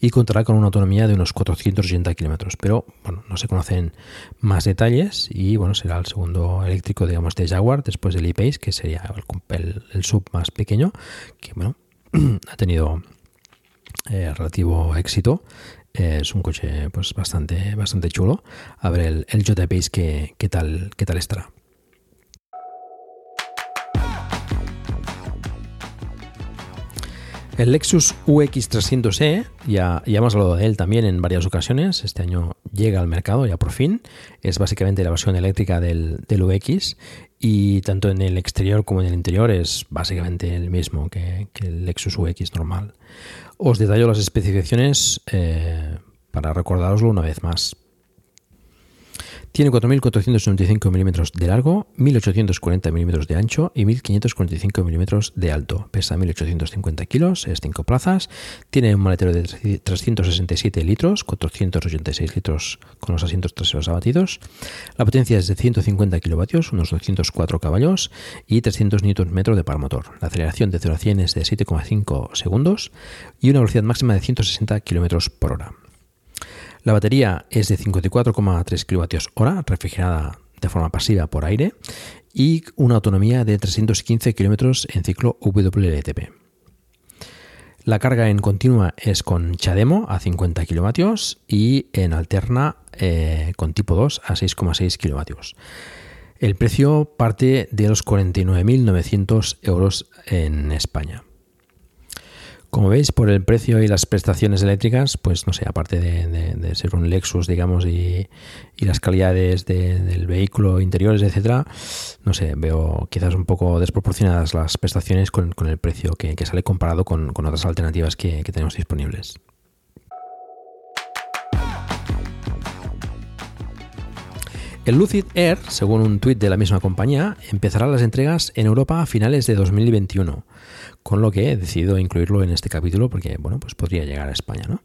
y 0.00 0.08
contará 0.08 0.44
con 0.44 0.56
una 0.56 0.68
autonomía 0.68 1.06
de 1.06 1.12
unos 1.12 1.34
480 1.34 2.14
km. 2.14 2.56
Pero 2.58 2.86
bueno, 3.04 3.22
no 3.28 3.36
se 3.36 3.48
conocen 3.48 3.92
más 4.40 4.64
detalles 4.64 5.28
y 5.30 5.58
bueno, 5.58 5.74
será 5.74 5.98
el 5.98 6.06
segundo 6.06 6.64
eléctrico, 6.64 7.06
digamos, 7.06 7.34
de 7.34 7.48
Jaguar 7.48 7.84
después 7.84 8.14
del 8.14 8.24
E-Pace, 8.24 8.58
que 8.58 8.72
sería 8.72 9.02
el, 9.50 10.04
sub 10.04 10.24
más 10.32 10.50
pequeño, 10.50 10.92
que 11.38 11.52
bueno, 11.54 11.76
ha 12.50 12.56
tenido 12.56 13.02
eh, 14.10 14.32
relativo 14.34 14.96
éxito 14.96 15.42
es 15.98 16.34
un 16.34 16.42
coche 16.42 16.90
pues 16.90 17.14
bastante, 17.14 17.74
bastante 17.74 18.08
chulo. 18.08 18.42
A 18.78 18.90
ver 18.90 19.00
el, 19.00 19.26
el 19.28 19.44
J-Pace 19.44 19.90
qué, 19.90 20.34
qué, 20.38 20.48
tal, 20.48 20.90
qué 20.96 21.06
tal 21.06 21.16
estará. 21.18 21.50
El 27.56 27.72
Lexus 27.72 28.14
UX300E, 28.26 29.46
ya, 29.66 30.02
ya 30.04 30.18
hemos 30.18 30.34
hablado 30.34 30.56
de 30.56 30.66
él 30.66 30.76
también 30.76 31.06
en 31.06 31.22
varias 31.22 31.46
ocasiones, 31.46 32.04
este 32.04 32.20
año 32.20 32.52
llega 32.70 33.00
al 33.00 33.06
mercado 33.06 33.46
ya 33.46 33.56
por 33.56 33.72
fin, 33.72 34.02
es 34.42 34.58
básicamente 34.58 35.02
la 35.02 35.08
versión 35.08 35.36
eléctrica 35.36 35.80
del, 35.80 36.18
del 36.28 36.42
UX 36.42 36.98
y 37.38 37.80
tanto 37.80 38.10
en 38.10 38.20
el 38.20 38.36
exterior 38.36 38.84
como 38.84 39.00
en 39.00 39.06
el 39.06 39.14
interior 39.14 39.50
es 39.50 39.86
básicamente 39.88 40.54
el 40.54 40.68
mismo 40.68 41.08
que 41.08 41.48
el 41.62 41.86
Lexus 41.86 42.18
UX 42.18 42.54
normal. 42.54 42.92
Os 43.58 43.78
detallo 43.78 44.06
las 44.06 44.18
especificaciones 44.18 45.20
eh, 45.32 45.98
para 46.30 46.52
recordaroslo 46.52 47.08
una 47.08 47.22
vez 47.22 47.42
más. 47.42 47.74
Tiene 49.56 49.70
4.495 49.70 50.90
milímetros 50.90 51.32
de 51.32 51.46
largo, 51.46 51.86
1.840 51.96 52.92
milímetros 52.92 53.26
de 53.26 53.36
ancho 53.36 53.72
y 53.74 53.86
1.545 53.86 54.84
milímetros 54.84 55.32
de 55.34 55.50
alto. 55.50 55.88
Pesa 55.92 56.14
1.850 56.18 57.08
kilos, 57.08 57.46
es 57.46 57.60
5 57.62 57.84
plazas. 57.84 58.28
Tiene 58.68 58.94
un 58.94 59.00
maletero 59.00 59.32
de 59.32 59.78
367 59.78 60.84
litros, 60.84 61.24
486 61.24 62.36
litros 62.36 62.78
con 63.00 63.14
los 63.14 63.24
asientos 63.24 63.54
traseros 63.54 63.88
abatidos. 63.88 64.40
La 64.98 65.06
potencia 65.06 65.38
es 65.38 65.46
de 65.46 65.54
150 65.54 66.20
kilovatios, 66.20 66.74
unos 66.74 66.90
204 66.90 67.58
caballos 67.58 68.10
y 68.46 68.60
300 68.60 69.02
Nm 69.04 69.42
de 69.42 69.64
par 69.64 69.78
motor. 69.78 70.04
La 70.20 70.28
aceleración 70.28 70.70
de 70.70 70.80
0 70.80 70.94
a 70.96 70.98
100 70.98 71.20
es 71.20 71.34
de 71.34 71.40
7,5 71.40 72.34
segundos 72.34 72.92
y 73.40 73.48
una 73.48 73.60
velocidad 73.60 73.84
máxima 73.84 74.12
de 74.12 74.20
160 74.20 74.80
km 74.80 75.30
por 75.30 75.52
hora. 75.54 75.85
La 76.86 76.92
batería 76.92 77.46
es 77.50 77.66
de 77.66 77.78
54,3 77.78 78.86
kWh, 78.86 79.62
refrigerada 79.66 80.38
de 80.60 80.68
forma 80.68 80.88
pasiva 80.90 81.26
por 81.26 81.44
aire 81.44 81.74
y 82.32 82.62
una 82.76 82.94
autonomía 82.94 83.44
de 83.44 83.58
315 83.58 84.36
km 84.36 84.86
en 84.94 85.02
ciclo 85.02 85.36
WLTP. 85.40 86.30
La 87.82 87.98
carga 87.98 88.30
en 88.30 88.38
continua 88.38 88.94
es 88.98 89.24
con 89.24 89.56
Chademo 89.56 90.06
a 90.08 90.20
50 90.20 90.64
kW 90.64 91.14
y 91.48 91.86
en 91.92 92.12
alterna 92.12 92.76
eh, 92.92 93.52
con 93.56 93.74
tipo 93.74 93.96
2 93.96 94.22
a 94.24 94.34
6,6 94.34 94.96
kW. 94.96 95.40
El 96.38 96.54
precio 96.54 97.16
parte 97.16 97.68
de 97.72 97.88
los 97.88 98.04
49.900 98.04 99.58
euros 99.62 100.08
en 100.26 100.70
España. 100.70 101.25
Como 102.76 102.90
veis, 102.90 103.10
por 103.10 103.30
el 103.30 103.42
precio 103.42 103.82
y 103.82 103.88
las 103.88 104.04
prestaciones 104.04 104.62
eléctricas, 104.62 105.16
pues 105.16 105.46
no 105.46 105.54
sé, 105.54 105.64
aparte 105.66 105.98
de, 105.98 106.74
ser 106.74 106.94
un 106.94 107.08
Lexus, 107.08 107.46
digamos, 107.46 107.86
y, 107.86 108.28
las 108.76 109.00
calidades 109.00 109.64
de, 109.64 109.98
del 109.98 110.26
vehículo, 110.26 110.82
interiores, 110.82 111.22
etcétera, 111.22 111.64
no 112.22 112.34
sé, 112.34 112.52
veo 112.54 113.08
quizás 113.10 113.34
un 113.34 113.46
poco 113.46 113.80
desproporcionadas 113.80 114.52
las 114.52 114.76
prestaciones 114.76 115.30
con, 115.30 115.54
el 115.66 115.78
precio 115.78 116.12
que, 116.18 116.36
sale 116.44 116.62
comparado 116.62 117.06
con, 117.06 117.32
con 117.32 117.46
otras 117.46 117.64
alternativas 117.64 118.14
que, 118.14 118.42
que 118.42 118.52
tenemos 118.52 118.76
disponibles. 118.76 119.36
El 124.84 124.98
Lucid 124.98 125.24
Air, 125.32 125.56
según 125.68 126.02
un 126.02 126.20
tuit 126.20 126.38
de 126.38 126.50
la 126.50 126.58
misma 126.58 126.80
compañía, 126.80 127.38
empezará 127.50 127.86
las 127.86 128.02
entregas 128.02 128.52
en 128.54 128.66
Europa 128.66 129.00
a 129.00 129.06
finales 129.06 129.46
de 129.46 129.54
2021 129.54 130.44
con 131.06 131.22
lo 131.22 131.30
que 131.30 131.52
he 131.52 131.56
decidido 131.56 132.00
incluirlo 132.00 132.42
en 132.42 132.50
este 132.50 132.68
capítulo 132.68 133.08
porque, 133.08 133.36
bueno, 133.38 133.60
pues 133.60 133.76
podría 133.76 134.04
llegar 134.04 134.28
a 134.28 134.32
España, 134.32 134.64
¿no? 134.68 134.82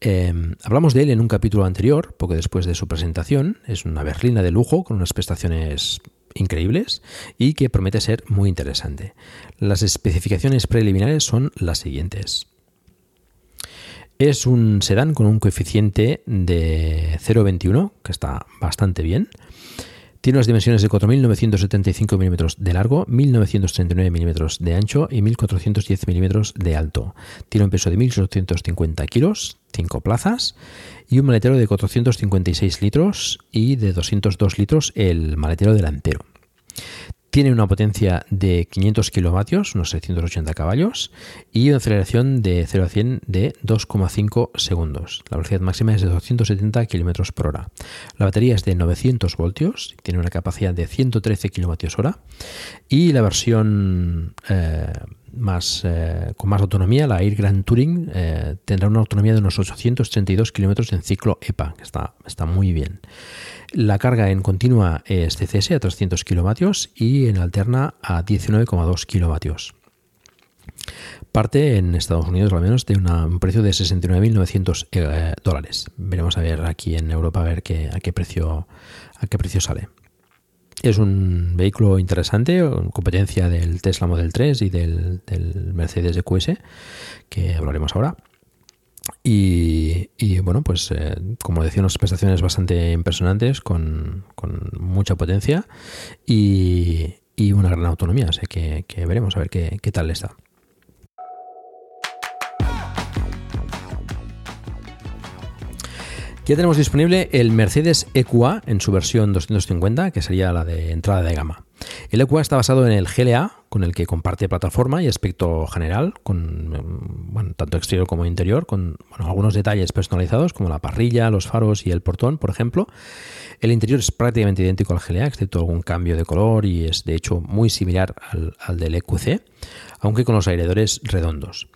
Eh, 0.00 0.32
hablamos 0.62 0.94
de 0.94 1.02
él 1.02 1.10
en 1.10 1.20
un 1.20 1.28
capítulo 1.28 1.66
anterior, 1.66 2.14
poco 2.14 2.32
después 2.34 2.64
de 2.64 2.74
su 2.74 2.88
presentación. 2.88 3.58
Es 3.66 3.84
una 3.84 4.02
berlina 4.02 4.42
de 4.42 4.52
lujo 4.52 4.84
con 4.84 4.96
unas 4.96 5.12
prestaciones 5.12 6.00
increíbles 6.32 7.02
y 7.36 7.52
que 7.52 7.68
promete 7.68 8.00
ser 8.00 8.24
muy 8.26 8.48
interesante. 8.48 9.12
Las 9.58 9.82
especificaciones 9.82 10.66
preliminares 10.66 11.24
son 11.24 11.52
las 11.56 11.80
siguientes. 11.80 12.46
Es 14.18 14.46
un 14.46 14.80
sedán 14.80 15.12
con 15.12 15.26
un 15.26 15.40
coeficiente 15.40 16.22
de 16.24 17.18
0,21, 17.22 17.92
que 18.02 18.12
está 18.12 18.46
bastante 18.62 19.02
bien. 19.02 19.28
Tiene 20.20 20.38
unas 20.38 20.46
dimensiones 20.46 20.82
de 20.82 20.90
4.975 20.90 22.18
milímetros 22.18 22.56
de 22.58 22.74
largo, 22.74 23.06
1.939 23.06 24.10
milímetros 24.10 24.58
de 24.58 24.74
ancho 24.74 25.08
y 25.10 25.22
1.410 25.22 26.06
milímetros 26.06 26.52
de 26.56 26.76
alto. 26.76 27.14
Tiene 27.48 27.64
un 27.64 27.70
peso 27.70 27.88
de 27.88 27.96
1.850 27.96 29.06
kilos, 29.06 29.56
5 29.72 30.02
plazas 30.02 30.56
y 31.08 31.20
un 31.20 31.26
maletero 31.26 31.56
de 31.56 31.66
456 31.66 32.82
litros 32.82 33.38
y 33.50 33.76
de 33.76 33.94
202 33.94 34.58
litros 34.58 34.92
el 34.94 35.38
maletero 35.38 35.72
delantero. 35.72 36.20
Tiene 37.30 37.52
una 37.52 37.68
potencia 37.68 38.26
de 38.30 38.66
500 38.68 39.10
kilovatios, 39.12 39.76
unos 39.76 39.90
680 39.90 40.52
caballos, 40.52 41.12
y 41.52 41.68
una 41.68 41.76
aceleración 41.76 42.42
de 42.42 42.66
0 42.66 42.84
a 42.84 42.88
100 42.88 43.20
de 43.26 43.52
2,5 43.64 44.50
segundos. 44.56 45.22
La 45.30 45.36
velocidad 45.36 45.60
máxima 45.60 45.94
es 45.94 46.02
de 46.02 46.08
270 46.08 46.86
km 46.86 47.32
por 47.32 47.46
hora. 47.46 47.68
La 48.18 48.26
batería 48.26 48.56
es 48.56 48.64
de 48.64 48.74
900 48.74 49.36
voltios, 49.36 49.94
tiene 50.02 50.18
una 50.18 50.30
capacidad 50.30 50.74
de 50.74 50.88
113 50.88 51.50
kilovatios 51.50 51.98
hora, 52.00 52.18
y 52.88 53.12
la 53.12 53.22
versión 53.22 54.34
eh, 54.48 54.92
más, 55.32 55.82
eh, 55.84 56.32
con 56.36 56.50
más 56.50 56.60
autonomía, 56.60 57.06
la 57.06 57.22
Air 57.22 57.36
Grand 57.36 57.64
Touring, 57.64 58.10
eh, 58.12 58.56
tendrá 58.64 58.88
una 58.88 59.00
autonomía 59.00 59.34
de 59.34 59.38
unos 59.38 59.58
832 59.58 60.52
kilómetros 60.52 60.92
en 60.92 61.02
ciclo 61.02 61.38
EPA, 61.40 61.74
que 61.76 61.84
está, 61.84 62.14
está 62.26 62.46
muy 62.46 62.72
bien. 62.72 63.00
La 63.72 63.98
carga 63.98 64.30
en 64.30 64.42
continua 64.42 65.02
es 65.06 65.36
CCS 65.36 65.70
a 65.72 65.78
300 65.78 66.24
kilovatios 66.24 66.90
y 66.94 67.28
en 67.28 67.38
alterna 67.38 67.94
a 68.02 68.24
19,2 68.24 69.06
kilovatios. 69.06 69.74
Parte 71.30 71.76
en 71.76 71.94
Estados 71.94 72.26
Unidos 72.26 72.52
al 72.52 72.62
menos 72.62 72.84
de 72.86 72.96
un 72.96 73.38
precio 73.38 73.62
de 73.62 73.70
69.900 73.70 74.88
eh, 74.90 75.34
dólares. 75.44 75.86
Veremos 75.96 76.36
a 76.36 76.40
ver 76.40 76.62
aquí 76.62 76.96
en 76.96 77.12
Europa 77.12 77.42
a 77.42 77.44
ver 77.44 77.62
qué, 77.62 77.88
a 77.92 78.00
qué 78.00 78.12
precio 78.12 78.66
a 79.20 79.26
qué 79.28 79.38
precio 79.38 79.60
sale. 79.60 79.88
Es 80.82 80.98
un 80.98 81.52
vehículo 81.56 81.98
interesante, 82.00 82.62
competencia 82.92 83.48
del 83.48 83.82
Tesla 83.82 84.08
Model 84.08 84.32
3 84.32 84.62
y 84.62 84.70
del, 84.70 85.20
del 85.26 85.74
Mercedes 85.74 86.16
EQS, 86.16 86.58
que 87.28 87.54
hablaremos 87.54 87.94
ahora. 87.94 88.16
Y, 89.22 90.10
y, 90.16 90.38
bueno, 90.40 90.62
pues 90.62 90.90
eh, 90.92 91.16
como 91.42 91.64
decía, 91.64 91.82
unas 91.82 91.98
prestaciones 91.98 92.42
bastante 92.42 92.92
impresionantes, 92.92 93.60
con, 93.60 94.24
con 94.34 94.70
mucha 94.78 95.16
potencia 95.16 95.66
y, 96.26 97.14
y, 97.36 97.52
una 97.52 97.70
gran 97.70 97.86
autonomía. 97.86 98.26
Así 98.28 98.46
que, 98.48 98.84
que 98.86 99.06
veremos 99.06 99.36
a 99.36 99.40
ver 99.40 99.50
qué, 99.50 99.78
qué 99.82 99.92
tal 99.92 100.10
está. 100.10 100.36
Ya 106.46 106.56
tenemos 106.56 106.76
disponible 106.76 107.28
el 107.30 107.52
Mercedes 107.52 108.08
EQA 108.12 108.62
en 108.66 108.80
su 108.80 108.90
versión 108.90 109.32
250, 109.32 110.10
que 110.10 110.20
sería 110.20 110.52
la 110.52 110.64
de 110.64 110.90
entrada 110.90 111.22
de 111.22 111.34
gama. 111.34 111.64
El 112.10 112.20
EQA 112.20 112.40
está 112.40 112.56
basado 112.56 112.84
en 112.86 112.92
el 112.92 113.06
GLA, 113.06 113.52
con 113.70 113.84
el 113.84 113.94
que 113.94 114.04
comparte 114.04 114.48
plataforma 114.48 115.02
y 115.02 115.06
aspecto 115.06 115.66
general, 115.68 116.14
con 116.22 117.28
bueno, 117.32 117.54
tanto 117.54 117.76
exterior 117.76 118.06
como 118.06 118.26
interior, 118.26 118.66
con 118.66 118.96
algunos 119.16 119.54
detalles 119.54 119.92
personalizados 119.92 120.52
como 120.52 120.68
la 120.68 120.80
parrilla, 120.80 121.30
los 121.30 121.46
faros 121.46 121.86
y 121.86 121.92
el 121.92 122.02
portón, 122.02 122.36
por 122.36 122.50
ejemplo. 122.50 122.88
El 123.60 123.70
interior 123.70 124.00
es 124.00 124.10
prácticamente 124.10 124.62
idéntico 124.62 124.92
al 124.92 124.98
GLA, 124.98 125.26
excepto 125.26 125.60
algún 125.60 125.82
cambio 125.82 126.16
de 126.16 126.24
color 126.24 126.66
y 126.66 126.84
es 126.84 127.04
de 127.04 127.14
hecho 127.14 127.40
muy 127.40 127.70
similar 127.70 128.14
al, 128.30 128.56
al 128.58 128.76
del 128.76 128.96
EQC, 128.96 129.40
aunque 130.00 130.24
con 130.24 130.34
los 130.34 130.48
aireadores 130.48 131.00
redondos. 131.04 131.68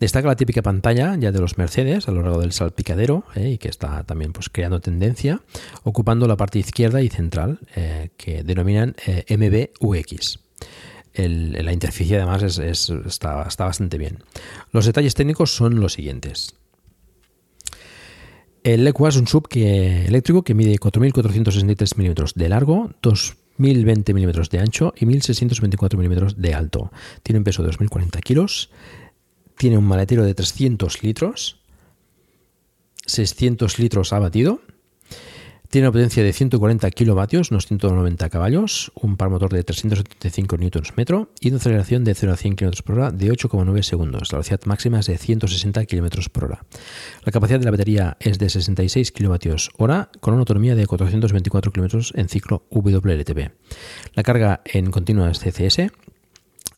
Destaca 0.00 0.26
la 0.26 0.36
típica 0.36 0.62
pantalla 0.62 1.14
ya 1.16 1.30
de 1.30 1.40
los 1.40 1.58
Mercedes 1.58 2.08
a 2.08 2.10
lo 2.10 2.22
largo 2.22 2.40
del 2.40 2.52
salpicadero 2.52 3.24
eh, 3.36 3.50
y 3.50 3.58
que 3.58 3.68
está 3.68 4.02
también 4.02 4.32
pues, 4.32 4.48
creando 4.48 4.80
tendencia, 4.80 5.40
ocupando 5.84 6.26
la 6.26 6.36
parte 6.36 6.58
izquierda 6.58 7.02
y 7.02 7.08
central 7.08 7.60
eh, 7.76 8.10
que 8.16 8.42
denominan 8.42 8.96
eh, 9.06 9.24
MBUX. 9.36 10.40
La 11.16 11.72
interfaz 11.72 12.12
además 12.12 12.42
es, 12.42 12.58
es, 12.58 12.90
está, 12.90 13.42
está 13.48 13.64
bastante 13.64 13.98
bien. 13.98 14.18
Los 14.72 14.86
detalles 14.86 15.14
técnicos 15.14 15.54
son 15.54 15.80
los 15.80 15.94
siguientes. 15.94 16.54
El 18.62 18.86
Equa 18.86 19.08
es 19.08 19.16
un 19.16 19.28
sub 19.28 19.48
que, 19.48 20.06
eléctrico 20.06 20.42
que 20.42 20.52
mide 20.52 20.76
4.463 20.76 21.96
milímetros 21.96 22.34
de 22.34 22.48
largo, 22.48 22.90
2.020 23.00 24.12
milímetros 24.12 24.50
de 24.50 24.58
ancho 24.58 24.92
y 24.96 25.06
1.624 25.06 25.96
milímetros 25.96 26.36
de 26.36 26.52
alto. 26.52 26.90
Tiene 27.22 27.38
un 27.38 27.44
peso 27.44 27.62
de 27.62 27.70
2.040 27.70 28.20
kilos, 28.20 28.70
tiene 29.56 29.78
un 29.78 29.84
maletero 29.84 30.24
de 30.24 30.34
300 30.34 31.02
litros, 31.04 31.60
600 33.06 33.78
litros 33.78 34.12
abatido 34.12 34.60
tiene 35.68 35.88
una 35.88 35.92
potencia 35.92 36.22
de 36.22 36.32
140 36.32 36.90
kilovatios, 36.90 37.50
unos 37.50 37.66
190 37.66 38.28
caballos, 38.30 38.92
un 38.94 39.16
par 39.16 39.30
motor 39.30 39.52
de 39.52 39.64
375 39.64 40.56
Nm 40.56 41.26
y 41.40 41.48
una 41.48 41.56
aceleración 41.58 42.04
de 42.04 42.14
0 42.14 42.32
a 42.32 42.36
100 42.36 42.56
km 42.56 42.82
por 42.82 42.98
hora 42.98 43.10
de 43.10 43.30
8,9 43.30 43.82
segundos. 43.82 44.32
La 44.32 44.38
velocidad 44.38 44.60
máxima 44.66 45.00
es 45.00 45.06
de 45.06 45.18
160 45.18 45.86
km 45.86 46.28
por 46.30 46.44
hora. 46.44 46.64
La 47.24 47.32
capacidad 47.32 47.58
de 47.58 47.64
la 47.64 47.70
batería 47.70 48.16
es 48.20 48.38
de 48.38 48.48
66 48.48 49.12
kilovatios 49.12 49.70
hora 49.76 50.10
con 50.20 50.34
una 50.34 50.40
autonomía 50.40 50.74
de 50.74 50.86
424 50.86 51.72
km 51.72 52.12
en 52.14 52.28
ciclo 52.28 52.64
WLTP. 52.70 53.52
La 54.14 54.22
carga 54.22 54.62
en 54.64 54.90
continua 54.90 55.30
es 55.30 55.40
CCS 55.40 55.90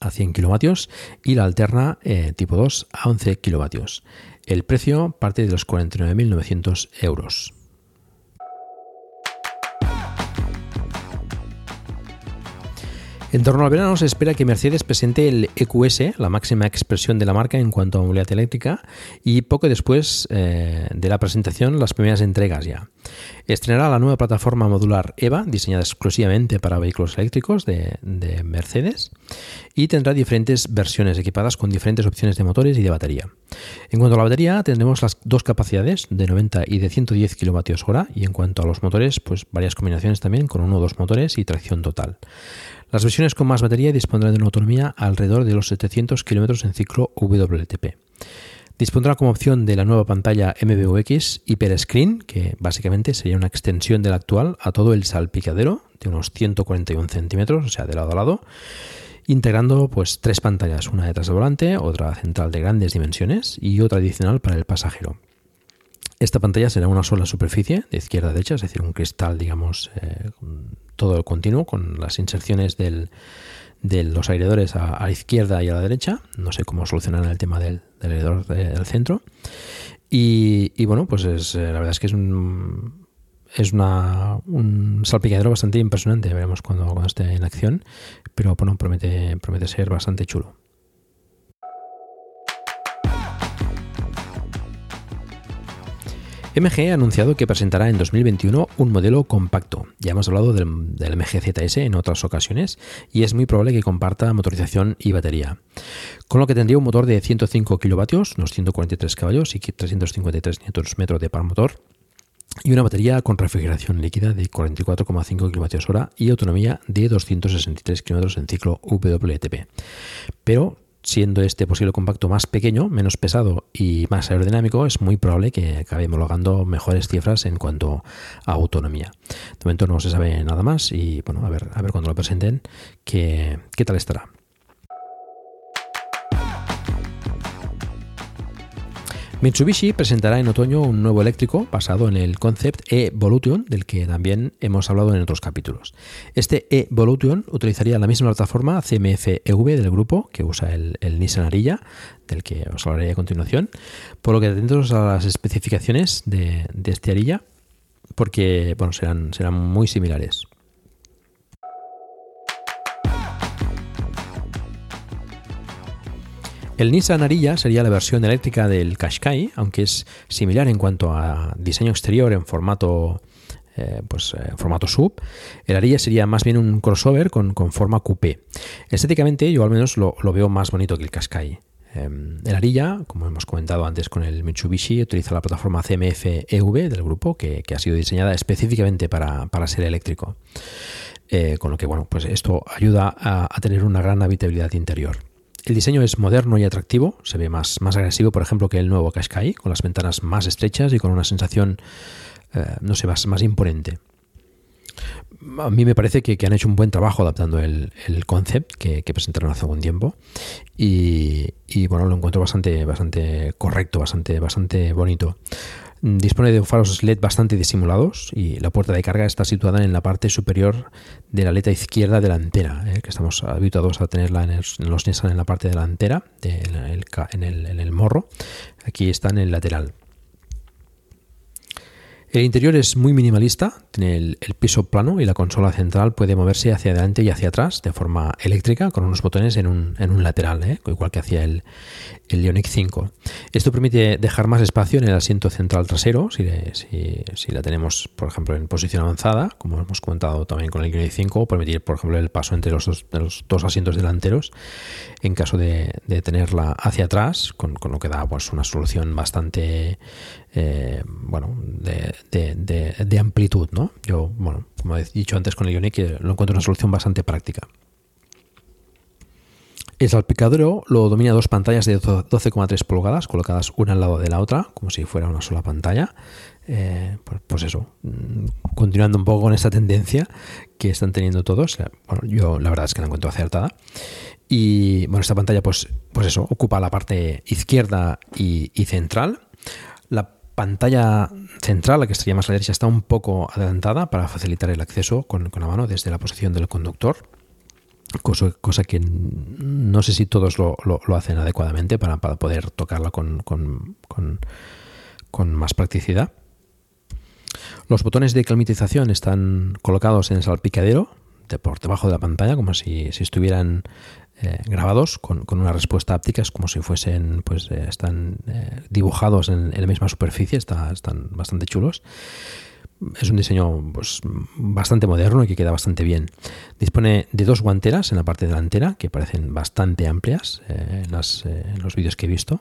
a 0.00 0.10
100 0.10 0.32
kilovatios 0.32 0.88
y 1.24 1.34
la 1.34 1.44
alterna 1.44 1.98
eh, 2.02 2.32
tipo 2.36 2.56
2 2.56 2.86
a 2.92 3.08
11 3.08 3.36
kilovatios. 3.36 4.04
El 4.46 4.62
precio 4.62 5.16
parte 5.18 5.44
de 5.44 5.50
los 5.50 5.66
49.900 5.66 6.88
euros. 7.02 7.57
En 13.30 13.42
torno 13.42 13.62
al 13.62 13.70
verano 13.70 13.94
se 13.98 14.06
espera 14.06 14.32
que 14.32 14.46
Mercedes 14.46 14.84
presente 14.84 15.28
el 15.28 15.50
EQS, 15.54 16.18
la 16.18 16.30
máxima 16.30 16.66
expresión 16.66 17.18
de 17.18 17.26
la 17.26 17.34
marca 17.34 17.58
en 17.58 17.70
cuanto 17.70 17.98
a 17.98 18.02
movilidad 18.02 18.32
eléctrica, 18.32 18.80
y 19.22 19.42
poco 19.42 19.68
después 19.68 20.26
eh, 20.30 20.88
de 20.94 21.08
la 21.10 21.18
presentación 21.18 21.78
las 21.78 21.92
primeras 21.92 22.22
entregas 22.22 22.64
ya. 22.64 22.88
Estrenará 23.46 23.90
la 23.90 23.98
nueva 23.98 24.16
plataforma 24.16 24.66
modular 24.68 25.12
EVA, 25.18 25.44
diseñada 25.46 25.82
exclusivamente 25.82 26.58
para 26.58 26.78
vehículos 26.78 27.18
eléctricos 27.18 27.66
de, 27.66 27.98
de 28.00 28.42
Mercedes, 28.44 29.10
y 29.74 29.88
tendrá 29.88 30.14
diferentes 30.14 30.72
versiones 30.72 31.18
equipadas 31.18 31.58
con 31.58 31.68
diferentes 31.68 32.06
opciones 32.06 32.36
de 32.36 32.44
motores 32.44 32.78
y 32.78 32.82
de 32.82 32.90
batería. 32.90 33.28
En 33.90 33.98
cuanto 34.00 34.14
a 34.14 34.18
la 34.18 34.24
batería, 34.24 34.62
tendremos 34.62 35.02
las 35.02 35.18
dos 35.24 35.42
capacidades 35.42 36.06
de 36.08 36.26
90 36.26 36.64
y 36.66 36.78
de 36.78 36.88
110 36.88 37.36
kWh, 37.36 38.06
y 38.14 38.24
en 38.24 38.32
cuanto 38.32 38.62
a 38.62 38.66
los 38.66 38.82
motores, 38.82 39.20
pues 39.20 39.44
varias 39.52 39.74
combinaciones 39.74 40.20
también 40.20 40.46
con 40.46 40.62
uno 40.62 40.78
o 40.78 40.80
dos 40.80 40.98
motores 40.98 41.36
y 41.36 41.44
tracción 41.44 41.82
total. 41.82 42.16
Las 42.90 43.04
versiones 43.04 43.34
con 43.34 43.46
más 43.46 43.60
batería 43.60 43.92
dispondrán 43.92 44.32
de 44.32 44.36
una 44.36 44.46
autonomía 44.46 44.94
alrededor 44.96 45.44
de 45.44 45.54
los 45.54 45.68
700 45.68 46.24
km 46.24 46.64
en 46.64 46.72
ciclo 46.72 47.12
WLTP. 47.16 47.96
Dispondrá 48.78 49.16
como 49.16 49.30
opción 49.30 49.66
de 49.66 49.76
la 49.76 49.84
nueva 49.84 50.06
pantalla 50.06 50.54
MBUX 50.62 51.42
Hyper 51.44 51.78
Screen, 51.78 52.20
que 52.20 52.56
básicamente 52.60 53.12
sería 53.12 53.36
una 53.36 53.48
extensión 53.48 54.02
de 54.02 54.10
la 54.10 54.16
actual 54.16 54.56
a 54.60 54.72
todo 54.72 54.94
el 54.94 55.04
salpicadero 55.04 55.82
de 56.00 56.08
unos 56.08 56.30
141 56.30 57.08
centímetros, 57.08 57.66
o 57.66 57.68
sea, 57.68 57.86
de 57.86 57.94
lado 57.94 58.12
a 58.12 58.14
lado, 58.14 58.40
integrando 59.26 59.88
pues 59.88 60.20
tres 60.20 60.40
pantallas, 60.40 60.88
una 60.88 61.06
detrás 61.06 61.26
del 61.26 61.34
volante, 61.34 61.76
otra 61.76 62.14
central 62.14 62.50
de 62.52 62.60
grandes 62.60 62.92
dimensiones 62.94 63.58
y 63.60 63.80
otra 63.80 63.98
adicional 63.98 64.40
para 64.40 64.56
el 64.56 64.64
pasajero. 64.64 65.18
Esta 66.20 66.40
pantalla 66.40 66.70
será 66.70 66.88
una 66.88 67.02
sola 67.02 67.26
superficie 67.26 67.84
de 67.90 67.98
izquierda 67.98 68.30
a 68.30 68.32
derecha, 68.32 68.54
es 68.54 68.62
decir, 68.62 68.80
un 68.80 68.92
cristal, 68.92 69.38
digamos, 69.38 69.90
eh, 70.00 70.30
todo 70.98 71.16
el 71.16 71.24
continuo 71.24 71.64
con 71.64 71.98
las 71.98 72.18
inserciones 72.18 72.76
de 72.76 73.08
los 74.04 74.28
aireadores 74.28 74.74
a, 74.76 74.98
la 75.00 75.10
izquierda 75.10 75.62
y 75.62 75.68
a 75.68 75.74
la 75.74 75.80
derecha. 75.80 76.20
No 76.36 76.52
sé 76.52 76.64
cómo 76.64 76.84
solucionarán 76.84 77.30
el 77.30 77.38
tema 77.38 77.60
del, 77.60 77.80
aireador 78.02 78.44
del 78.46 78.84
centro. 78.84 79.22
Y, 80.10 80.84
bueno, 80.86 81.06
pues 81.06 81.24
es, 81.24 81.54
eh, 81.54 81.66
la 81.66 81.74
verdad 81.74 81.90
es 81.90 82.00
que 82.00 82.08
es 82.08 82.12
un, 82.12 83.06
es 83.54 83.72
una, 83.72 84.40
un 84.46 85.02
salpicadero 85.04 85.50
bastante 85.50 85.78
impresionante. 85.78 86.34
Veremos 86.34 86.60
cuando, 86.60 86.84
cuando 86.86 87.06
esté 87.06 87.32
en 87.32 87.44
acción. 87.44 87.84
Pero 88.34 88.56
bueno, 88.56 88.76
promete, 88.76 89.36
promete 89.36 89.68
ser 89.68 89.88
bastante 89.90 90.26
chulo. 90.26 90.56
MG 96.60 96.90
ha 96.90 96.94
anunciado 96.94 97.36
que 97.36 97.46
presentará 97.46 97.88
en 97.88 97.98
2021 97.98 98.68
un 98.78 98.92
modelo 98.92 99.24
compacto. 99.24 99.86
Ya 99.98 100.12
hemos 100.12 100.28
hablado 100.28 100.52
del, 100.52 100.66
MG 100.66 101.40
ZS 101.40 101.78
en 101.78 101.94
otras 101.94 102.24
ocasiones 102.24 102.78
y 103.12 103.22
es 103.22 103.34
muy 103.34 103.46
probable 103.46 103.72
que 103.72 103.82
comparta 103.82 104.32
motorización 104.32 104.96
y 104.98 105.12
batería. 105.12 105.58
Con 106.26 106.40
lo 106.40 106.46
que 106.46 106.54
tendría 106.54 106.78
un 106.78 106.84
motor 106.84 107.06
de 107.06 107.20
105 107.20 107.78
kilovatios, 107.78 108.34
unos 108.38 108.52
143 108.52 109.14
caballos 109.14 109.54
y 109.54 109.60
353 109.60 110.60
Nm 110.60 111.18
de 111.18 111.30
par 111.30 111.42
motor 111.44 111.80
y 112.64 112.72
una 112.72 112.82
batería 112.82 113.22
con 113.22 113.38
refrigeración 113.38 114.00
líquida 114.00 114.32
de 114.32 114.50
44,5 114.50 115.52
kWh 115.52 116.10
y 116.16 116.30
autonomía 116.30 116.80
de 116.88 117.08
263 117.08 118.02
km 118.02 118.38
en 118.38 118.48
ciclo 118.48 118.80
WLTP. 118.82 119.68
Pero 120.44 120.76
siendo 121.02 121.42
este 121.42 121.66
posible 121.66 121.92
compacto 121.92 122.28
más 122.28 122.46
pequeño, 122.46 122.88
menos 122.88 123.16
pesado 123.16 123.64
y 123.72 124.06
más 124.10 124.30
aerodinámico, 124.30 124.86
es 124.86 125.00
muy 125.00 125.16
probable 125.16 125.52
que 125.52 125.78
acabe 125.78 126.06
homologando 126.06 126.64
mejores 126.64 127.08
cifras 127.08 127.46
en 127.46 127.56
cuanto 127.56 128.02
a 128.44 128.52
autonomía. 128.52 129.12
De 129.28 129.64
momento 129.64 129.86
no 129.86 130.00
se 130.00 130.10
sabe 130.10 130.42
nada 130.44 130.62
más 130.62 130.92
y 130.92 131.22
bueno, 131.22 131.46
a 131.46 131.50
ver, 131.50 131.68
a 131.74 131.82
ver 131.82 131.92
cuando 131.92 132.08
lo 132.10 132.14
presenten 132.14 132.62
qué, 133.04 133.58
qué 133.76 133.84
tal 133.84 133.96
estará. 133.96 134.28
Mitsubishi 139.40 139.92
presentará 139.92 140.40
en 140.40 140.48
otoño 140.48 140.82
un 140.82 141.00
nuevo 141.00 141.22
eléctrico 141.22 141.68
basado 141.70 142.08
en 142.08 142.16
el 142.16 142.40
concept 142.40 142.92
E-Volution, 142.92 143.66
del 143.68 143.86
que 143.86 144.04
también 144.04 144.52
hemos 144.60 144.90
hablado 144.90 145.14
en 145.14 145.22
otros 145.22 145.40
capítulos. 145.40 145.94
Este 146.34 146.66
E-Volution 146.70 147.44
utilizaría 147.52 148.00
la 148.00 148.08
misma 148.08 148.30
plataforma 148.30 148.82
CMF-EV 148.82 149.64
del 149.76 149.92
grupo 149.92 150.28
que 150.32 150.42
usa 150.42 150.74
el, 150.74 151.18
Nissan 151.20 151.44
Arilla, 151.44 151.78
del 152.26 152.42
que 152.42 152.68
os 152.74 152.84
hablaré 152.84 153.12
a 153.12 153.14
continuación, 153.14 153.70
por 154.22 154.34
lo 154.34 154.40
que 154.40 154.48
atentos 154.48 154.90
a 154.90 155.04
las 155.04 155.24
especificaciones 155.24 156.24
de, 156.26 156.66
este 156.86 157.12
Arilla, 157.12 157.42
porque 158.16 158.74
bueno, 158.76 158.92
serán, 158.92 159.32
serán 159.34 159.54
muy 159.54 159.86
similares. 159.86 160.48
El 166.78 166.92
Nissan 166.92 167.24
Ariya 167.24 167.56
sería 167.56 167.82
la 167.82 167.88
versión 167.88 168.24
eléctrica 168.24 168.68
del 168.68 168.96
Qashqai, 168.96 169.50
aunque 169.56 169.82
es 169.82 170.06
similar 170.28 170.68
en 170.68 170.78
cuanto 170.78 171.12
a 171.12 171.52
diseño 171.58 171.90
exterior 171.90 172.32
en 172.32 172.46
formato 172.46 173.20
eh, 173.76 174.00
pues, 174.06 174.32
eh, 174.34 174.52
formato 174.56 174.86
sub. 174.86 175.14
El 175.66 175.74
Ariya 175.74 175.98
sería 175.98 176.24
más 176.26 176.44
bien 176.44 176.56
un 176.56 176.80
crossover 176.80 177.30
con, 177.30 177.52
forma 177.72 177.98
coupé. 177.98 178.44
Estéticamente 178.90 179.50
yo 179.50 179.64
al 179.64 179.70
menos 179.70 179.96
lo, 179.96 180.14
veo 180.32 180.48
más 180.48 180.70
bonito 180.70 180.96
que 180.96 181.02
el 181.02 181.10
Qashqai. 181.10 181.58
Em, 181.96 182.38
el 182.44 182.54
Ariya, 182.54 183.00
como 183.08 183.26
hemos 183.26 183.44
comentado 183.44 183.84
antes 183.84 184.08
con 184.08 184.22
el 184.22 184.44
Mitsubishi, 184.44 185.02
utiliza 185.02 185.34
la 185.34 185.42
plataforma 185.42 185.82
CMF-EV 185.82 186.88
del 186.88 187.02
grupo, 187.02 187.36
que, 187.36 187.64
ha 187.74 187.78
sido 187.80 187.96
diseñada 187.96 188.34
específicamente 188.34 189.08
para, 189.08 189.48
ser 189.66 189.84
eléctrico. 189.84 190.36
Eh, 191.28 191.56
con 191.58 191.72
lo 191.72 191.76
que, 191.76 191.86
bueno, 191.86 192.06
pues 192.08 192.24
esto 192.24 192.62
ayuda 192.72 193.16
a 193.18 193.60
tener 193.60 193.82
una 193.82 194.00
gran 194.00 194.22
habitabilidad 194.22 194.72
interior. 194.74 195.27
El 195.68 195.74
diseño 195.74 196.00
es 196.00 196.18
moderno 196.18 196.56
y 196.56 196.64
atractivo, 196.64 197.18
se 197.24 197.36
ve 197.36 197.50
más, 197.50 197.82
más 197.82 197.94
agresivo, 197.98 198.32
por 198.32 198.40
ejemplo, 198.40 198.70
que 198.70 198.78
el 198.78 198.88
nuevo 198.88 199.12
Qashqai, 199.12 199.52
con 199.52 199.68
las 199.68 199.82
ventanas 199.82 200.22
más 200.22 200.46
estrechas 200.46 200.94
y 200.94 200.98
con 200.98 201.10
una 201.10 201.24
sensación, 201.24 201.76
eh, 202.54 202.76
no 202.80 202.94
sé, 202.94 203.06
más, 203.06 203.26
más 203.26 203.42
imponente. 203.42 203.98
A 205.58 205.68
mí 205.68 205.84
me 205.84 205.94
parece 205.94 206.22
que, 206.22 206.38
han 206.46 206.54
hecho 206.54 206.68
un 206.68 206.74
buen 206.74 206.90
trabajo 206.90 207.20
adaptando 207.20 207.58
el, 207.58 207.92
concept 208.24 208.76
que, 208.78 209.02
presentaron 209.12 209.50
hace 209.50 209.60
algún 209.60 209.80
tiempo 209.80 210.16
y, 210.74 211.50
y, 211.66 211.86
bueno, 211.86 212.06
lo 212.06 212.16
encuentro 212.16 212.40
bastante, 212.40 212.86
bastante 212.86 213.52
correcto, 213.58 213.98
bastante, 213.98 214.40
bastante 214.40 214.94
bonito. 214.94 215.36
Dispone 216.00 216.52
de 216.52 216.62
faros 216.62 217.02
LED 217.02 217.18
bastante 217.20 217.56
disimulados 217.56 218.30
y 218.32 218.60
la 218.60 218.70
puerta 218.70 218.92
de 218.92 219.02
carga 219.02 219.24
está 219.24 219.44
situada 219.44 219.82
en 219.82 219.92
la 219.92 220.00
parte 220.00 220.30
superior 220.30 220.90
de 221.32 221.42
la 221.42 221.50
aleta 221.50 221.72
izquierda 221.72 222.20
delantera, 222.20 222.84
¿eh? 222.86 223.00
que 223.02 223.10
estamos 223.10 223.42
habituados 223.42 224.00
a 224.00 224.06
tenerla 224.06 224.44
en, 224.44 224.60
los 224.88 225.06
Nissan 225.06 225.32
en 225.32 225.36
la 225.36 225.44
parte 225.44 225.68
delantera, 225.68 226.24
en, 226.42 227.42
el, 227.42 227.66
en 227.66 227.80
el 227.80 227.92
morro. 227.92 228.28
Aquí 228.84 229.10
está 229.10 229.30
en 229.30 229.38
el 229.38 229.50
lateral. 229.50 229.92
El 232.30 232.42
interior 232.42 232.76
es 232.76 232.94
muy 232.94 233.14
minimalista, 233.14 233.72
tiene 233.90 234.16
el, 234.16 234.36
piso 234.58 234.84
plano 234.90 235.18
y 235.18 235.24
la 235.24 235.32
consola 235.32 235.72
central 235.72 236.12
puede 236.12 236.36
moverse 236.36 236.72
hacia 236.72 236.92
adelante 236.92 237.22
y 237.22 237.30
hacia 237.30 237.48
atrás 237.48 237.80
de 237.80 237.94
forma 237.94 238.34
eléctrica 238.40 238.90
con 238.90 239.04
unos 239.04 239.22
botones 239.22 239.56
en 239.56 239.66
un, 239.66 240.22
lateral, 240.22 240.62
¿eh? 240.62 240.78
igual 240.86 241.10
que 241.10 241.20
hacía 241.20 241.42
el, 241.42 241.64
el 242.30 242.44
Ioniq 242.44 242.66
5. 242.66 243.10
Esto 243.52 243.72
permite 243.72 244.18
dejar 244.18 244.46
más 244.46 244.60
espacio 244.62 244.98
en 244.98 245.08
el 245.08 245.14
asiento 245.14 245.50
central 245.50 245.86
trasero, 245.86 246.28
si, 246.30 246.46
si, 247.34 247.52
la 247.52 247.62
tenemos, 247.62 248.08
por 248.14 248.28
ejemplo, 248.28 248.56
en 248.56 248.68
posición 248.68 249.02
avanzada, 249.02 249.50
como 249.58 249.80
hemos 249.80 250.00
comentado 250.00 250.46
también 250.46 250.70
con 250.70 250.84
el 250.84 250.92
Ioniq 250.92 251.10
5, 251.12 251.40
o 251.40 251.46
permitir, 251.46 251.82
por 251.82 251.96
ejemplo, 251.96 252.18
el 252.18 252.28
paso 252.28 252.54
entre 252.54 252.72
los 252.72 252.86
dos, 253.48 253.64
asientos 253.64 253.96
delanteros 253.96 254.50
en 255.22 255.34
caso 255.34 255.56
de, 255.58 255.92
tenerla 256.22 256.72
hacia 256.72 257.06
atrás, 257.06 257.52
con, 257.52 257.74
lo 257.90 257.98
que 257.98 258.08
da 258.08 258.26
pues, 258.28 258.52
una 258.52 258.64
solución 258.64 259.14
bastante 259.16 259.98
eh, 260.54 261.02
bueno, 261.06 261.56
de, 261.64 262.14
de- 262.30 262.54
de- 262.54 263.04
de 263.04 263.18
amplitud, 263.18 263.68
¿no? 263.72 263.92
Yo, 264.04 264.30
bueno, 264.36 264.66
como 264.80 264.96
he 264.96 265.04
dicho 265.04 265.36
antes 265.36 265.54
con 265.54 265.66
el 265.68 265.74
Ionic, 265.74 265.98
eh, 265.98 266.16
lo 266.20 266.32
encuentro 266.32 266.54
una 266.54 266.60
solución 266.62 266.90
bastante 266.90 267.22
práctica. 267.24 267.68
El 269.98 270.08
salpicadero 270.08 270.84
lo 270.86 271.08
domina 271.08 271.32
dos 271.32 271.48
pantallas 271.48 271.84
de 271.84 271.98
12,3 271.98 272.84
pulgadas 272.84 273.26
colocadas 273.26 273.72
una 273.76 273.94
al 273.94 274.00
lado 274.00 274.18
de 274.18 274.28
la 274.28 274.38
otra, 274.38 274.70
como 274.74 274.90
si 274.90 275.04
fuera 275.04 275.28
una 275.28 275.40
sola 275.40 275.62
pantalla. 275.62 276.14
Eh, 276.68 277.18
pues, 277.24 277.40
pues 277.44 277.62
eso, 277.64 277.86
mm, 278.02 278.74
continuando 278.76 279.18
un 279.18 279.24
poco 279.24 279.42
con 279.42 279.54
esta 279.54 279.70
tendencia 279.70 280.28
que 280.78 280.90
están 280.90 281.10
teniendo 281.10 281.42
todos. 281.42 281.80
eh, 281.80 281.86
Bueno, 282.06 282.22
yo 282.28 282.60
la 282.60 282.70
verdad 282.70 282.84
es 282.84 282.94
que 282.94 283.00
la 283.00 283.06
encuentro 283.06 283.28
acertada. 283.28 283.74
Y 284.48 285.06
bueno, 285.06 285.20
esta 285.22 285.34
pantalla, 285.34 285.62
pues, 285.62 285.88
pues 286.12 286.28
eso, 286.28 286.42
ocupa 286.48 286.78
la 286.78 286.90
parte 286.90 287.42
izquierda 287.46 288.20
y, 288.36 288.70
central. 288.84 289.40
La 290.10 290.30
pantalla 290.54 291.28
central, 291.60 292.00
la 292.00 292.06
que 292.06 292.12
estaría 292.12 292.36
más 292.36 292.48
a 292.48 292.52
la 292.52 292.54
derecha, 292.54 292.72
está 292.72 292.86
un 292.86 293.02
poco 293.02 293.48
adelantada 293.52 294.10
para 294.10 294.28
facilitar 294.28 294.70
el 294.70 294.80
acceso 294.80 295.24
con 295.24 295.50
la 295.52 295.66
mano 295.66 295.88
desde 295.88 296.10
la 296.12 296.18
posición 296.18 296.52
del 296.52 296.68
conductor 296.68 297.16
cosa, 298.22 298.52
cosa 298.60 298.84
que 298.84 299.00
no 299.00 300.02
sé 300.02 300.12
si 300.12 300.26
todos 300.26 300.58
lo, 300.58 300.76
lo- 300.84 301.00
hacen 301.16 301.38
adecuadamente 301.38 301.98
para, 301.98 302.18
para 302.18 302.36
poder 302.36 302.70
tocarla 302.70 303.10
con, 303.10 303.40
con- 303.40 303.96
con- 304.08 304.40
con 305.30 305.54
más 305.54 305.74
practicidad. 305.74 306.32
Los 307.88 308.02
botones 308.02 308.34
de 308.34 308.44
climatización 308.44 309.10
están 309.10 309.74
colocados 309.82 310.30
en 310.30 310.38
el 310.38 310.42
salpicadero, 310.42 311.10
de 311.48 311.58
por 311.58 311.80
debajo 311.80 312.06
de 312.06 312.12
la 312.12 312.18
pantalla, 312.18 312.56
como 312.56 312.74
si, 312.74 313.10
si 313.12 313.22
estuvieran 313.22 313.82
eh, 314.42 314.60
grabados 314.66 315.18
con, 315.18 315.44
una 315.60 315.72
respuesta 315.72 316.14
áptica, 316.14 316.42
es 316.42 316.50
como 316.50 316.68
si 316.68 316.80
fuesen, 316.80 317.42
pues 317.42 317.70
eh, 317.70 317.86
están 317.88 318.36
eh, 318.46 318.82
dibujados 318.90 319.48
en, 319.48 319.72
la 319.80 319.86
misma 319.86 320.08
superficie, 320.08 320.58
está- 320.58 320.92
están 320.92 321.28
bastante 321.30 321.66
chulos. 321.66 322.02
Es 323.20 323.30
un 323.30 323.36
diseño 323.36 323.92
pues, 323.92 324.20
bastante 324.56 325.06
moderno 325.06 325.44
y 325.44 325.46
que 325.46 325.54
queda 325.54 325.70
bastante 325.70 326.02
bien. 326.02 326.30
Dispone 326.80 327.28
de 327.32 327.44
dos 327.44 327.62
guanteras 327.62 328.10
en 328.10 328.16
la 328.16 328.24
parte 328.24 328.46
delantera 328.46 328.96
que 328.98 329.08
parecen 329.08 329.54
bastante 329.54 330.08
amplias 330.08 330.62
eh, 330.68 331.04
eh, 331.06 331.72
en 331.74 331.82
los 331.82 331.94
vídeos 331.96 332.16
que 332.16 332.26
he 332.26 332.28
visto. 332.28 332.60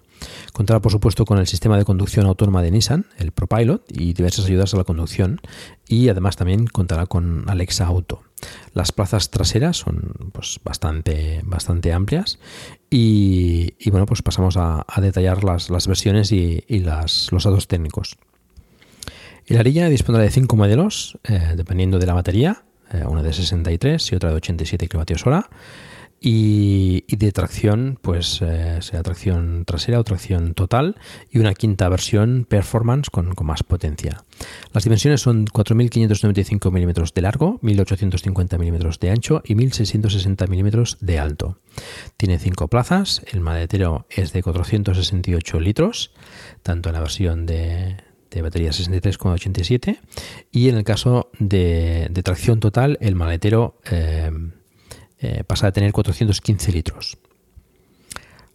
Contará, 0.54 0.80
por 0.80 0.92
supuesto, 0.92 1.26
con 1.26 1.40
el 1.40 1.48
sistema 1.48 1.78
de 1.78 1.86
conducción 1.86 2.26
autónoma 2.28 2.62
de 2.62 2.72
Nissan, 2.72 3.06
el 3.18 3.32
ProPilot, 3.32 3.84
y 3.92 4.14
diversas 4.14 4.46
ayudas 4.46 4.74
a 4.74 4.78
la 4.78 4.84
conducción. 4.84 5.42
Y 5.88 6.10
además 6.10 6.36
también 6.36 6.68
contará 6.68 7.08
con 7.08 7.50
Alexa 7.50 7.86
Auto. 7.86 8.22
Las 8.74 8.92
plazas 8.92 9.32
traseras 9.32 9.78
son 9.78 10.32
pues, 10.32 10.60
bastante, 10.64 11.42
amplias. 11.92 12.40
Y, 12.90 13.90
bueno, 13.90 14.06
pues 14.06 14.22
pasamos 14.22 14.56
a, 14.58 14.86
detallar 15.02 15.44
las, 15.44 15.88
versiones 15.88 16.32
y, 16.32 16.64
los 16.80 17.30
datos 17.32 17.68
técnicos. 17.68 18.18
El 19.48 19.58
Arilla 19.58 19.88
dispondrá 19.88 20.22
de 20.22 20.30
cinco 20.30 20.58
modelos, 20.58 21.18
eh, 21.24 21.54
dependiendo 21.56 22.00
de 22.00 22.06
la 22.06 22.14
batería, 22.14 22.64
eh, 22.92 23.06
una 23.08 23.24
de 23.24 23.32
63 23.32 24.12
y 24.12 24.16
otra 24.16 24.30
de 24.30 24.36
87 24.36 24.90
kWh. 24.90 25.40
Y, 26.20 27.06
y 27.08 27.16
de 27.16 27.32
tracción, 27.32 28.00
pues 28.02 28.42
eh, 28.42 28.80
sea 28.82 29.04
tracción 29.04 29.66
trasera 29.66 30.00
o 30.00 30.04
tracción 30.04 30.56
total, 30.56 30.98
y 31.32 31.38
una 31.38 31.54
quinta 31.54 31.88
versión 31.88 32.46
performance 32.50 33.10
con, 33.10 33.34
más 33.44 33.64
potencia. 33.64 34.26
Las 34.74 34.84
dimensiones 34.84 35.22
son 35.22 35.46
4.595 35.46 36.72
milímetros 36.72 37.14
de 37.14 37.22
largo, 37.22 37.60
1.850 37.62 38.58
milímetros 38.58 39.00
de 39.00 39.12
ancho 39.12 39.44
y 39.46 39.54
1.660 39.54 40.50
milímetros 40.50 40.98
de 41.00 41.20
alto. 41.20 41.60
Tiene 42.18 42.40
cinco 42.40 42.68
plazas, 42.68 43.22
el 43.32 43.40
maletero 43.40 44.08
es 44.10 44.34
de 44.34 44.42
468 44.42 45.60
litros, 45.60 46.12
tanto 46.64 46.90
en 46.90 46.94
la 46.94 47.00
versión 47.00 47.46
de, 47.46 47.98
de 48.32 48.42
batería 48.42 48.72
63 48.72 49.18
como 49.18 49.34
87 49.34 50.00
y 50.52 50.70
en 50.70 50.78
el 50.78 50.84
caso 50.84 51.30
de, 51.40 52.08
de 52.10 52.24
tracción 52.24 52.60
total 52.60 52.98
el 53.02 53.16
maletero 53.16 53.80
eh, 53.90 54.32
eh, 55.20 55.44
pasa 55.46 55.68
a 55.68 55.72
tener 55.72 55.92
415 55.92 56.72
litros. 56.72 57.18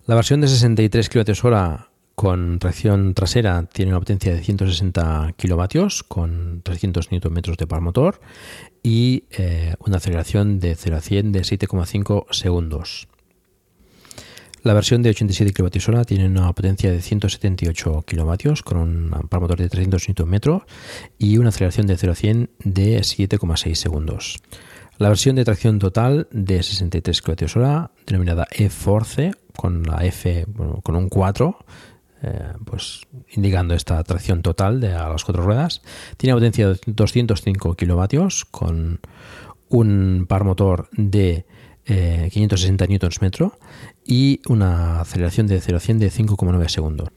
La 0.06 0.14
versión 0.14 0.40
de 0.40 0.48
63 0.48 1.08
kWh 1.08 1.92
con 2.14 2.58
tracción 2.58 3.14
trasera 3.14 3.64
tiene 3.72 3.90
una 3.92 4.00
potencia 4.00 4.34
de 4.34 4.42
160 4.42 5.34
kilovatios 5.36 6.02
con 6.02 6.60
300 6.62 7.10
Nm 7.10 7.56
de 7.56 7.66
par 7.66 7.80
motor 7.80 8.20
y 8.82 9.24
eh, 9.30 9.74
una 9.80 9.96
aceleración 9.96 10.60
de 10.60 10.74
0 10.74 10.96
a 10.96 11.00
100 11.00 11.32
de 11.32 11.40
7,5 11.40 12.26
segundos. 12.30 13.08
La 14.62 14.74
versión 14.74 15.02
de 15.02 15.10
87 15.10 15.52
kWh 15.52 16.02
tiene 16.02 16.26
una 16.26 16.52
potencia 16.52 16.92
de 16.92 17.02
178 17.02 18.04
kW 18.06 18.52
con 18.62 18.78
un 18.78 19.10
par 19.28 19.40
motor 19.40 19.58
de 19.58 19.68
300 19.68 20.08
Nm 20.10 20.60
y 21.18 21.38
una 21.38 21.48
aceleración 21.48 21.88
de 21.88 21.96
0 21.96 22.12
a 22.12 22.14
100 22.14 22.50
de 22.60 23.00
7,6 23.00 23.74
segundos. 23.74 24.40
La 24.98 25.08
versión 25.08 25.34
de 25.34 25.44
tracción 25.44 25.80
total 25.80 26.28
de 26.30 26.62
63 26.62 27.22
kWh, 27.22 27.90
denominada 28.06 28.46
E-Force, 28.52 29.32
con 29.56 29.82
la 29.82 30.04
F 30.04 30.46
con 30.84 30.94
un 30.94 31.08
4, 31.08 31.58
eh, 32.22 32.52
pues 32.64 33.00
indicando 33.30 33.74
esta 33.74 34.00
tracción 34.04 34.42
total 34.42 34.80
de 34.80 34.92
a 34.92 35.08
las 35.08 35.24
cuatro 35.24 35.42
ruedas, 35.42 35.82
tiene 36.16 36.34
potencia 36.34 36.68
de 36.68 36.78
205 36.86 37.74
kW 37.74 38.26
con 38.52 39.00
un 39.70 40.26
par 40.28 40.44
motor 40.44 40.88
de 40.92 41.46
eh, 41.86 42.28
560 42.32 42.86
Nm 42.86 43.50
y 44.04 44.40
una 44.48 45.00
aceleración 45.00 45.46
de 45.46 45.60
0 45.60 45.76
a 45.76 45.80
100 45.80 45.98
de 45.98 46.10
5,9 46.10 46.68
segundos. 46.68 47.08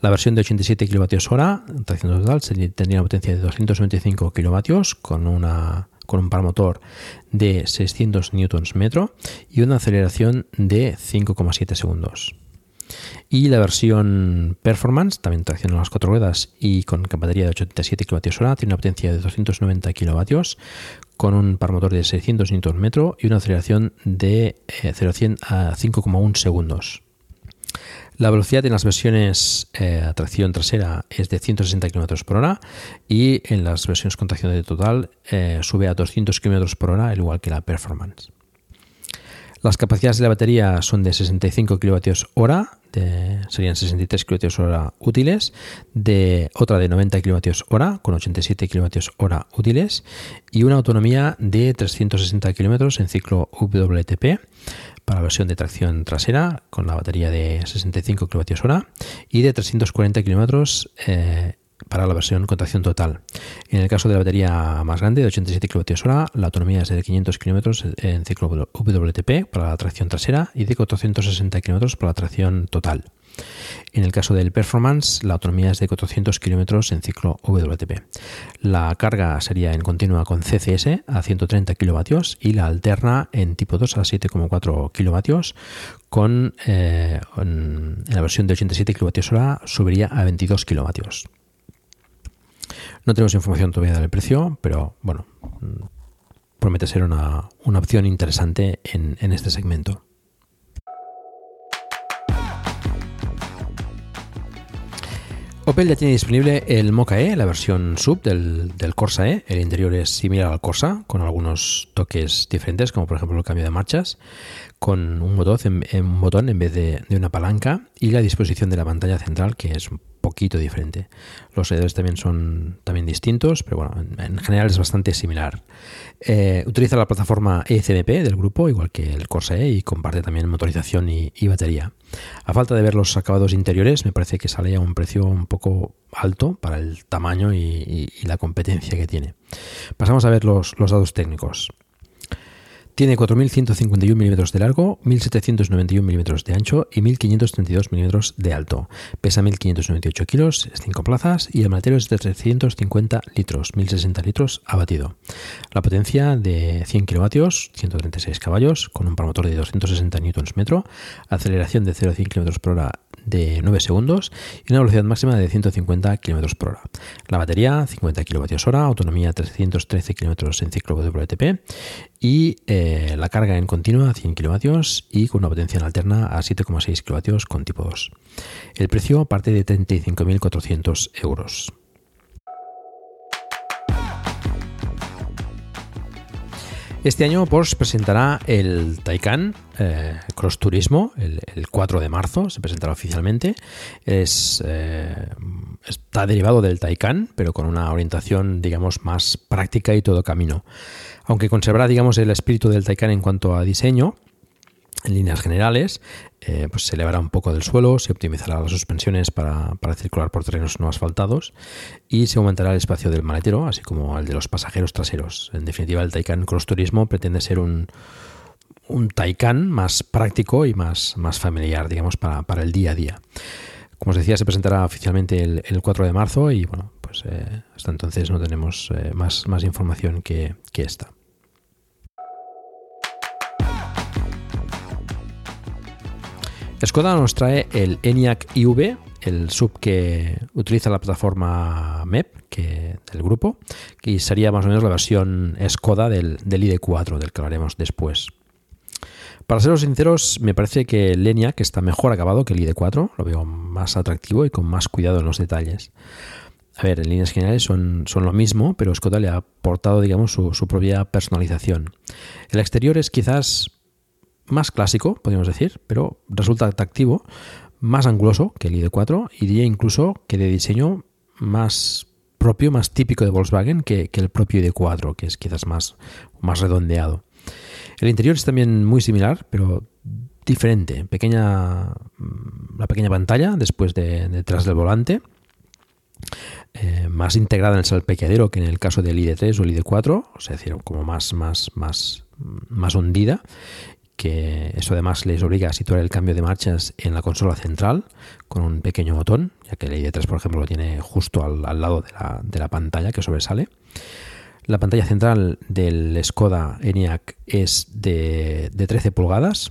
La 0.00 0.10
versión 0.10 0.34
de 0.34 0.42
87 0.42 0.88
kWh, 0.88 1.84
tracción 1.84 2.22
total, 2.22 2.40
tendría 2.40 3.00
una 3.00 3.04
potencia 3.04 3.34
de 3.34 3.40
295 3.40 4.32
kW 4.32 4.80
con, 5.02 5.26
una, 5.26 5.88
con 6.06 6.20
un 6.20 6.30
par 6.30 6.42
motor 6.42 6.80
de 7.32 7.66
600 7.66 8.32
Nm 8.32 9.08
y 9.50 9.62
una 9.62 9.76
aceleración 9.76 10.46
de 10.56 10.96
5,7 10.96 11.74
segundos. 11.74 12.36
Y 13.28 13.48
la 13.48 13.58
versión 13.58 14.56
Performance, 14.62 15.20
también 15.20 15.44
tracción 15.44 15.72
a 15.72 15.76
las 15.76 15.90
cuatro 15.90 16.10
ruedas 16.10 16.54
y 16.58 16.84
con 16.84 17.02
batería 17.02 17.44
de 17.44 17.50
87 17.50 18.04
kWh, 18.04 18.54
tiene 18.56 18.66
una 18.66 18.76
potencia 18.76 19.12
de 19.12 19.18
290 19.18 19.92
kW 19.92 20.40
con 21.16 21.34
un 21.34 21.56
par 21.56 21.72
motor 21.72 21.92
de 21.92 22.04
600 22.04 22.52
Nm 22.52 22.90
y 23.18 23.26
una 23.26 23.36
aceleración 23.36 23.94
de 24.04 24.56
eh, 24.82 24.92
0 24.94 25.10
a 25.10 25.12
100 25.12 25.36
a 25.42 25.74
5,1 25.74 26.36
segundos. 26.36 27.02
La 28.18 28.30
velocidad 28.30 28.64
en 28.64 28.72
las 28.72 28.84
versiones 28.84 29.68
eh, 29.74 30.00
a 30.00 30.14
tracción 30.14 30.52
trasera 30.52 31.04
es 31.10 31.28
de 31.28 31.38
160 31.38 31.90
km 31.90 32.24
por 32.24 32.38
hora 32.38 32.60
y 33.08 33.42
en 33.52 33.62
las 33.62 33.86
versiones 33.86 34.16
con 34.16 34.28
tracción 34.28 34.52
de 34.52 34.62
total 34.62 35.10
eh, 35.30 35.58
sube 35.62 35.86
a 35.86 35.94
200 35.94 36.40
km 36.40 36.76
por 36.76 36.90
hora, 36.90 37.08
al 37.08 37.18
igual 37.18 37.40
que 37.40 37.50
la 37.50 37.60
Performance. 37.60 38.30
Las 39.62 39.76
capacidades 39.76 40.18
de 40.18 40.22
la 40.22 40.28
batería 40.28 40.82
son 40.82 41.02
de 41.02 41.12
65 41.12 41.78
kWh, 41.78 42.62
de, 42.92 43.40
serían 43.48 43.76
63 43.76 44.24
kWh 44.24 44.88
útiles, 45.00 45.52
de 45.94 46.50
otra 46.54 46.78
de 46.78 46.88
90 46.88 47.22
kWh 47.22 47.98
con 48.02 48.14
87 48.14 48.68
kWh 48.68 49.34
útiles 49.56 50.04
y 50.50 50.62
una 50.64 50.76
autonomía 50.76 51.36
de 51.38 51.74
360 51.74 52.52
km 52.54 53.00
en 53.00 53.08
ciclo 53.08 53.48
WTP 53.52 54.40
para 55.04 55.20
la 55.20 55.22
versión 55.22 55.48
de 55.48 55.56
tracción 55.56 56.04
trasera 56.04 56.62
con 56.70 56.86
la 56.86 56.94
batería 56.94 57.30
de 57.30 57.62
65 57.64 58.28
kWh 58.28 58.82
y 59.30 59.42
de 59.42 59.52
340 59.52 60.22
km 60.22 60.64
eh, 61.06 61.54
para 61.88 62.06
la 62.06 62.14
versión 62.14 62.46
con 62.46 62.58
tracción 62.58 62.82
total. 62.82 63.20
En 63.68 63.80
el 63.80 63.88
caso 63.88 64.08
de 64.08 64.14
la 64.14 64.18
batería 64.18 64.82
más 64.84 65.00
grande 65.00 65.22
de 65.22 65.28
87 65.28 65.68
kWh, 65.68 66.26
la 66.34 66.46
autonomía 66.46 66.82
es 66.82 66.88
de 66.88 67.02
500 67.02 67.38
km 67.38 67.94
en 67.98 68.24
ciclo 68.24 68.48
WTP 68.48 69.48
para 69.50 69.70
la 69.70 69.76
tracción 69.76 70.08
trasera 70.08 70.50
y 70.54 70.64
de 70.64 70.76
460 70.76 71.60
km 71.60 71.96
para 71.96 72.10
la 72.10 72.14
tracción 72.14 72.66
total. 72.68 73.04
En 73.92 74.04
el 74.04 74.12
caso 74.12 74.34
del 74.34 74.52
Performance, 74.52 75.22
la 75.22 75.34
autonomía 75.34 75.70
es 75.70 75.78
de 75.78 75.88
400 75.88 76.38
km 76.38 76.92
en 76.92 77.02
ciclo 77.02 77.38
WTP. 77.42 78.02
La 78.60 78.94
carga 78.94 79.40
sería 79.40 79.72
en 79.72 79.80
continua 79.80 80.24
con 80.24 80.40
CCS 80.40 81.02
a 81.06 81.22
130 81.22 81.74
kW 81.74 82.18
y 82.40 82.52
la 82.52 82.66
alterna 82.66 83.28
en 83.32 83.56
tipo 83.56 83.78
2 83.78 83.98
a 83.98 84.00
7,4 84.02 84.90
kW 84.92 85.40
con 86.08 86.54
eh, 86.66 87.20
en 87.36 88.04
la 88.08 88.20
versión 88.20 88.46
de 88.46 88.54
87 88.54 88.94
kWh 88.94 89.66
subiría 89.66 90.06
a 90.06 90.24
22 90.24 90.64
kW. 90.64 91.35
No 93.04 93.14
tenemos 93.14 93.34
información 93.34 93.72
todavía 93.72 93.98
del 93.98 94.10
precio, 94.10 94.58
pero 94.60 94.96
bueno, 95.02 95.26
promete 96.58 96.86
ser 96.86 97.02
una, 97.02 97.48
una 97.64 97.78
opción 97.78 98.06
interesante 98.06 98.80
en, 98.84 99.16
en 99.20 99.32
este 99.32 99.50
segmento. 99.50 100.06
Opel 105.68 105.88
ya 105.88 105.96
tiene 105.96 106.12
disponible 106.12 106.62
el 106.68 106.92
Mocha 106.92 107.20
E, 107.20 107.34
la 107.34 107.44
versión 107.44 107.98
sub 107.98 108.22
del, 108.22 108.76
del, 108.76 108.94
Corsa 108.94 109.28
E. 109.28 109.44
El 109.48 109.60
interior 109.60 109.92
es 109.94 110.10
similar 110.10 110.52
al 110.52 110.60
Corsa, 110.60 111.02
con 111.08 111.22
algunos 111.22 111.88
toques 111.92 112.46
diferentes, 112.48 112.92
como 112.92 113.08
por 113.08 113.16
ejemplo 113.16 113.36
el 113.36 113.42
cambio 113.42 113.64
de 113.64 113.70
marchas, 113.70 114.16
con 114.78 115.20
un 115.22 115.34
botón 115.36 115.82
en, 115.90 116.20
botón 116.20 116.48
en 116.50 116.60
vez 116.60 116.72
de, 116.72 117.02
de, 117.08 117.16
una 117.16 117.30
palanca 117.30 117.88
y 117.98 118.12
la 118.12 118.20
disposición 118.20 118.70
de 118.70 118.76
la 118.76 118.84
pantalla 118.84 119.18
central, 119.18 119.56
que 119.56 119.72
es 119.72 119.90
poquito 120.26 120.58
diferente. 120.58 121.08
Los 121.54 121.68
seguidores 121.68 121.94
también 121.94 122.16
son 122.16 122.80
también 122.82 123.06
distintos, 123.06 123.62
pero 123.62 123.76
bueno, 123.76 123.94
en, 124.18 124.38
general 124.38 124.66
es 124.66 124.76
bastante 124.76 125.14
similar. 125.14 125.62
Eh, 126.18 126.64
utiliza 126.66 126.96
la 126.96 127.06
plataforma 127.06 127.62
ECMP 127.68 128.08
del 128.08 128.34
grupo, 128.34 128.68
igual 128.68 128.90
que 128.90 129.14
el 129.14 129.28
Corsa 129.28 129.56
E, 129.56 129.68
y 129.68 129.82
comparte 129.82 130.22
también 130.22 130.48
motorización 130.48 131.08
y, 131.08 131.30
batería. 131.46 131.92
A 132.44 132.52
falta 132.52 132.74
de 132.74 132.82
ver 132.82 132.96
los 132.96 133.16
acabados 133.16 133.52
interiores, 133.52 134.04
me 134.04 134.10
parece 134.10 134.36
que 134.38 134.48
sale 134.48 134.74
a 134.74 134.80
un 134.80 134.94
precio 134.94 135.24
un 135.24 135.46
poco 135.46 135.94
alto 136.12 136.58
para 136.60 136.78
el 136.78 137.04
tamaño 137.04 137.54
y, 137.54 138.12
la 138.24 138.36
competencia 138.36 138.98
que 138.98 139.06
tiene. 139.06 139.34
Pasamos 139.96 140.24
a 140.24 140.30
ver 140.30 140.44
los, 140.44 140.74
los 140.76 140.90
datos 140.90 141.12
técnicos. 141.12 141.68
Tiene 142.96 143.14
4.151 143.18 144.14
milímetros 144.14 144.52
de 144.52 144.58
largo, 144.58 144.98
1.791 145.04 146.00
milímetros 146.00 146.44
de 146.44 146.54
ancho 146.54 146.88
y 146.90 147.02
1.532 147.02 147.88
milímetros 147.90 148.32
de 148.38 148.54
alto. 148.54 148.88
Pesa 149.20 149.42
1.598 149.42 150.24
kilos, 150.24 150.70
es 150.72 150.80
5 150.80 151.04
plazas 151.04 151.50
y 151.52 151.60
el 151.60 151.68
maletero 151.68 151.98
es 151.98 152.08
de 152.08 152.16
350 152.16 153.20
litros, 153.34 153.74
1.060 153.74 154.24
litros 154.24 154.62
abatido. 154.64 155.16
La 155.74 155.82
potencia 155.82 156.36
de 156.36 156.84
100 156.86 157.04
kilovatios, 157.04 157.70
136 157.74 158.40
caballos, 158.40 158.88
con 158.88 159.06
un 159.06 159.14
par 159.14 159.26
motor 159.26 159.46
de 159.46 159.56
260 159.56 160.18
Nm, 160.18 160.82
aceleración 161.28 161.84
de 161.84 161.92
0 161.92 162.12
a 162.12 162.14
100 162.14 162.28
km 162.30 162.58
por 162.60 162.72
hora 162.72 162.92
de 163.26 163.60
9 163.62 163.80
segundos 163.80 164.32
y 164.66 164.72
una 164.72 164.80
velocidad 164.80 165.04
máxima 165.04 165.36
de 165.36 165.48
150 165.48 166.16
km 166.18 166.56
por 166.56 166.68
hora. 166.70 166.80
La 167.28 167.38
batería 167.38 167.86
50 167.86 168.24
kWh, 168.24 168.76
autonomía 168.76 169.32
313 169.32 170.14
km 170.14 170.62
en 170.62 170.72
ciclo 170.72 170.96
WLTP 170.96 171.60
y 172.20 172.56
eh, 172.66 173.14
la 173.18 173.28
carga 173.28 173.58
en 173.58 173.66
continua 173.66 174.14
100 174.14 174.34
kW 174.34 174.80
y 175.10 175.28
con 175.28 175.40
una 175.40 175.48
potencia 175.48 175.78
en 175.78 175.84
alterna 175.84 176.26
a 176.26 176.38
7,6 176.38 177.02
kW 177.02 177.36
con 177.48 177.64
tipo 177.64 177.84
2. 177.84 178.10
El 178.76 178.88
precio 178.88 179.24
parte 179.26 179.50
de 179.50 179.66
35.400 179.66 181.10
euros. 181.22 181.72
Este 187.06 187.22
año 187.22 187.46
Porsche 187.46 187.76
presentará 187.76 188.40
el 188.48 188.98
Taycan 189.00 189.54
eh, 189.78 190.18
Cross 190.34 190.58
Turismo 190.58 191.12
el, 191.16 191.68
4 191.70 192.00
de 192.00 192.08
marzo, 192.08 192.50
se 192.50 192.60
presentará 192.60 192.92
oficialmente. 192.92 193.54
Es, 194.04 194.60
eh, 194.66 195.28
está 195.86 196.26
derivado 196.26 196.62
del 196.62 196.80
Taycan, 196.80 197.28
pero 197.36 197.52
con 197.52 197.66
una 197.66 197.92
orientación, 197.92 198.60
digamos, 198.60 199.04
más 199.04 199.36
práctica 199.36 199.94
y 199.94 200.02
todo 200.02 200.24
camino. 200.24 200.64
Aunque 201.26 201.48
conservará, 201.48 201.86
digamos, 201.86 202.18
el 202.18 202.28
espíritu 202.28 202.70
del 202.70 202.84
Taycan 202.84 203.12
en 203.12 203.20
cuanto 203.20 203.54
a 203.54 203.62
diseño, 203.62 204.16
en 205.04 205.14
líneas 205.14 205.40
generales, 205.40 206.00
eh, 206.46 206.68
pues 206.70 206.86
se 206.86 206.94
elevará 206.94 207.18
un 207.18 207.30
poco 207.30 207.52
del 207.52 207.64
suelo, 207.64 207.98
se 207.98 208.12
optimizará 208.12 208.60
las 208.60 208.70
suspensiones 208.70 209.32
para, 209.32 209.76
circular 209.96 210.30
por 210.30 210.44
terrenos 210.44 210.78
no 210.78 210.88
asfaltados 210.88 211.54
y 212.08 212.28
se 212.28 212.38
aumentará 212.38 212.70
el 212.70 212.76
espacio 212.76 213.10
del 213.10 213.24
maletero, 213.24 213.66
así 213.66 213.82
como 213.82 214.16
el 214.18 214.26
de 214.26 214.34
los 214.34 214.46
pasajeros 214.46 214.92
traseros. 214.92 215.50
En 215.54 215.64
definitiva, 215.64 216.02
el 216.02 216.12
Taycan 216.12 216.44
Cross 216.44 216.66
Turismo 216.66 217.06
pretende 217.06 217.40
ser 217.40 217.58
un, 217.58 217.88
un 218.86 219.08
Taycan 219.08 219.68
más 219.68 220.04
práctico 220.04 220.66
y 220.66 220.74
más, 220.74 221.16
más 221.16 221.40
familiar, 221.40 221.88
digamos, 221.88 222.16
para, 222.16 222.62
el 222.62 222.70
día 222.70 222.92
a 222.92 222.94
día. 222.94 223.20
Como 223.98 224.10
os 224.10 224.16
decía, 224.16 224.36
se 224.36 224.44
presentará 224.44 224.84
oficialmente 224.84 225.42
el, 225.42 225.82
4 225.82 226.06
de 226.06 226.12
marzo 226.12 226.52
y 226.52 226.64
bueno, 226.64 226.92
pues 227.00 227.24
eh, 227.26 227.62
hasta 227.74 227.90
entonces 227.90 228.30
no 228.30 228.38
tenemos 228.38 228.92
eh, 228.94 229.10
más, 229.14 229.48
más 229.48 229.64
información 229.64 230.22
que, 230.22 230.54
que 230.70 230.82
esta. 230.82 231.10
Skoda 236.84 237.16
nos 237.16 237.34
trae 237.34 237.66
el 237.72 237.98
ENIAC 238.02 238.48
IV, 238.54 238.98
el 239.22 239.48
sub 239.50 239.78
que 239.80 240.38
utiliza 240.52 240.90
la 240.90 240.98
plataforma 240.98 242.04
MEP 242.04 242.48
que, 242.50 242.98
del 243.10 243.22
grupo, 243.22 243.58
y 244.02 244.18
sería 244.18 244.52
más 244.52 244.66
o 244.66 244.68
menos 244.68 244.82
la 244.82 244.90
versión 244.90 245.56
Skoda 245.68 246.10
del, 246.10 246.36
del 246.44 246.62
ID4, 246.64 247.18
del 247.18 247.32
que 247.32 247.40
hablaremos 247.40 247.78
después. 247.78 248.28
Para 249.46 249.60
ser 249.60 249.78
sinceros, 249.78 250.38
me 250.40 250.52
parece 250.52 250.84
que 250.84 251.12
el 251.12 251.26
ENIAC 251.26 251.60
está 251.62 251.80
mejor 251.80 252.12
acabado 252.12 252.44
que 252.44 252.52
el 252.52 252.60
ID4, 252.60 253.10
lo 253.16 253.24
veo 253.24 253.44
más 253.46 253.96
atractivo 253.96 254.44
y 254.44 254.50
con 254.50 254.66
más 254.66 254.88
cuidado 254.88 255.20
en 255.20 255.24
los 255.24 255.38
detalles. 255.38 255.92
A 256.76 256.82
ver, 256.82 257.00
en 257.00 257.08
líneas 257.08 257.32
generales 257.32 257.62
son, 257.62 258.04
son 258.06 258.26
lo 258.26 258.34
mismo, 258.34 258.74
pero 258.76 258.94
Skoda 258.94 259.18
le 259.18 259.28
ha 259.28 259.36
aportado, 259.36 260.02
digamos, 260.02 260.32
su 260.32 260.66
propia 260.68 261.06
personalización. 261.06 261.94
El 262.50 262.60
exterior 262.60 262.98
es 262.98 263.10
quizás 263.10 263.75
más 264.48 264.70
clásico, 264.70 265.14
podríamos 265.14 265.46
decir, 265.46 265.80
pero 265.86 266.20
resulta 266.28 266.66
atractivo, 266.66 267.24
más 267.80 268.06
anguloso 268.06 268.52
que 268.58 268.68
el 268.68 268.74
ID4 268.74 269.30
y 269.38 269.46
diría 269.46 269.64
incluso 269.64 270.14
que 270.26 270.38
de 270.38 270.48
diseño 270.48 271.04
más 271.38 272.06
propio, 272.38 272.70
más 272.70 272.90
típico 272.90 273.24
de 273.24 273.30
Volkswagen 273.30 273.82
que, 273.82 274.10
el 274.12 274.28
propio 274.28 274.60
ID4, 274.62 275.16
que 275.16 275.26
es 275.26 275.36
quizás 275.36 275.66
más, 275.66 275.96
más 276.40 276.60
redondeado. 276.60 277.24
El 278.00 278.08
interior 278.08 278.36
es 278.36 278.44
también 278.44 278.84
muy 278.84 279.00
similar, 279.00 279.46
pero 279.50 279.84
diferente. 280.44 281.04
Pequeña, 281.04 281.86
mm, 282.18 282.78
la 282.78 282.86
pequeña 282.86 283.10
pantalla 283.10 283.54
después 283.56 283.94
de 283.94 284.28
detrás 284.28 284.64
del 284.64 284.74
volante. 284.74 285.22
Eh, 286.74 287.08
más 287.10 287.36
integrada 287.36 287.74
en 287.74 287.80
el 287.80 287.84
salpequeadero 287.84 288.50
que 288.50 288.60
en 288.60 288.66
el 288.66 288.78
caso 288.78 289.02
del 289.02 289.18
ID3 289.18 289.58
o 289.58 289.64
el 289.64 289.76
ID4, 289.76 290.24
o 290.34 290.40
sea, 290.40 290.56
como 290.84 291.04
más, 291.04 291.32
más, 291.32 291.70
más, 291.74 292.24
más 292.68 292.94
hundida 292.94 293.42
que 294.16 294.72
eso 294.76 294.94
además 294.94 295.26
les 295.26 295.42
obliga 295.42 295.68
a 295.68 295.72
situar 295.72 296.00
el 296.00 296.08
cambio 296.08 296.34
de 296.34 296.42
marchas 296.42 296.94
en 296.98 297.14
la 297.14 297.22
consola 297.22 297.54
central 297.54 298.04
con 298.48 298.62
un 298.62 298.80
pequeño 298.80 299.14
botón, 299.14 299.52
ya 299.68 299.76
que 299.76 299.86
el 299.86 299.92
ID3 299.92 300.26
por 300.26 300.38
ejemplo 300.38 300.60
lo 300.60 300.66
tiene 300.66 301.00
justo 301.00 301.44
al, 301.44 301.80
lado 301.80 302.02
de 302.42 302.58
la, 302.58 302.68
pantalla 302.68 303.12
que 303.12 303.22
sobresale. 303.22 303.68
La 304.64 304.78
pantalla 304.78 305.04
central 305.04 305.58
del 305.68 306.18
Skoda 306.24 306.78
ENIAC 306.82 307.36
es 307.46 307.86
de, 307.92 308.70
de 308.72 308.86
13 308.86 309.12
pulgadas 309.12 309.70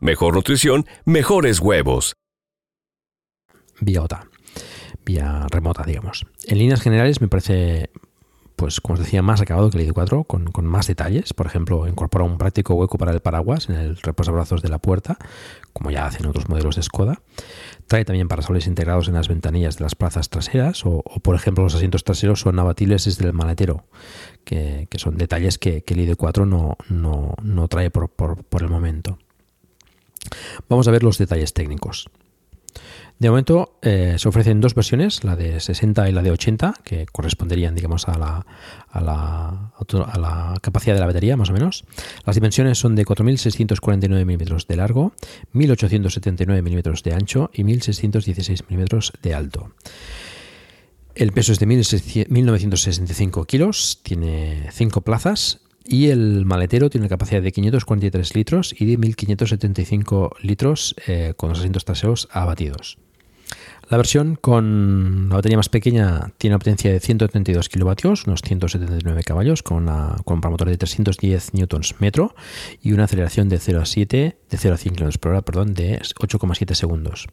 mejor 0.00 0.34
nutrición, 0.34 0.86
mejores 1.04 1.60
huevos. 1.60 2.16
Vía 3.80 4.02
OTA, 4.02 4.28
vía 5.04 5.46
remota, 5.50 5.84
digamos. 5.84 6.26
En 6.46 6.58
líneas 6.58 6.80
generales 6.80 7.20
me 7.20 7.28
parece, 7.28 7.90
pues 8.56 8.80
como 8.80 8.94
os 8.94 9.00
decía, 9.00 9.22
más 9.22 9.40
acabado 9.40 9.70
que 9.70 9.78
el 9.78 9.88
ID4, 9.88 10.26
con, 10.26 10.46
con 10.46 10.66
más 10.66 10.86
detalles. 10.86 11.32
Por 11.32 11.46
ejemplo, 11.46 11.88
incorpora 11.88 12.24
un 12.24 12.38
práctico 12.38 12.74
hueco 12.74 12.98
para 12.98 13.12
el 13.12 13.20
paraguas 13.20 13.68
en 13.68 13.76
el 13.76 13.96
reposabrazos 13.96 14.62
de 14.62 14.68
la 14.68 14.78
puerta, 14.78 15.18
como 15.72 15.90
ya 15.90 16.06
hacen 16.06 16.26
otros 16.26 16.48
modelos 16.48 16.76
de 16.76 16.82
Skoda. 16.82 17.22
Trae 17.86 18.04
también 18.04 18.28
parasoles 18.28 18.66
integrados 18.66 19.08
en 19.08 19.14
las 19.14 19.28
ventanillas 19.28 19.76
de 19.76 19.84
las 19.84 19.94
plazas 19.94 20.30
traseras 20.30 20.86
o, 20.86 21.02
por 21.22 21.36
ejemplo, 21.36 21.64
los 21.64 21.74
asientos 21.74 22.04
traseros 22.04 22.40
son 22.40 22.58
abatibles 22.58 23.04
desde 23.04 23.26
el 23.26 23.34
maletero, 23.34 23.84
que, 24.44 24.88
son 24.96 25.16
detalles 25.16 25.58
que, 25.58 25.84
el 25.86 26.16
ID4 26.16 26.46
no, 26.46 26.76
no, 27.42 27.68
trae 27.68 27.90
por, 27.90 28.08
por, 28.08 28.62
el 28.62 28.68
momento. 28.68 29.18
Vamos 30.68 30.88
a 30.88 30.90
ver 30.90 31.02
los 31.02 31.18
detalles 31.18 31.52
técnicos. 31.52 32.10
De 33.18 33.30
momento 33.30 33.78
eh, 33.80 34.16
se 34.18 34.28
ofrecen 34.28 34.60
dos 34.60 34.74
versiones, 34.74 35.22
la 35.22 35.36
de 35.36 35.60
60 35.60 36.08
y 36.08 36.12
la 36.12 36.22
de 36.22 36.32
80, 36.32 36.74
que 36.82 37.06
corresponderían, 37.06 37.74
digamos, 37.74 38.08
a 38.08 38.18
la, 38.18 38.44
a 38.90 39.00
la, 39.00 40.54
capacidad 40.60 40.94
de 40.94 41.00
la 41.00 41.06
batería, 41.06 41.36
más 41.36 41.50
o 41.50 41.52
menos. 41.52 41.84
Las 42.26 42.34
dimensiones 42.34 42.78
son 42.78 42.96
de 42.96 43.04
4.649 43.04 44.08
milímetros 44.24 44.66
de 44.66 44.76
largo, 44.76 45.12
1.879 45.54 46.60
milímetros 46.62 47.04
de 47.04 47.14
ancho 47.14 47.50
y 47.54 47.62
1.616 47.62 48.64
milímetros 48.68 49.12
de 49.22 49.34
alto. 49.34 49.70
El 51.14 51.30
peso 51.30 51.52
es 51.52 51.60
de 51.60 51.68
1.965 51.68 53.46
kilos, 53.46 54.00
tiene 54.02 54.68
5 54.72 55.02
plazas 55.02 55.60
y 55.84 56.08
el 56.08 56.46
maletero 56.46 56.90
tiene 56.90 57.04
una 57.04 57.10
capacidad 57.10 57.42
de 57.42 57.52
543 57.52 58.34
litros 58.34 58.74
y 58.78 58.86
de 58.86 58.98
1.575 58.98 60.30
litros 60.40 60.94
eh, 61.06 61.34
con 61.36 61.50
los 61.50 61.58
asientos 61.58 61.84
traseros 61.84 62.28
abatidos. 62.32 62.98
La 63.90 63.98
versión 63.98 64.36
con 64.36 65.28
la 65.28 65.36
batería 65.36 65.58
más 65.58 65.68
pequeña 65.68 66.32
tiene 66.38 66.54
una 66.54 66.58
potencia 66.58 66.90
de 66.90 67.00
132 67.00 67.68
kilovatios, 67.68 68.26
unos 68.26 68.40
179 68.40 69.22
caballos, 69.22 69.62
con, 69.62 69.86
con 70.24 70.40
un 70.42 70.50
motor 70.50 70.70
de 70.70 70.78
310 70.78 71.52
newtons 71.52 72.00
metro 72.00 72.34
y 72.80 72.92
una 72.92 73.04
aceleración 73.04 73.50
de 73.50 73.58
0 73.58 73.82
a 73.82 73.84
7, 73.86 74.38
de 74.48 74.56
0 74.56 74.74
a 74.74 74.78
100 74.78 74.94
km 74.94 75.18
por 75.18 75.32
hora, 75.32 75.42
perdón, 75.42 75.74
de 75.74 76.00
8,7 76.00 76.74
segundos. 76.74 77.26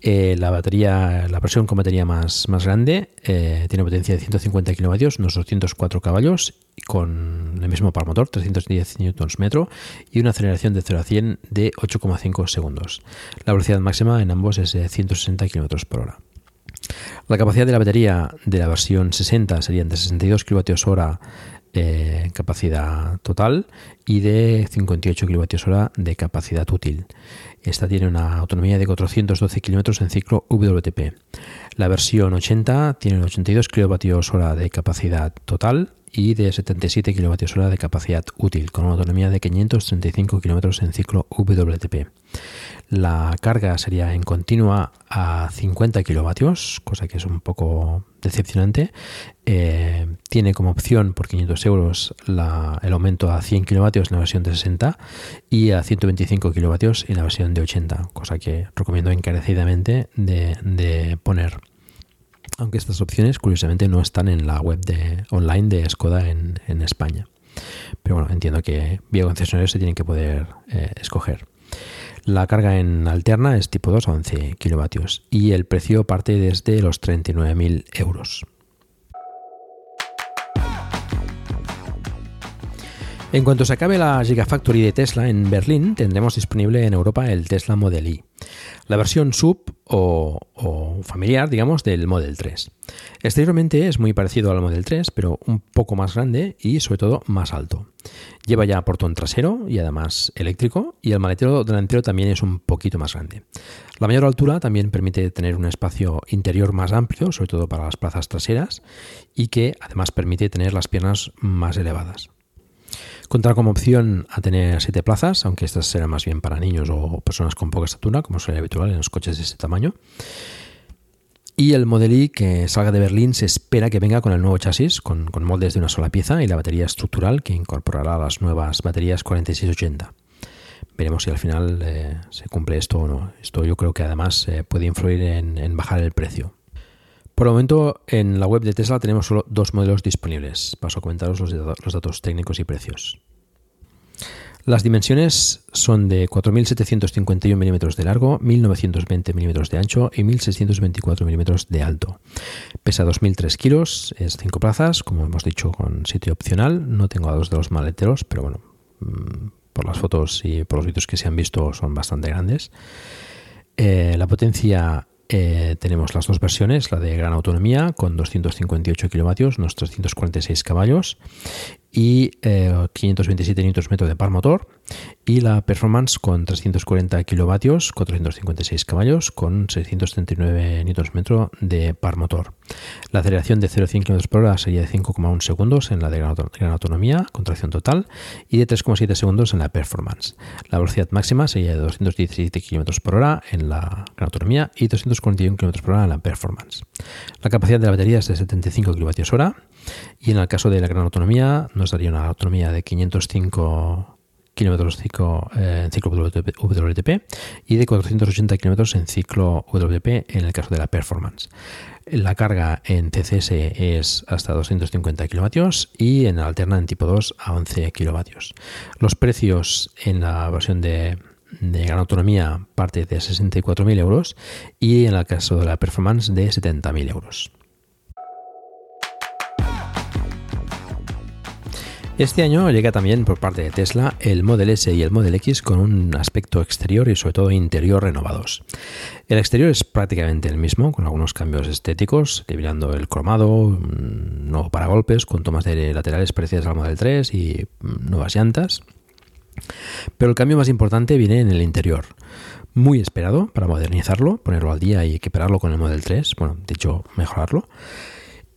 Eh, 0.00 0.36
la 0.38 0.50
batería, 0.50 1.26
la 1.28 1.40
versión 1.40 1.66
con 1.66 1.76
batería 1.76 2.04
más, 2.04 2.48
más 2.48 2.64
grande 2.64 3.10
eh, 3.24 3.66
tiene 3.68 3.82
potencia 3.82 4.14
de 4.14 4.20
150 4.20 4.74
kilovatios, 4.74 5.18
unos 5.18 5.34
204 5.34 6.00
caballos, 6.00 6.54
con 6.86 7.58
el 7.60 7.68
mismo 7.68 7.92
par 7.92 8.06
motor, 8.06 8.28
310 8.28 9.00
newtons 9.00 9.40
metro, 9.40 9.68
y 10.12 10.20
una 10.20 10.30
aceleración 10.30 10.72
de 10.72 10.82
0 10.82 11.00
a 11.00 11.02
100 11.02 11.38
de 11.50 11.72
8,5 11.72 12.46
segundos. 12.46 13.02
La 13.44 13.52
velocidad 13.52 13.80
máxima 13.80 14.22
en 14.22 14.30
ambos 14.30 14.58
es 14.58 14.72
de 14.72 14.88
160 14.88 15.48
kilómetros 15.48 15.84
por 15.84 16.00
hora. 16.00 16.18
La 17.26 17.36
capacidad 17.36 17.66
de 17.66 17.72
la 17.72 17.78
batería 17.78 18.34
de 18.46 18.58
la 18.58 18.68
versión 18.68 19.12
60 19.12 19.60
serían 19.62 19.88
de 19.88 19.96
62 19.96 20.44
kWh 20.44 21.18
eh, 21.78 22.30
capacidad 22.32 23.18
total 23.20 23.66
y 24.06 24.20
de 24.20 24.66
58 24.70 25.26
kWh 25.26 25.90
de 25.96 26.16
capacidad 26.16 26.68
útil. 26.70 27.06
Esta 27.62 27.88
tiene 27.88 28.06
una 28.06 28.38
autonomía 28.38 28.78
de 28.78 28.86
412 28.86 29.60
km 29.60 30.02
en 30.02 30.10
ciclo 30.10 30.44
WTP. 30.48 31.14
La 31.76 31.88
versión 31.88 32.32
80 32.32 32.94
tiene 32.94 33.22
82 33.22 33.68
kWh 33.68 34.54
de 34.56 34.70
capacidad 34.70 35.32
total 35.44 35.92
y 36.12 36.34
de 36.34 36.52
77 36.52 37.14
kWh 37.14 37.68
de 37.68 37.78
capacidad 37.78 38.24
útil, 38.38 38.70
con 38.72 38.84
una 38.84 38.94
autonomía 38.94 39.30
de 39.30 39.40
535 39.40 40.40
km 40.40 40.82
en 40.82 40.92
ciclo 40.92 41.26
WTP. 41.30 42.08
La 42.90 43.36
carga 43.42 43.76
sería 43.76 44.14
en 44.14 44.22
continua 44.22 44.92
a 45.10 45.50
50 45.52 46.02
kilovatios, 46.04 46.80
cosa 46.84 47.06
que 47.06 47.18
es 47.18 47.26
un 47.26 47.40
poco 47.40 48.06
decepcionante. 48.22 48.92
Eh, 49.44 50.06
tiene 50.30 50.54
como 50.54 50.70
opción 50.70 51.12
por 51.12 51.28
500 51.28 51.66
euros 51.66 52.14
el 52.26 52.92
aumento 52.92 53.30
a 53.30 53.42
100 53.42 53.66
kilovatios 53.66 54.10
en 54.10 54.14
la 54.14 54.20
versión 54.20 54.42
de 54.42 54.52
60 54.52 54.98
y 55.50 55.72
a 55.72 55.82
125 55.82 56.52
kilovatios 56.52 57.04
en 57.08 57.16
la 57.16 57.24
versión 57.24 57.52
de 57.52 57.60
80, 57.60 58.08
cosa 58.14 58.38
que 58.38 58.68
recomiendo 58.74 59.10
encarecidamente 59.10 60.08
de, 60.16 61.18
poner. 61.22 61.60
Aunque 62.56 62.78
estas 62.78 63.02
opciones, 63.02 63.38
curiosamente, 63.38 63.86
no 63.88 64.00
están 64.00 64.28
en 64.28 64.46
la 64.46 64.60
web 64.62 64.80
de, 64.80 65.24
online 65.30 65.68
de 65.68 65.90
Skoda 65.90 66.28
en, 66.30 66.82
España. 66.82 67.28
Pero 68.02 68.16
bueno, 68.16 68.30
entiendo 68.32 68.62
que 68.62 69.00
vía 69.10 69.24
concesionarios 69.24 69.72
se 69.72 69.78
tienen 69.78 69.94
que 69.94 70.04
poder 70.04 70.46
eh, 70.68 70.92
escoger. 70.98 71.46
La 72.28 72.46
carga 72.46 72.78
en 72.78 73.08
alterna 73.08 73.56
es 73.56 73.70
tipo 73.70 73.90
2 73.90 74.06
a 74.06 74.12
11 74.12 74.56
kilovatios 74.58 75.22
y 75.30 75.52
el 75.52 75.64
precio 75.64 76.04
parte 76.04 76.34
desde 76.34 76.82
los 76.82 77.00
39.000 77.00 77.86
euros. 77.94 78.44
En 83.30 83.44
cuanto 83.44 83.66
se 83.66 83.74
acabe 83.74 83.98
la 83.98 84.24
Gigafactory 84.24 84.80
de 84.80 84.92
Tesla 84.92 85.28
en 85.28 85.50
Berlín, 85.50 85.94
tendremos 85.94 86.36
disponible 86.36 86.86
en 86.86 86.94
Europa 86.94 87.30
el 87.30 87.46
Tesla 87.46 87.76
Model 87.76 88.06
Y, 88.06 88.24
la 88.86 88.96
versión 88.96 89.34
sub 89.34 89.74
o, 89.84 90.40
familiar, 91.02 91.50
digamos, 91.50 91.84
del 91.84 92.06
Model 92.06 92.38
3. 92.38 92.70
Exteriormente 93.22 93.86
es 93.86 93.98
muy 93.98 94.14
parecido 94.14 94.50
al 94.50 94.62
Model 94.62 94.82
3, 94.82 95.10
pero 95.10 95.38
un 95.44 95.60
poco 95.60 95.94
más 95.94 96.14
grande 96.14 96.56
y 96.58 96.80
sobre 96.80 96.96
todo 96.96 97.22
más 97.26 97.52
alto. 97.52 97.92
Lleva 98.46 98.64
ya 98.64 98.82
portón 98.82 99.14
trasero 99.14 99.66
y 99.68 99.78
además 99.78 100.32
eléctrico 100.34 100.96
y 101.02 101.12
el 101.12 101.20
maletero 101.20 101.64
delantero 101.64 102.00
también 102.00 102.30
es 102.30 102.42
un 102.42 102.60
poquito 102.60 102.98
más 102.98 103.12
grande. 103.12 103.42
La 103.98 104.06
mayor 104.06 104.24
altura 104.24 104.58
también 104.58 104.90
permite 104.90 105.30
tener 105.30 105.54
un 105.54 105.66
espacio 105.66 106.22
interior 106.28 106.72
más 106.72 106.92
amplio, 106.92 107.30
sobre 107.30 107.48
todo 107.48 107.68
para 107.68 107.84
las 107.84 107.98
plazas 107.98 108.26
traseras, 108.28 108.82
y 109.34 109.48
que 109.48 109.74
además 109.80 110.12
permite 110.12 110.48
tener 110.48 110.72
las 110.72 110.88
piernas 110.88 111.30
más 111.36 111.76
elevadas. 111.76 112.30
Contará 113.28 113.54
como 113.54 113.70
opción 113.70 114.26
a 114.30 114.40
tener 114.40 114.80
siete 114.80 115.02
plazas, 115.02 115.44
aunque 115.44 115.66
estas 115.66 115.86
serán 115.86 116.08
más 116.08 116.24
bien 116.24 116.40
para 116.40 116.58
niños 116.58 116.88
o 116.90 117.20
personas 117.20 117.54
con 117.54 117.70
poca 117.70 117.84
estatura, 117.84 118.22
como 118.22 118.38
suele 118.38 118.58
habitual 118.58 118.88
en 118.88 118.96
los 118.96 119.10
coches 119.10 119.36
de 119.36 119.42
este 119.42 119.58
tamaño. 119.58 119.94
Y 121.54 121.74
el 121.74 121.84
Model 121.84 122.12
I 122.12 122.30
que 122.30 122.68
salga 122.68 122.90
de 122.90 123.00
Berlín 123.00 123.34
se 123.34 123.44
espera 123.44 123.90
que 123.90 123.98
venga 123.98 124.22
con 124.22 124.32
el 124.32 124.40
nuevo 124.40 124.56
chasis, 124.56 125.02
con, 125.02 125.28
moldes 125.42 125.74
de 125.74 125.80
una 125.80 125.90
sola 125.90 126.08
pieza 126.08 126.42
y 126.42 126.46
la 126.46 126.56
batería 126.56 126.86
estructural 126.86 127.42
que 127.42 127.52
incorporará 127.52 128.16
las 128.16 128.40
nuevas 128.40 128.80
baterías 128.80 129.24
4680. 129.24 130.14
Veremos 130.96 131.24
si 131.24 131.30
al 131.30 131.38
final 131.38 131.80
eh, 131.82 132.16
se 132.30 132.48
cumple 132.48 132.78
esto 132.78 132.98
o 132.98 133.08
no. 133.08 133.32
Esto 133.42 133.64
yo 133.64 133.76
creo 133.76 133.92
que 133.92 134.04
además 134.04 134.48
eh, 134.48 134.64
puede 134.64 134.86
influir 134.86 135.20
en 135.20 135.76
bajar 135.76 136.00
el 136.00 136.12
precio. 136.12 136.57
Por 137.38 137.46
el 137.46 137.52
momento, 137.52 138.00
en 138.08 138.40
la 138.40 138.48
web 138.48 138.62
de 138.64 138.72
Tesla 138.72 138.98
tenemos 138.98 139.26
solo 139.26 139.44
dos 139.48 139.72
modelos 139.72 140.02
disponibles. 140.02 140.74
Paso 140.74 140.98
a 140.98 141.02
comentaros 141.02 141.38
los, 141.38 141.52
datos 141.92 142.20
técnicos 142.20 142.58
y 142.58 142.64
precios. 142.64 143.20
Las 144.64 144.82
dimensiones 144.82 145.64
son 145.72 146.08
de 146.08 146.28
4.751 146.28 147.54
milímetros 147.54 147.94
de 147.94 148.02
largo, 148.02 148.40
1.920 148.40 149.34
milímetros 149.34 149.70
de 149.70 149.78
ancho 149.78 150.10
y 150.12 150.22
1.624 150.22 151.24
milímetros 151.24 151.68
de 151.68 151.84
alto. 151.84 152.20
Pesa 152.82 153.04
2.003 153.04 153.56
kilos, 153.56 154.16
es 154.18 154.36
5 154.36 154.58
plazas, 154.58 155.04
como 155.04 155.24
hemos 155.24 155.44
dicho, 155.44 155.70
con 155.70 156.06
sitio 156.06 156.32
opcional. 156.32 156.96
No 156.96 157.06
tengo 157.06 157.30
a 157.30 157.38
de 157.38 157.56
los 157.56 157.70
maleteros, 157.70 158.24
pero 158.24 158.42
bueno, 158.42 158.60
mm, 158.98 159.50
por 159.72 159.84
las 159.84 159.96
fotos 159.96 160.40
y 160.44 160.64
por 160.64 160.80
los 160.80 160.86
vídeos 160.86 161.06
que 161.06 161.16
se 161.16 161.28
han 161.28 161.36
visto 161.36 161.72
son 161.72 161.94
bastante 161.94 162.30
grandes. 162.30 162.72
Eh, 163.76 164.16
la 164.18 164.26
potencia 164.26 165.06
eh, 165.28 165.76
tenemos 165.78 166.14
las 166.14 166.26
dos 166.26 166.40
versiones, 166.40 166.90
la 166.90 167.00
de 167.00 167.16
gran 167.16 167.32
autonomía 167.32 167.92
con 167.92 168.16
258 168.16 169.08
kilovatios, 169.08 169.58
unos 169.58 169.74
346 169.74 170.62
caballos 170.62 171.18
y 171.90 172.30
527 172.92 173.60
eh, 173.60 173.72
Nm 173.72 173.96
de 174.06 174.16
par 174.16 174.30
motor 174.30 174.68
y 175.24 175.40
la 175.40 175.60
Performance 175.60 176.18
con 176.18 176.44
340 176.44 177.22
kilovatios, 177.24 177.92
456 177.92 178.84
caballos 178.84 179.30
con 179.30 179.68
639 179.68 180.84
Nm 180.84 181.50
de 181.60 181.94
par 181.94 182.16
motor. 182.16 182.54
La 183.10 183.20
aceleración 183.20 183.60
de 183.60 183.68
0 183.68 183.84
a 183.84 183.88
100 183.88 184.02
km 184.04 184.28
por 184.28 184.40
hora 184.42 184.58
sería 184.58 184.80
de 184.80 184.88
5,1 184.88 185.42
segundos 185.42 185.90
en 185.90 186.00
la 186.00 186.10
de 186.10 186.18
gran 186.18 186.70
autonomía 186.70 187.26
con 187.32 187.44
total 187.44 188.06
y 188.48 188.58
de 188.58 188.66
3,7 188.66 189.14
segundos 189.14 189.52
en 189.52 189.58
la 189.58 189.68
Performance. 189.68 190.36
La 190.70 190.78
velocidad 190.78 191.08
máxima 191.10 191.48
sería 191.48 191.74
de 191.74 191.80
217 191.80 192.60
km 192.62 193.00
por 193.00 193.16
hora 193.16 193.42
en 193.50 193.68
la 193.68 194.06
gran 194.16 194.26
autonomía 194.26 194.70
y 194.76 194.88
241 194.88 195.56
km 195.56 195.82
por 195.82 195.94
hora 195.94 196.04
en 196.04 196.10
la 196.10 196.18
Performance. 196.18 196.84
La 197.42 197.50
capacidad 197.50 197.80
de 197.80 197.86
la 197.86 197.92
batería 197.92 198.18
es 198.18 198.28
de 198.28 198.36
75 198.36 198.94
kWh 198.94 199.54
y 200.20 200.30
en 200.32 200.38
el 200.38 200.48
caso 200.48 200.70
de 200.70 200.80
la 200.80 200.88
gran 200.88 201.02
autonomía 201.04 201.68
nos 201.78 201.92
daría 201.92 202.10
una 202.10 202.26
autonomía 202.26 202.70
de 202.72 202.82
505 202.82 204.18
kilómetros 204.58 204.98
eh, 205.56 205.82
en 205.84 205.92
ciclo 205.92 206.10
WLTP 206.10 207.08
y 207.64 207.76
de 207.76 207.86
480 207.86 208.56
kilómetros 208.58 208.96
en 208.96 209.06
ciclo 209.06 209.64
WLTP 209.72 210.28
en 210.34 210.44
el 210.44 210.52
caso 210.52 210.70
de 210.70 210.78
la 210.78 210.88
Performance. 210.88 211.48
La 212.06 212.34
carga 212.34 212.82
en 212.84 213.10
TCS 213.10 213.52
es 213.52 214.24
hasta 214.26 214.54
250 214.54 215.28
kilovatios 215.28 215.90
y 215.96 216.26
en 216.26 216.40
alterna 216.40 216.78
en 216.78 216.86
tipo 216.86 217.06
2 217.06 217.36
a 217.38 217.52
11 217.52 217.92
kilovatios. 217.92 218.54
Los 218.98 219.14
precios 219.14 219.90
en 220.04 220.20
la 220.20 220.50
versión 220.50 220.80
de, 220.80 221.18
de 221.60 221.84
gran 221.84 222.00
autonomía 222.00 222.66
parte 222.74 223.04
de 223.04 223.18
64.000 223.18 223.98
euros 223.98 224.36
y 224.80 225.04
en 225.04 225.14
el 225.14 225.26
caso 225.26 225.58
de 225.58 225.66
la 225.66 225.76
Performance 225.76 226.34
de 226.34 226.48
70.000 226.48 227.10
euros. 227.10 227.52
Este 232.18 232.42
año 232.42 232.68
llega 232.72 232.90
también 232.90 233.24
por 233.24 233.38
parte 233.38 233.62
de 233.62 233.70
Tesla 233.70 234.16
el 234.18 234.42
Model 234.42 234.70
S 234.70 234.92
y 234.92 235.02
el 235.04 235.12
Model 235.12 235.36
X 235.36 235.62
con 235.62 235.78
un 235.78 236.16
aspecto 236.16 236.60
exterior 236.60 237.08
y 237.08 237.14
sobre 237.14 237.32
todo 237.32 237.52
interior 237.52 238.02
renovados. 238.02 238.64
El 239.28 239.38
exterior 239.38 239.70
es 239.70 239.84
prácticamente 239.84 240.48
el 240.48 240.56
mismo, 240.56 240.90
con 240.90 241.04
algunos 241.04 241.32
cambios 241.32 241.68
estéticos, 241.68 242.44
liberando 242.48 242.92
el 242.92 243.06
cromado, 243.06 243.78
nuevo 243.78 244.68
paragolpes 244.68 245.26
con 245.26 245.44
tomas 245.44 245.64
de 245.64 245.94
laterales 245.94 246.32
parecidas 246.32 246.66
al 246.66 246.74
Model 246.74 246.98
3 246.98 247.32
y 247.34 247.68
mm, 247.82 248.10
nuevas 248.10 248.34
llantas. 248.34 248.82
Pero 250.16 250.30
el 250.30 250.34
cambio 250.34 250.56
más 250.56 250.68
importante 250.68 251.18
viene 251.18 251.38
en 251.38 251.52
el 251.52 251.62
interior. 251.62 252.04
Muy 252.74 252.98
esperado 252.98 253.46
para 253.46 253.68
modernizarlo, 253.68 254.38
ponerlo 254.38 254.72
al 254.72 254.80
día 254.80 255.04
y 255.04 255.14
equipararlo 255.14 255.60
con 255.60 255.70
el 255.70 255.78
Model 255.78 256.02
3, 256.02 256.34
bueno, 256.36 256.56
de 256.66 256.74
hecho, 256.74 257.04
mejorarlo. 257.16 257.68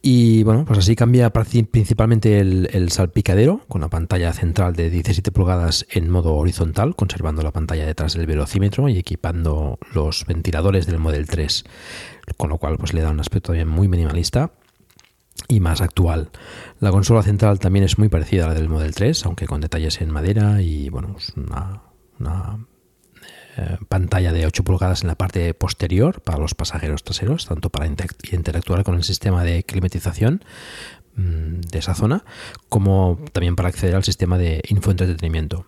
Y 0.04 0.42
bueno, 0.44 0.66
pues 0.66 0.80
así 0.80 0.96
cambia 0.96 1.30
principalmente 1.30 2.40
el, 2.40 2.92
salpicadero 2.92 3.62
con 3.68 3.82
la 3.82 3.88
pantalla 3.88 4.34
central 4.34 4.76
de 4.76 4.90
17 4.90 5.32
pulgadas 5.32 5.86
en 5.92 6.10
modo 6.10 6.34
horizontal, 6.36 6.96
conservando 6.96 7.44
la 7.44 7.52
pantalla 7.52 7.86
detrás 7.86 8.16
del 8.16 8.26
velocímetro 8.26 8.90
y 8.90 8.98
equipando 8.98 9.78
los 9.94 10.26
ventiladores 10.26 10.88
del 10.88 10.98
Model 10.98 11.28
3, 11.28 11.66
con 12.36 12.50
lo 12.50 12.58
cual 12.58 12.78
pues 12.78 12.94
le 12.94 13.02
da 13.02 13.12
un 13.12 13.20
aspecto 13.20 13.54
bien 13.54 13.68
muy 13.68 13.88
minimalista 13.88 14.52
y 15.48 15.60
más 15.60 15.82
actual. 15.82 16.32
La 16.80 16.90
consola 16.90 17.22
central 17.22 17.60
también 17.60 17.86
es 17.86 18.00
muy 18.00 18.10
parecida 18.10 18.46
a 18.46 18.48
la 18.50 18.54
del 18.56 18.70
Model 18.70 18.96
3, 18.96 19.28
aunque 19.28 19.46
con 19.46 19.62
detalles 19.62 20.02
en 20.02 20.10
madera 20.10 20.64
y 20.64 20.90
bueno, 20.90 21.16
una, 21.36 21.84
una 22.20 22.66
eh, 23.58 23.78
pantalla 23.90 24.32
de 24.32 24.46
8 24.46 24.64
pulgadas 24.64 25.02
en 25.02 25.08
la 25.08 25.16
parte 25.16 25.54
posterior 25.54 26.22
para 26.22 26.38
los 26.38 26.56
pasajeros 26.56 27.04
traseros, 27.04 27.46
tanto 27.46 27.70
para 27.70 27.88
interactuar 27.88 28.84
con 28.84 28.96
el 28.96 29.04
sistema 29.04 29.44
de 29.44 29.64
climatización 29.64 30.44
mm, 31.16 31.62
de 31.62 31.80
esa 31.80 31.96
zona, 31.96 32.24
como 32.70 33.20
también 33.34 33.56
para 33.56 33.70
acceder 33.70 33.96
al 33.96 34.04
sistema 34.04 34.38
de 34.38 34.62
infoentretenimiento 34.70 35.66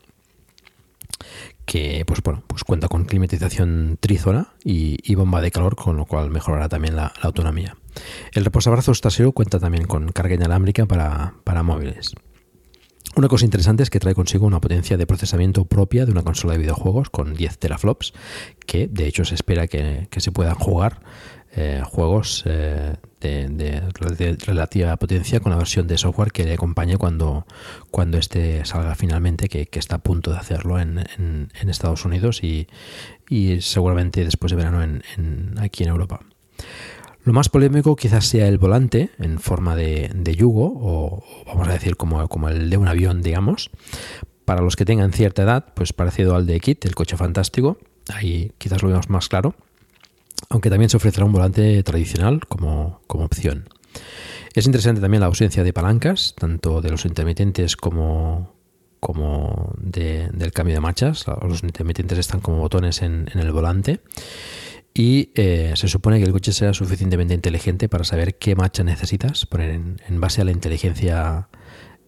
que 1.65 2.03
pues 2.05 2.22
bueno 2.22 2.43
pues 2.47 2.64
cuenta 2.64 2.88
con 2.89 3.05
climatización 3.05 3.97
trizona 3.99 4.49
y, 4.64 5.15
bomba 5.15 5.39
de 5.39 5.51
calor 5.51 5.76
con 5.76 5.95
lo 5.95 6.05
cual 6.05 6.30
mejorará 6.30 6.68
también 6.68 6.95
la, 6.95 7.14
autonomía. 7.22 7.77
El 8.34 8.43
reposabrazos 8.43 8.99
trasero 8.99 9.31
cuenta 9.31 9.60
también 9.60 9.85
con 9.85 10.11
carga 10.11 10.35
inalámbrica 10.35 10.85
para, 10.85 11.35
para 11.43 11.64
móviles 11.64 12.15
una 13.15 13.27
cosa 13.27 13.45
interesante 13.45 13.84
es 13.84 13.90
que 13.90 13.99
trae 13.99 14.15
consigo 14.15 14.48
una 14.48 14.60
potencia 14.61 14.98
de 14.98 15.06
procesamiento 15.06 15.65
propia 15.65 16.06
de 16.06 16.11
una 16.11 16.23
consola 16.23 16.53
de 16.53 16.60
videojuegos 16.60 17.10
con 17.10 17.34
10 17.34 17.57
teraflops, 17.57 18.14
que 18.65 18.88
de 18.88 19.07
hecho 19.07 19.26
se 19.26 19.35
espera 19.35 19.68
que, 19.68 20.07
se 20.15 20.31
puedan 20.31 20.56
jugar 20.56 21.02
eh, 21.56 21.84
juegos 21.85 22.44
eh, 22.48 22.95
de, 23.19 24.35
relativa 24.45 24.98
potencia 24.98 25.40
con 25.40 25.52
la 25.52 25.57
versión 25.57 25.88
de 25.88 25.98
software 25.98 26.31
que 26.31 26.45
le 26.45 26.53
acompañe 26.53 26.98
cuando, 26.98 27.45
cuando 27.91 28.18
este 28.18 28.65
salga 28.65 28.95
finalmente, 28.95 29.48
que, 29.48 29.68
está 29.73 29.98
a 29.98 30.03
punto 30.03 30.31
de 30.31 30.38
hacerlo 30.38 30.80
en, 30.80 30.99
Estados 31.68 32.06
Unidos 32.06 32.41
y, 32.44 32.68
seguramente 33.61 34.23
después 34.23 34.52
de 34.52 34.56
verano 34.56 34.84
en, 34.84 35.56
aquí 35.60 35.84
en 35.84 35.90
Europa. 35.90 36.19
Lo 37.23 37.31
más 37.31 37.47
polémico 37.47 37.95
quizás 37.95 38.25
sea 38.25 38.47
el 38.47 38.57
volante 38.57 39.09
en 39.17 39.39
forma 39.39 39.77
de, 39.77 40.35
yugo, 40.37 40.73
o 40.75 41.23
vamos 41.45 41.69
a 41.69 41.71
decir 41.71 41.95
como, 41.95 42.27
como, 42.27 42.49
el 42.49 42.69
de 42.69 42.75
un 42.75 42.87
avión, 42.87 43.21
digamos. 43.21 43.71
Para 44.43 44.61
los 44.61 44.75
que 44.75 44.83
tengan 44.83 45.13
cierta 45.13 45.43
edad, 45.43 45.73
pues 45.73 45.93
parecido 45.93 46.35
al 46.35 46.45
de 46.45 46.59
Kit, 46.59 46.83
el 46.83 46.95
coche 46.95 47.15
fantástico. 47.15 47.77
Ahí 48.13 48.51
quizás 48.57 48.83
lo 48.83 48.89
vemos 48.89 49.09
más 49.09 49.29
claro. 49.29 49.55
Aunque 50.49 50.69
también 50.69 50.89
se 50.89 50.97
ofrecerá 50.97 51.25
un 51.25 51.31
volante 51.31 51.81
tradicional 51.83 52.45
como, 52.47 52.99
como 53.07 53.23
opción. 53.23 53.69
Es 54.53 54.65
interesante 54.65 54.99
también 54.99 55.21
la 55.21 55.27
ausencia 55.27 55.63
de 55.63 55.71
palancas, 55.71 56.35
tanto 56.37 56.81
de 56.81 56.91
los 56.91 57.05
intermitentes 57.05 57.77
como, 57.77 58.53
como 58.99 59.73
del 59.77 60.51
cambio 60.51 60.75
de 60.75 60.81
marchas. 60.81 61.25
Los 61.47 61.63
intermitentes 61.63 62.19
están 62.19 62.41
como 62.41 62.57
botones 62.57 63.01
en, 63.01 63.29
en 63.33 63.39
el 63.39 63.53
volante 63.53 64.01
y 64.94 65.32
eh, 65.36 65.74
se 65.76 65.88
supone 65.88 66.20
que 66.20 66.26
el 66.26 66.32
coche 66.32 66.53
sea 66.53 66.74
suficientemente 66.74 67.34
inteligente 67.34 67.90
para 67.90 68.03
saber 68.03 68.36
qué 68.36 68.56
marcha 68.56 68.84
necesitas, 68.84 69.45
poner 69.45 69.72
en, 69.72 70.22
base 70.22 70.41
a 70.41 70.45
la 70.45 70.52
inteligencia 70.52 71.49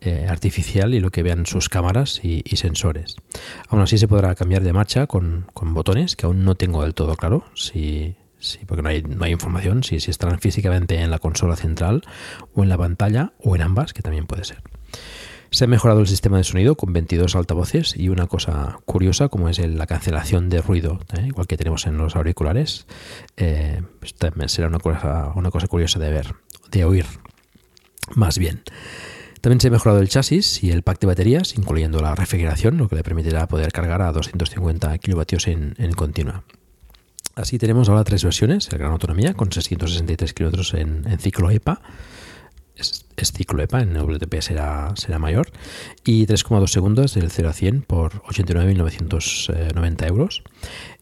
eh, 0.01 0.27
artificial 0.29 0.93
y 0.93 0.99
lo 0.99 1.09
que 1.09 1.23
vean 1.23 1.47
sus 1.47 1.67
cámaras 1.67 2.21
y, 2.23 2.43
sensores. 2.55 3.15
Aún 3.69 3.81
así 3.81 3.97
se 3.97 4.07
podrá 4.07 4.35
cambiar 4.35 4.61
de 4.61 4.71
marcha 4.71 5.07
con, 5.07 5.47
botones, 5.55 6.15
que 6.15 6.27
aún 6.27 6.45
no 6.45 6.55
tengo 6.55 6.83
del 6.83 6.93
todo 6.93 7.15
claro, 7.15 7.45
si, 7.55 8.15
porque 8.67 8.83
no 8.83 8.89
hay, 8.89 9.01
no 9.01 9.25
hay 9.25 9.31
información, 9.31 9.83
si, 9.83 9.99
si 9.99 10.11
estarán 10.11 10.39
físicamente 10.39 11.01
en 11.01 11.09
la 11.09 11.17
consola 11.17 11.55
central 11.55 12.03
o 12.53 12.61
en 12.61 12.69
la 12.69 12.77
pantalla 12.77 13.33
o 13.39 13.55
en 13.55 13.63
ambas, 13.63 13.93
que 13.93 14.03
también 14.03 14.27
puede 14.27 14.43
ser. 14.43 14.61
Se 15.51 15.63
ha 15.63 15.67
mejorado 15.67 16.01
el 16.01 16.07
sistema 16.07 16.37
de 16.37 16.43
sonido 16.43 16.75
con 16.75 16.91
22 16.91 17.35
altavoces 17.35 17.95
y 17.95 18.09
una 18.09 18.27
cosa 18.27 18.79
curiosa 18.85 19.29
como 19.29 19.47
es 19.49 19.59
la 19.59 19.87
cancelación 19.87 20.49
de 20.49 20.61
ruido, 20.61 20.99
¿eh? 21.17 21.27
igual 21.27 21.47
que 21.47 21.57
tenemos 21.57 21.85
en 21.87 21.97
los 21.97 22.15
auriculares. 22.15 22.87
Eh, 23.37 23.81
pues 23.99 24.15
también 24.15 24.49
será 24.49 24.67
una 24.67 24.79
cosa, 24.79 25.31
una 25.35 25.51
cosa 25.51 25.67
curiosa 25.67 25.99
de 25.99 26.11
ver, 26.11 26.35
de 26.71 26.85
oír, 26.85 27.05
más 28.15 28.37
bien. 28.37 28.63
También 29.45 29.61
se 29.61 29.67
ha 29.67 29.71
mejorado 29.71 30.01
el 30.01 30.09
chasis 30.09 30.63
y 30.63 30.71
el 30.71 30.81
pack 30.81 30.99
de 30.99 31.07
baterías, 31.07 31.55
incluyendo 31.55 32.01
la 32.01 32.15
refrigeración, 32.15 32.77
lo 32.77 32.89
que 32.89 32.95
le 32.95 33.03
permitirá 33.03 33.47
poder 33.47 33.71
cargar 33.71 34.01
a 34.01 34.11
250 34.11 34.97
kilovatios 34.97 35.47
en, 35.47 35.75
continua. 35.95 36.43
Así 37.35 37.59
tenemos 37.59 37.87
ahora 37.87 38.03
tres 38.03 38.23
versiones, 38.23 38.67
el 38.71 38.79
gran 38.79 38.91
autonomía 38.91 39.35
con 39.35 39.51
663 39.51 40.33
kilómetros 40.33 40.73
en, 40.73 41.05
en 41.07 41.19
ciclo 41.19 41.51
EPA, 41.51 41.81
es, 42.77 43.05
ciclo 43.33 43.63
EPA, 43.63 43.81
en 43.81 43.93
WTP 43.93 44.41
será, 44.41 44.93
será 44.95 45.19
mayor, 45.19 45.51
y 46.03 46.25
3,2 46.25 46.67
segundos 46.67 47.13
del 47.13 47.31
0 47.31 47.49
a 47.49 47.53
100 47.53 47.81
por 47.81 48.21
89.990 48.23 50.07
euros. 50.07 50.43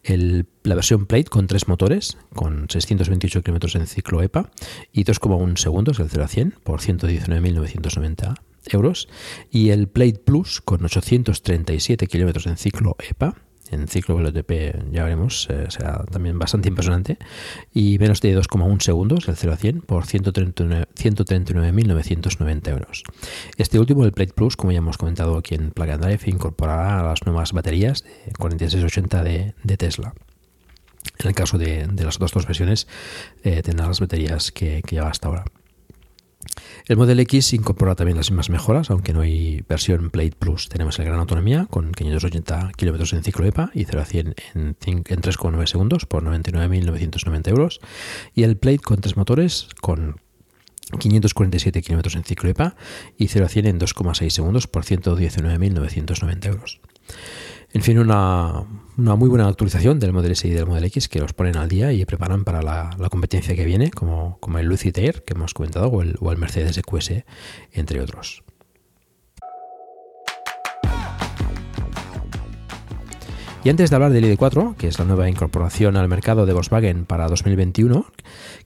El, 0.02 0.46
la 0.62 0.74
versión 0.74 1.06
Plate 1.06 1.24
con 1.24 1.46
tres 1.46 1.68
motores, 1.68 2.18
con 2.34 2.68
628 2.68 3.42
kilómetros 3.42 3.74
en 3.74 3.86
ciclo 3.86 4.22
EPA, 4.22 4.50
y 4.92 5.04
2,1 5.04 5.56
segundos 5.56 5.98
del 5.98 6.08
0 6.08 6.24
a 6.24 6.28
100 6.28 6.54
por 6.62 6.80
119.990 6.80 8.34
euros. 8.70 9.08
Y 9.50 9.70
el 9.70 9.88
Plate 9.88 10.20
Plus 10.24 10.60
con 10.60 10.84
837 10.84 12.06
kilómetros 12.06 12.46
en 12.46 12.56
ciclo 12.56 12.96
EPA, 12.98 13.34
en 13.70 13.88
ciclo 13.88 14.16
WLTP 14.16 14.92
ya 14.92 15.04
veremos, 15.04 15.48
eh, 15.50 15.64
será 15.68 16.04
también 16.04 16.38
bastante 16.38 16.68
impresionante. 16.68 17.16
Y 17.72 17.98
menos 17.98 18.20
de 18.20 18.36
2,1 18.36 18.80
segundos, 18.80 19.24
del 19.26 19.36
0 19.36 19.52
a 19.52 19.56
100, 19.56 19.80
por 19.82 20.04
139.990 20.04 22.70
euros. 22.70 23.04
Este 23.56 23.78
último, 23.78 24.04
el 24.04 24.10
Plate 24.12 24.34
Plus, 24.34 24.56
como 24.56 24.72
ya 24.72 24.78
hemos 24.78 24.98
comentado 24.98 25.36
aquí 25.36 25.54
en 25.54 25.70
Plug 25.70 25.90
and 25.90 26.04
Drive, 26.04 26.22
incorporará 26.26 27.00
las 27.02 27.24
nuevas 27.26 27.52
baterías 27.52 28.02
de 28.02 28.32
4680 28.38 29.22
de, 29.22 29.54
de 29.62 29.76
Tesla. 29.76 30.14
En 31.18 31.28
el 31.28 31.34
caso 31.34 31.58
de, 31.58 31.86
las 31.86 32.16
otras 32.16 32.32
dos 32.32 32.46
versiones, 32.46 32.88
eh, 33.42 33.60
tendrá 33.62 33.86
las 33.86 34.00
baterías 34.00 34.50
que, 34.52 34.80
que 34.82 34.96
lleva 34.96 35.10
hasta 35.10 35.28
ahora. 35.28 35.44
El 36.86 36.98
Model 36.98 37.18
X 37.20 37.54
incorpora 37.54 37.94
también 37.94 38.18
las 38.18 38.30
mismas 38.30 38.50
mejoras, 38.50 38.90
aunque 38.90 39.14
no 39.14 39.22
hay 39.22 39.64
versión 39.66 40.10
Plate 40.10 40.34
Plus. 40.38 40.68
Tenemos 40.68 40.98
el 40.98 41.06
gran 41.06 41.18
autonomía 41.18 41.66
con 41.70 41.92
580 41.92 42.72
km 42.76 43.14
en 43.14 43.22
ciclo 43.22 43.46
EPA 43.46 43.70
y 43.72 43.86
0 43.86 44.02
a 44.02 44.04
100 44.04 44.34
en, 44.52 44.76
3,9 44.76 45.66
segundos 45.66 46.04
por 46.04 46.22
99.990 46.22 47.48
euros. 47.48 47.80
Y 48.34 48.42
el 48.42 48.58
Plate 48.58 48.80
con 48.80 49.00
tres 49.00 49.16
motores 49.16 49.68
con 49.80 50.20
547 50.98 51.82
km 51.82 52.16
en 52.16 52.24
ciclo 52.24 52.50
EPA 52.50 52.76
y 53.16 53.28
0 53.28 53.46
a 53.46 53.48
100 53.48 53.66
en 53.66 53.80
2,6 53.80 54.28
segundos 54.28 54.66
por 54.66 54.84
119.990 54.84 56.46
euros. 56.48 56.80
En 57.74 57.82
fin, 57.82 57.98
una, 57.98 58.64
muy 58.96 59.28
buena 59.28 59.48
actualización 59.48 59.98
del 59.98 60.12
Model 60.12 60.30
S 60.30 60.46
y 60.46 60.52
del 60.52 60.64
Model 60.64 60.84
X 60.84 61.08
que 61.08 61.18
los 61.18 61.32
ponen 61.32 61.56
al 61.56 61.68
día 61.68 61.92
y 61.92 62.04
preparan 62.04 62.44
para 62.44 62.62
la, 62.62 63.08
competencia 63.10 63.56
que 63.56 63.64
viene, 63.64 63.90
como, 63.90 64.38
como, 64.38 64.60
el 64.60 64.66
Lucid 64.66 64.96
Air 64.96 65.24
que 65.24 65.34
hemos 65.34 65.54
comentado 65.54 65.88
o 65.88 66.00
el, 66.00 66.16
o 66.20 66.30
el 66.30 66.38
Mercedes 66.38 66.78
EQS, 66.78 67.24
entre 67.72 68.00
otros. 68.00 68.43
Y 73.64 73.70
antes 73.70 73.88
de 73.88 73.96
hablar 73.96 74.12
del 74.12 74.26
ID4, 74.26 74.76
que 74.76 74.88
es 74.88 74.98
la 74.98 75.06
nueva 75.06 75.26
incorporación 75.26 75.96
al 75.96 76.06
mercado 76.06 76.44
de 76.44 76.52
Volkswagen 76.52 77.06
para 77.06 77.28
2021, 77.28 78.04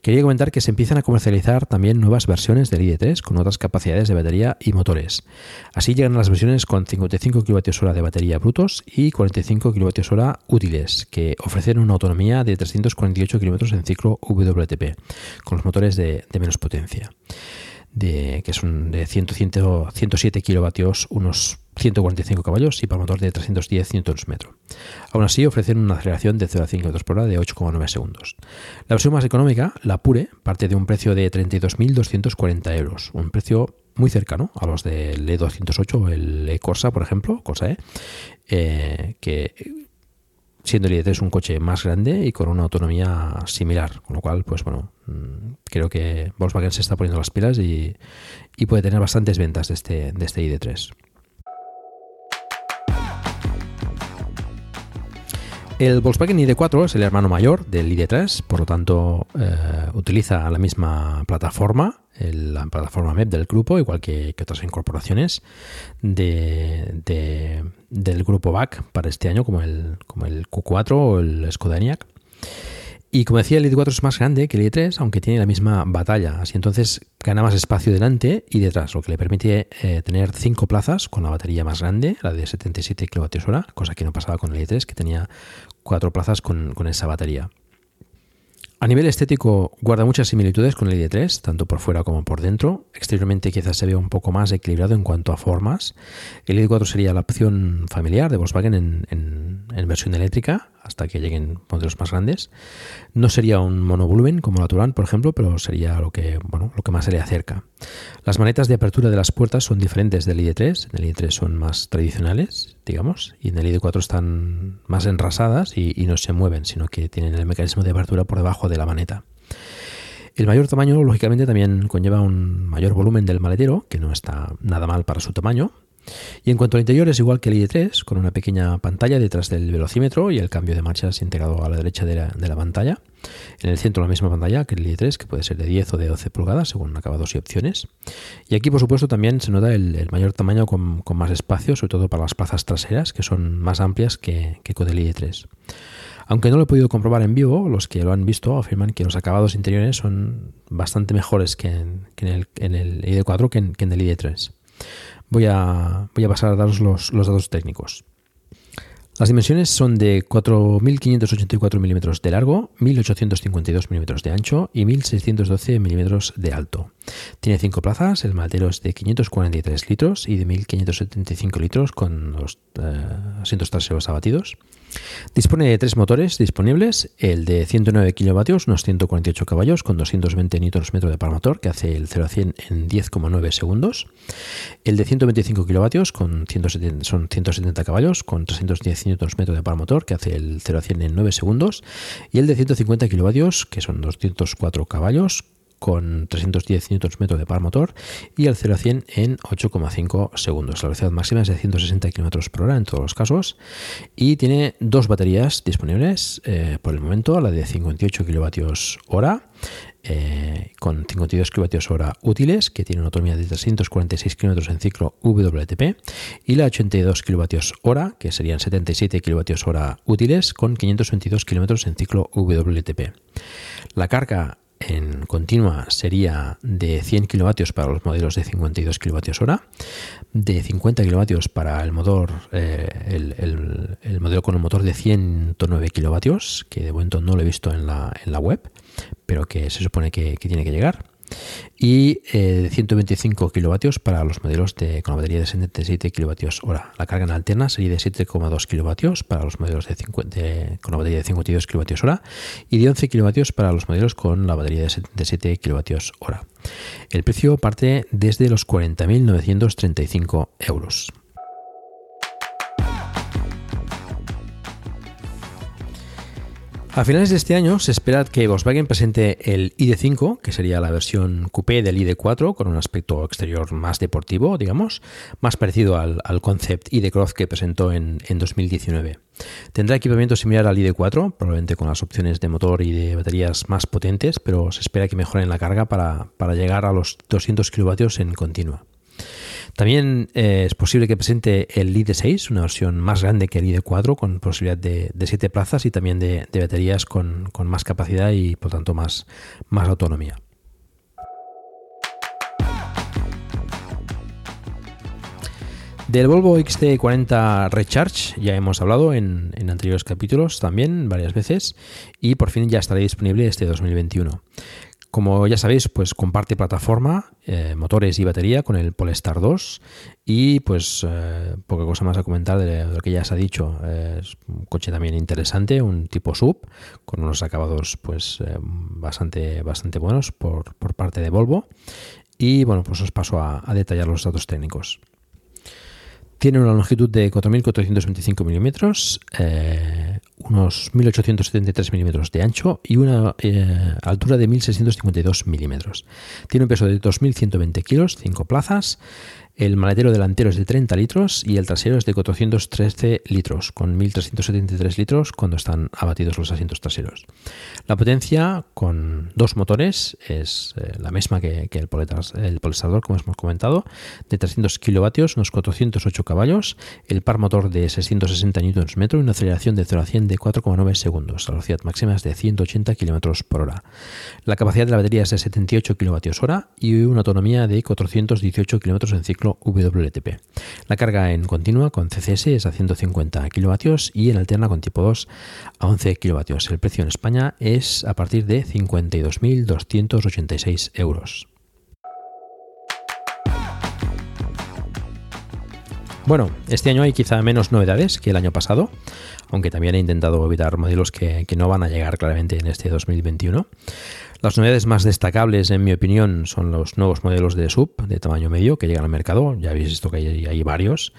quería 0.02 0.22
comentar 0.22 0.50
que 0.50 0.60
se 0.60 0.72
empiezan 0.72 0.98
a 0.98 1.02
comercializar 1.02 1.66
también 1.66 2.00
nuevas 2.00 2.26
versiones 2.26 2.68
del 2.68 2.80
ID3 2.80 3.22
con 3.22 3.36
otras 3.36 3.58
capacidades 3.58 4.08
de 4.08 4.14
batería 4.14 4.56
y 4.58 4.72
motores. 4.72 5.22
Así 5.72 5.94
llegan 5.94 6.14
las 6.14 6.30
versiones 6.30 6.66
con 6.66 6.84
55 6.84 7.44
kWh 7.44 7.92
de 7.92 8.00
batería 8.00 8.40
brutos 8.40 8.82
y 8.86 9.12
45 9.12 9.72
kWh 9.72 10.32
útiles, 10.48 11.06
que 11.08 11.36
ofrecen 11.44 11.78
una 11.78 11.92
autonomía 11.92 12.42
de 12.42 12.56
348 12.56 13.38
km 13.38 13.72
en 13.74 13.84
ciclo 13.84 14.18
WTP, 14.20 14.98
con 15.44 15.58
los 15.58 15.64
motores 15.64 15.94
de, 15.94 16.24
menos 16.40 16.58
potencia. 16.58 17.12
De, 17.92 18.42
que 18.44 18.52
son 18.52 18.90
de 18.90 19.06
100, 19.06 19.26
107 19.92 20.42
kilovatios, 20.42 21.06
unos 21.10 21.58
145 21.78 22.42
caballos 22.42 22.82
y 22.82 22.86
para 22.86 23.00
motor 23.00 23.20
de 23.20 23.32
310 23.32 23.94
Nm. 23.94 24.36
Aún 25.12 25.24
así, 25.24 25.46
ofrecen 25.46 25.78
una 25.78 25.94
aceleración 25.94 26.38
de 26.38 26.48
0 26.48 26.64
a 26.64 26.66
5 26.66 26.88
km 26.88 27.04
por 27.04 27.18
hora 27.18 27.26
de 27.26 27.38
8,9 27.38 27.86
segundos. 27.88 28.36
La 28.88 28.94
versión 28.94 29.14
más 29.14 29.24
económica, 29.24 29.74
la 29.82 29.98
Pure, 29.98 30.28
parte 30.42 30.68
de 30.68 30.74
un 30.74 30.86
precio 30.86 31.14
de 31.14 31.30
32.240 31.30 32.76
euros, 32.76 33.10
un 33.14 33.30
precio 33.30 33.74
muy 33.94 34.10
cercano 34.10 34.52
a 34.54 34.66
los 34.66 34.84
del 34.84 35.28
E208 35.28 36.02
o 36.02 36.08
el 36.08 36.48
E-Corsa, 36.48 36.90
por 36.92 37.02
ejemplo, 37.02 37.42
Corsa 37.42 37.70
E, 37.70 37.76
eh, 38.48 39.16
que 39.20 39.87
siendo 40.68 40.88
el 40.88 40.94
ID3 40.94 41.22
un 41.22 41.30
coche 41.30 41.58
más 41.58 41.82
grande 41.82 42.24
y 42.26 42.32
con 42.32 42.48
una 42.48 42.62
autonomía 42.62 43.34
similar, 43.46 44.00
con 44.02 44.16
lo 44.16 44.20
cual, 44.20 44.44
pues 44.44 44.62
bueno, 44.62 44.92
mm, 45.06 45.54
creo 45.64 45.88
que 45.88 46.32
Volkswagen 46.38 46.70
se 46.70 46.82
está 46.82 46.96
poniendo 46.96 47.18
las 47.18 47.30
pilas 47.30 47.58
y, 47.58 47.96
puede 48.66 48.82
tener 48.82 49.00
bastantes 49.00 49.38
ventas 49.38 49.68
de 49.68 49.74
este, 49.74 50.12
de 50.12 50.24
este 50.24 50.42
ID3. 50.42 50.92
El 55.78 56.00
Volkswagen 56.00 56.38
ID4 56.38 56.86
es 56.86 56.94
el 56.96 57.02
hermano 57.02 57.28
mayor 57.28 57.64
del 57.66 57.90
ID3, 57.96 58.42
por 58.42 58.58
lo 58.60 58.66
tanto 58.66 59.28
eh, 59.38 59.88
utiliza 59.94 60.50
la 60.50 60.58
misma 60.58 61.22
plataforma, 61.24 62.00
la 62.18 62.66
plataforma 62.66 63.14
MEP 63.14 63.28
del 63.28 63.46
grupo, 63.46 63.78
igual 63.78 64.00
que, 64.00 64.34
otras 64.40 64.64
incorporaciones 64.64 65.40
de- 66.02 67.62
del 67.90 68.24
grupo 68.24 68.52
BAC 68.52 68.82
para 68.92 69.08
este 69.08 69.28
año, 69.28 69.44
como 69.44 69.60
el, 69.62 69.98
como 70.06 70.26
el 70.26 70.48
Q4 70.48 70.92
o 70.92 71.20
el 71.20 71.50
Skoda 71.52 71.78
Enyaq. 71.78 72.06
Y 73.10 73.24
como 73.24 73.38
decía, 73.38 73.56
el 73.56 73.72
ID4 73.72 73.88
es 73.88 74.02
más 74.02 74.18
grande 74.18 74.48
que 74.48 74.58
el 74.58 74.70
ID3, 74.70 74.96
aunque 74.98 75.22
tiene 75.22 75.38
la 75.38 75.46
misma 75.46 75.84
batalla. 75.86 76.40
Así 76.42 76.52
entonces 76.56 77.00
gana 77.24 77.42
más 77.42 77.54
espacio 77.54 77.90
delante 77.92 78.44
y 78.50 78.60
detrás, 78.60 78.94
lo 78.94 79.00
que 79.00 79.12
le 79.12 79.18
permite 79.18 79.68
eh, 79.82 80.02
tener 80.02 80.32
cinco 80.32 80.66
plazas 80.66 81.08
con 81.08 81.22
la 81.22 81.30
batería 81.30 81.64
más 81.64 81.80
grande, 81.80 82.18
la 82.20 82.34
de 82.34 82.46
77 82.46 83.08
kWh, 83.08 83.72
cosa 83.72 83.94
que 83.94 84.04
no 84.04 84.12
pasaba 84.12 84.36
con 84.36 84.54
el 84.54 84.66
ID3, 84.66 84.84
que 84.84 84.94
tenía 84.94 85.28
cuatro 85.82 86.12
plazas 86.12 86.42
con, 86.42 86.74
con 86.74 86.86
esa 86.86 87.06
batería. 87.06 87.48
A 88.80 88.86
nivel 88.86 89.06
estético, 89.06 89.76
guarda 89.80 90.04
muchas 90.04 90.28
similitudes 90.28 90.76
con 90.76 90.86
el 90.88 90.94
ID3, 90.94 91.40
tanto 91.40 91.66
por 91.66 91.80
fuera 91.80 92.04
como 92.04 92.24
por 92.24 92.40
dentro. 92.40 92.86
Exteriormente 92.94 93.50
quizás 93.50 93.76
se 93.76 93.86
vea 93.86 93.98
un 93.98 94.08
poco 94.08 94.30
más 94.30 94.52
equilibrado 94.52 94.94
en 94.94 95.02
cuanto 95.02 95.32
a 95.32 95.36
formas. 95.36 95.96
El 96.46 96.58
ID4 96.60 96.84
sería 96.84 97.12
la 97.12 97.20
opción 97.20 97.86
familiar 97.90 98.30
de 98.30 98.36
Volkswagen 98.36 98.74
en, 98.74 99.06
en- 99.10 99.64
en 99.74 99.88
versión 99.88 100.14
eléctrica, 100.14 100.70
hasta 100.88 101.06
que 101.06 101.20
lleguen 101.20 101.60
modelos 101.70 102.00
más 102.00 102.10
grandes. 102.10 102.50
No 103.14 103.28
sería 103.28 103.60
un 103.60 103.80
monovolumen 103.80 104.40
como 104.40 104.60
la 104.60 104.66
Touran, 104.66 104.94
por 104.94 105.04
ejemplo, 105.04 105.32
pero 105.32 105.58
sería 105.58 106.00
lo 106.00 106.10
que, 106.10 106.38
bueno, 106.42 106.72
lo 106.74 106.82
que 106.82 106.90
más 106.90 107.04
se 107.04 107.12
le 107.12 107.20
acerca. 107.20 107.64
Las 108.24 108.38
manetas 108.38 108.66
de 108.66 108.74
apertura 108.74 109.10
de 109.10 109.16
las 109.16 109.30
puertas 109.30 109.64
son 109.64 109.78
diferentes 109.78 110.24
del 110.24 110.40
ID3. 110.40 110.88
En 110.92 111.04
el 111.04 111.14
ID3 111.14 111.30
son 111.30 111.56
más 111.56 111.88
tradicionales, 111.88 112.76
digamos, 112.84 113.36
y 113.40 113.50
en 113.50 113.58
el 113.58 113.66
ID4 113.66 113.98
están 113.98 114.80
más 114.88 115.06
enrasadas 115.06 115.76
y, 115.76 115.92
y 115.94 116.06
no 116.06 116.16
se 116.16 116.32
mueven, 116.32 116.64
sino 116.64 116.88
que 116.88 117.08
tienen 117.08 117.34
el 117.34 117.46
mecanismo 117.46 117.84
de 117.84 117.90
apertura 117.90 118.24
por 118.24 118.38
debajo 118.38 118.68
de 118.68 118.76
la 118.76 118.86
maneta. 118.86 119.24
El 120.34 120.46
mayor 120.46 120.68
tamaño, 120.68 121.02
lógicamente, 121.02 121.46
también 121.46 121.88
conlleva 121.88 122.20
un 122.20 122.66
mayor 122.66 122.94
volumen 122.94 123.26
del 123.26 123.40
maletero, 123.40 123.86
que 123.88 123.98
no 123.98 124.12
está 124.12 124.54
nada 124.60 124.86
mal 124.86 125.04
para 125.04 125.20
su 125.20 125.32
tamaño. 125.32 125.72
Y 126.44 126.50
en 126.50 126.56
cuanto 126.56 126.76
al 126.76 126.82
interior 126.82 127.08
es 127.08 127.18
igual 127.18 127.40
que 127.40 127.50
el 127.50 127.56
ID3, 127.56 128.04
con 128.04 128.18
una 128.18 128.30
pequeña 128.30 128.78
pantalla 128.78 129.18
detrás 129.18 129.48
del 129.48 129.70
velocímetro 129.70 130.30
y 130.30 130.38
el 130.38 130.50
cambio 130.50 130.74
de 130.74 130.82
marchas 130.82 131.22
integrado 131.22 131.64
a 131.64 131.68
la 131.68 131.76
derecha 131.76 132.04
de 132.04 132.14
la, 132.14 132.28
de 132.28 132.48
la 132.48 132.56
pantalla. 132.56 133.00
En 133.60 133.70
el 133.70 133.78
centro 133.78 134.02
la 134.02 134.08
misma 134.08 134.30
pantalla 134.30 134.64
que 134.64 134.74
el 134.74 134.86
ID3, 134.86 135.16
que 135.16 135.26
puede 135.26 135.42
ser 135.42 135.56
de 135.56 135.66
10 135.66 135.94
o 135.94 135.96
de 135.96 136.08
12 136.08 136.30
pulgadas 136.30 136.68
según 136.68 136.96
acabados 136.96 137.34
y 137.34 137.38
opciones. 137.38 137.88
Y 138.48 138.54
aquí, 138.54 138.70
por 138.70 138.80
supuesto, 138.80 139.08
también 139.08 139.40
se 139.40 139.50
nota 139.50 139.74
el, 139.74 140.08
mayor 140.10 140.32
tamaño 140.32 140.66
con, 140.66 141.02
con 141.02 141.16
más 141.16 141.30
espacio, 141.30 141.76
sobre 141.76 141.90
todo 141.90 142.08
para 142.08 142.22
las 142.22 142.34
plazas 142.34 142.64
traseras, 142.64 143.12
que 143.12 143.22
son 143.22 143.58
más 143.58 143.80
amplias 143.80 144.18
que, 144.18 144.60
que 144.62 144.74
con 144.74 144.88
el 144.88 144.98
ID3. 144.98 145.46
Aunque 146.28 146.50
no 146.50 146.58
lo 146.58 146.64
he 146.64 146.66
podido 146.66 146.90
comprobar 146.90 147.22
en 147.22 147.34
vivo, 147.34 147.70
los 147.70 147.88
que 147.88 148.02
lo 148.02 148.12
han 148.12 148.26
visto 148.26 148.58
afirman 148.58 148.90
que 148.90 149.02
los 149.02 149.16
acabados 149.16 149.54
interiores 149.54 149.96
son 149.96 150.52
bastante 150.68 151.14
mejores 151.14 151.56
que 151.56 151.68
en, 151.68 152.06
que 152.16 152.26
en 152.26 152.32
el, 152.34 152.48
en 152.56 152.74
el 152.74 153.02
ID4 153.02 153.48
que 153.48 153.58
en, 153.58 153.72
que 153.72 153.84
en 153.84 153.92
el 153.92 154.00
ID3. 154.02 154.52
Voy 155.30 155.46
a, 155.46 156.08
voy 156.14 156.24
a 156.24 156.28
pasar 156.28 156.52
a 156.52 156.56
daros 156.56 156.80
los, 156.80 157.12
los 157.12 157.26
datos 157.26 157.50
técnicos. 157.50 158.04
Las 159.18 159.28
dimensiones 159.28 159.68
son 159.68 159.96
de 159.96 160.24
4.584 160.24 161.80
milímetros 161.80 162.22
de 162.22 162.30
largo, 162.30 162.70
1.852 162.78 163.90
milímetros 163.90 164.22
de 164.22 164.30
ancho 164.30 164.70
y 164.72 164.84
1.612 164.84 165.80
milímetros 165.80 166.32
de 166.36 166.52
alto. 166.52 166.92
Tiene 167.40 167.58
cinco 167.58 167.82
plazas, 167.82 168.24
el 168.24 168.34
maletero 168.34 168.68
es 168.68 168.80
de 168.80 168.94
543 168.94 169.90
litros 169.90 170.28
y 170.28 170.36
de 170.36 170.46
1.575 170.46 171.58
litros 171.58 171.90
con 171.90 172.30
los 172.30 172.60
eh, 172.80 173.06
asientos 173.42 173.70
traseros 173.70 174.08
abatidos. 174.08 174.56
Dispone 175.34 175.68
de 175.68 175.78
tres 175.78 175.96
motores 175.96 176.38
disponibles, 176.38 177.10
el 177.18 177.44
de 177.44 177.64
109 177.66 178.12
kilovatios, 178.12 178.66
unos 178.66 178.82
148 178.82 179.46
caballos 179.46 179.82
con 179.82 179.96
220 179.96 180.60
Nm 180.60 181.00
de 181.00 181.18
par 181.18 181.30
motor 181.30 181.60
que 181.60 181.68
hace 181.68 181.96
el 181.96 182.08
0 182.08 182.24
a 182.24 182.28
100 182.28 182.54
en 182.70 182.88
10,9 182.88 183.52
segundos. 183.52 184.06
El 184.84 184.96
de 184.96 185.04
125 185.04 185.66
kilovatios 185.66 186.12
con 186.12 186.46
170, 186.46 187.04
son 187.04 187.28
170 187.30 187.84
caballos 187.84 188.24
con 188.24 188.46
310 188.46 189.06
Nm 189.06 189.44
de 189.54 189.62
par 189.62 189.76
motor 189.76 190.04
que 190.04 190.14
hace 190.14 190.34
el 190.34 190.60
0 190.62 190.78
a 190.78 190.82
100 190.82 191.02
en 191.02 191.14
9 191.14 191.32
segundos. 191.32 191.84
Y 192.32 192.38
el 192.38 192.46
de 192.46 192.56
150 192.56 193.08
kilovatios 193.08 193.66
que 193.66 193.80
son 193.80 194.00
204 194.00 194.86
caballos 194.86 195.44
con 195.78 196.26
310 196.28 196.90
Nm 196.90 197.38
de 197.38 197.46
par 197.46 197.60
motor 197.60 197.94
y 198.36 198.46
el 198.46 198.56
0 198.56 198.74
a 198.74 198.78
100 198.78 199.04
en 199.08 199.36
8,5 199.38 200.36
segundos. 200.36 200.82
La 200.82 200.88
velocidad 200.88 201.10
máxima 201.10 201.42
es 201.42 201.48
de 201.48 201.56
160 201.56 202.10
km 202.10 202.50
por 202.50 202.62
hora 202.62 202.76
en 202.76 202.84
todos 202.84 203.00
los 203.00 203.14
casos 203.14 203.56
y 204.16 204.36
tiene 204.36 204.74
dos 204.80 205.08
baterías 205.08 205.62
disponibles 205.64 206.40
eh, 206.44 206.78
por 206.82 206.94
el 206.94 207.00
momento, 207.00 207.40
la 207.40 207.50
de 207.50 207.64
58 207.64 208.24
kWh 208.24 209.48
eh, 210.04 210.72
con 210.78 211.04
52 211.06 211.50
kWh 211.50 212.12
útiles 212.22 212.70
que 212.70 212.84
tiene 212.84 213.00
una 213.00 213.08
autonomía 213.08 213.36
de 213.36 213.44
346 213.44 214.36
km 214.36 214.70
en 214.70 214.80
ciclo 214.80 215.16
WLTP 215.22 215.98
y 216.46 216.54
la 216.54 216.66
82 216.66 217.22
kWh 217.22 218.16
que 218.18 218.32
serían 218.32 218.60
77 218.60 219.20
kWh 219.20 219.96
útiles 220.06 220.54
con 220.54 220.76
522 220.76 221.44
km 221.44 221.86
en 221.86 221.96
ciclo 221.96 222.30
WLTP. 222.32 223.12
La 223.94 224.08
carga 224.08 224.58
en 224.88 225.26
continua 225.26 225.86
sería 225.88 226.58
de 226.62 227.02
100 227.02 227.26
kilovatios 227.26 227.72
para 227.72 227.92
los 227.92 228.04
modelos 228.04 228.34
de 228.34 228.44
52 228.44 228.98
kilovatios 228.98 229.40
hora, 229.42 229.62
de 230.32 230.62
50 230.62 231.02
kilovatios 231.04 231.48
para 231.48 231.82
el 231.84 231.92
motor, 231.92 232.32
eh, 232.52 232.88
el, 233.06 233.34
el- 233.38 233.98
el 234.02 234.20
modelo 234.20 234.42
con 234.42 234.54
el 234.54 234.60
motor 234.60 234.82
de 234.82 234.94
109 234.94 235.88
kilovatios, 235.90 236.66
que 236.70 236.82
de 236.84 236.92
momento 236.92 237.20
no 237.20 237.34
lo 237.34 237.42
he 237.42 237.44
visto 237.44 237.72
en 237.72 237.86
la, 237.86 238.12
en 238.24 238.32
la 238.32 238.38
web, 238.38 238.70
pero 239.26 239.44
que 239.46 239.70
se 239.70 239.82
supone 239.82 240.10
que, 240.10 240.36
que 240.36 240.48
tiene 240.48 240.64
que 240.64 240.70
llegar. 240.72 241.04
Y 241.76 242.20
eh, 242.32 242.62
de 242.62 242.70
125 242.70 243.50
kilovatios 243.50 243.98
para 243.98 244.24
los 244.24 244.42
modelos 244.42 244.74
de, 244.74 245.02
con 245.02 245.12
la 245.12 245.16
batería 245.16 245.40
de 245.40 245.46
77 245.46 246.10
kilovatios 246.10 246.60
hora. 246.64 246.92
La 246.98 247.06
carga 247.06 247.24
en 247.24 247.30
alterna 247.30 247.68
sería 247.68 247.90
de 247.90 247.96
7,2 247.96 248.66
kilovatios 248.66 249.22
para 249.24 249.44
los 249.44 249.60
modelos 249.60 249.86
de 249.86 249.94
50 249.94 250.40
de- 250.40 250.78
con 250.82 250.92
la 250.92 250.98
batería 250.98 251.18
de 251.18 251.24
52 251.24 251.66
kilovatios 251.66 252.02
hora 252.02 252.22
y 252.68 252.78
de 252.78 252.88
11 252.88 253.08
kilovatios 253.08 253.52
para 253.52 253.72
los 253.72 253.88
modelos 253.88 254.14
con 254.14 254.46
la 254.46 254.54
batería 254.54 254.82
de 254.82 254.90
77 254.90 255.56
kilovatios 255.58 256.12
hora. 256.18 256.44
El 257.10 257.22
precio 257.22 257.56
parte 257.56 258.06
desde 258.10 258.48
los 258.50 258.66
40.935 258.66 260.48
euros. 260.58 261.12
A 266.98 267.04
finales 267.04 267.30
de 267.30 267.36
este 267.36 267.54
año 267.54 267.78
se 267.78 267.92
espera 267.92 268.24
que 268.24 268.48
Volkswagen 268.48 268.88
presente 268.88 269.54
el 269.54 269.72
ID5, 269.76 270.40
que 270.40 270.50
sería 270.50 270.80
la 270.80 270.90
versión 270.90 271.48
coupé 271.52 271.80
del 271.80 271.96
ID4, 271.96 272.56
con 272.56 272.66
un 272.66 272.76
aspecto 272.76 273.24
exterior 273.24 273.70
más 273.70 274.00
deportivo, 274.00 274.58
digamos, 274.58 275.00
más 275.40 275.56
parecido 275.56 275.96
al, 275.96 276.40
concept 276.40 276.92
ID 276.92 277.12
Cross 277.12 277.34
que 277.34 277.46
presentó 277.46 277.92
en, 277.92 278.18
en 278.26 278.40
2019. 278.40 279.20
Tendrá 279.72 279.94
equipamiento 279.94 280.34
similar 280.34 280.66
al 280.66 280.76
ID4, 280.76 281.34
probablemente 281.36 281.76
con 281.76 281.86
las 281.86 282.02
opciones 282.02 282.40
de 282.40 282.48
motor 282.48 282.82
y 282.82 282.90
de 282.90 283.14
baterías 283.14 283.68
más 283.68 283.86
potentes, 283.86 284.40
pero 284.40 284.72
se 284.72 284.80
espera 284.80 285.06
que 285.06 285.14
mejoren 285.14 285.48
la 285.48 285.60
carga 285.60 285.84
para, 285.84 286.30
para 286.36 286.56
llegar 286.56 286.84
a 286.84 286.92
los 286.92 287.16
200 287.28 287.70
kilovatios 287.70 288.18
en 288.18 288.34
continua. 288.34 288.82
También 289.78 290.28
eh, 290.34 290.64
es 290.66 290.74
posible 290.74 291.06
que 291.06 291.16
presente 291.16 291.68
el 291.80 291.94
ID6, 291.94 292.50
una 292.50 292.62
versión 292.62 292.98
más 292.98 293.22
grande 293.22 293.46
que 293.46 293.60
el 293.60 293.66
ID4, 293.66 294.16
con 294.16 294.40
posibilidad 294.40 294.76
de, 294.76 295.12
de 295.14 295.26
7 295.28 295.50
plazas 295.50 295.86
y 295.86 295.92
también 295.92 296.18
de, 296.18 296.48
baterías 296.52 297.06
con, 297.06 297.52
más 297.62 297.84
capacidad 297.84 298.32
y 298.32 298.56
por 298.56 298.72
tanto 298.72 298.92
más, 298.92 299.28
más 299.68 299.88
autonomía. 299.88 300.34
Del 306.08 306.26
Volvo 306.26 306.58
XT40 306.58 307.70
Recharge 307.70 308.34
ya 308.40 308.56
hemos 308.56 308.80
hablado 308.80 309.14
en, 309.14 309.52
en, 309.54 309.70
anteriores 309.70 310.02
capítulos 310.02 310.58
también 310.58 311.08
varias 311.08 311.34
veces 311.34 311.76
y 312.20 312.34
por 312.34 312.50
fin 312.50 312.68
ya 312.68 312.80
estará 312.80 312.98
disponible 312.98 313.46
este 313.46 313.64
2021. 313.64 314.42
Como 315.10 315.46
ya 315.46 315.56
sabéis, 315.56 315.88
pues 315.88 316.12
comparte 316.12 316.54
plataforma, 316.54 317.32
eh, 317.46 317.74
motores 317.74 318.18
y 318.18 318.24
batería 318.24 318.62
con 318.62 318.76
el 318.76 318.92
Polestar 318.92 319.40
2 319.40 319.80
y 320.26 320.60
pues 320.60 321.04
eh, 321.08 321.56
poca 321.66 321.84
cosa 321.86 322.04
más 322.04 322.18
a 322.18 322.22
comentar 322.22 322.58
de 322.58 322.84
lo 322.84 323.00
que 323.00 323.12
ya 323.12 323.24
se 323.24 323.32
ha 323.32 323.36
dicho. 323.36 323.80
Eh, 323.84 324.18
es 324.20 324.36
un 324.46 324.66
coche 324.66 324.92
también 324.92 325.14
interesante, 325.14 325.80
un 325.80 326.08
tipo 326.08 326.34
sub 326.34 326.60
con 327.06 327.22
unos 327.22 327.42
acabados 327.42 327.96
pues 327.96 328.42
bastante, 328.60 329.62
bastante 329.62 329.98
buenos 329.98 330.30
por, 330.30 330.74
por, 330.74 330.94
parte 330.94 331.22
de 331.22 331.30
Volvo 331.30 331.66
y 332.38 332.64
bueno, 332.64 332.84
pues 332.84 333.00
os 333.00 333.10
paso 333.10 333.40
a, 333.40 333.62
detallar 333.74 334.06
los 334.06 334.22
datos 334.22 334.46
técnicos. 334.46 335.00
Tiene 336.38 336.60
una 336.60 336.72
longitud 336.72 337.10
de 337.10 337.32
4.425 337.32 338.44
milímetros, 338.44 339.20
eh, 339.38 340.20
unos 340.40 340.92
1.873 340.92 341.92
milímetros 341.92 342.30
de 342.30 342.42
ancho 342.42 342.80
y 342.84 342.96
una 342.96 343.34
eh, 343.38 343.94
altura 344.02 344.36
de 344.36 344.48
1.652 344.48 345.46
milímetros. 345.46 346.04
Tiene 346.48 346.64
un 346.64 346.68
peso 346.68 346.86
de 346.86 347.00
2.120 347.00 347.82
kilos, 347.82 348.16
5 348.16 348.44
plazas. 348.44 348.98
El 349.58 349.76
maletero 349.76 350.12
delantero 350.12 350.50
es 350.50 350.56
de 350.56 350.64
30 350.64 350.94
litros 350.94 351.42
y 351.44 351.56
el 351.56 351.66
trasero 351.66 351.98
es 351.98 352.04
de 352.04 352.14
413 352.14 353.22
litros, 353.26 353.72
con 353.72 353.98
1.373 353.98 354.96
litros 354.98 355.32
cuando 355.32 355.56
están 355.56 355.90
abatidos 355.92 356.38
los 356.38 356.52
asientos 356.52 356.80
traseros. 356.80 357.26
La 357.88 357.96
potencia 357.96 358.66
con 358.74 359.32
dos 359.34 359.56
motores 359.56 360.16
es 360.28 360.74
eh, 360.76 360.92
la 361.00 361.10
misma 361.10 361.40
que, 361.40 361.68
el, 361.72 361.88
el 362.40 362.60
Polestador, 362.60 363.00
como 363.00 363.18
hemos 363.18 363.34
comentado, 363.34 363.84
de 364.28 364.38
300 364.38 364.78
kilovatios, 364.78 365.36
unos 365.36 365.50
408 365.50 366.22
caballos, 366.22 366.76
el 367.08 367.22
par 367.22 367.38
motor 367.38 367.68
de 367.68 367.88
660 367.88 368.60
Nm 368.60 369.08
y 369.12 369.16
una 369.16 369.32
aceleración 369.32 369.74
de 369.74 369.84
0 369.84 370.02
a 370.02 370.06
100 370.06 370.28
de 370.28 370.38
4,9 370.38 370.94
segundos. 370.94 371.48
La 371.48 371.54
velocidad 371.54 371.80
máxima 371.82 372.14
es 372.14 372.22
de 372.22 372.32
180 372.32 372.94
km 372.94 373.42
por 373.42 373.62
hora. 373.62 373.82
La 374.44 374.54
capacidad 374.54 374.86
de 374.86 374.92
la 374.92 374.98
batería 374.98 375.24
es 375.24 375.30
de 375.30 375.38
78 375.38 375.96
kWh 375.96 376.54
y 376.78 377.02
una 377.02 377.22
autonomía 377.22 377.66
de 377.66 377.82
418 377.82 378.78
km 378.78 379.14
en 379.14 379.24
ciclo 379.24 379.47
WLTP. 379.60 380.40
La 380.88 380.96
carga 380.96 381.32
en 381.32 381.44
continua 381.44 381.90
con 381.90 382.08
CCS 382.08 382.48
es 382.48 382.66
a 382.66 382.72
150 382.72 383.48
kW 383.48 383.94
y 384.12 384.30
en 384.30 384.36
alterna 384.36 384.68
con 384.68 384.80
tipo 384.80 385.02
2 385.02 385.28
a 385.78 385.86
11 385.86 386.16
kW. 386.16 386.56
El 386.70 386.78
precio 386.78 387.02
en 387.02 387.08
España 387.08 387.54
es 387.60 388.04
a 388.04 388.14
partir 388.14 388.44
de 388.44 388.64
52.286 388.64 390.90
euros. 390.94 391.46
Bueno, 396.28 396.50
este 396.68 396.90
año 396.90 397.02
hay 397.02 397.14
quizá 397.14 397.40
menos 397.40 397.72
novedades 397.72 398.18
que 398.18 398.28
el 398.28 398.36
año 398.36 398.52
pasado, 398.52 398.90
aunque 399.48 399.70
también 399.70 399.94
he 399.94 399.98
intentado 399.98 400.44
evitar 400.44 400.76
modelos 400.76 401.10
que, 401.10 401.46
que 401.46 401.56
no 401.56 401.70
van 401.70 401.82
a 401.82 401.88
llegar 401.88 402.18
claramente 402.18 402.58
en 402.58 402.66
este 402.66 402.90
2021. 402.90 403.66
Las 404.40 404.56
novedades 404.56 404.86
más 404.86 405.02
destacables, 405.02 405.68
en 405.72 405.82
mi 405.82 405.92
opinión, 405.92 406.46
son 406.46 406.70
los 406.70 406.96
nuevos 406.96 407.24
modelos 407.24 407.56
de 407.56 407.68
sub 407.70 407.96
de 408.06 408.20
tamaño 408.20 408.48
medio 408.48 408.78
que 408.78 408.86
llegan 408.86 409.02
al 409.02 409.10
mercado. 409.10 409.56
Ya 409.58 409.70
habéis 409.70 409.88
visto 409.88 410.12
que 410.12 410.18
hay, 410.18 410.62
varios 410.62 411.12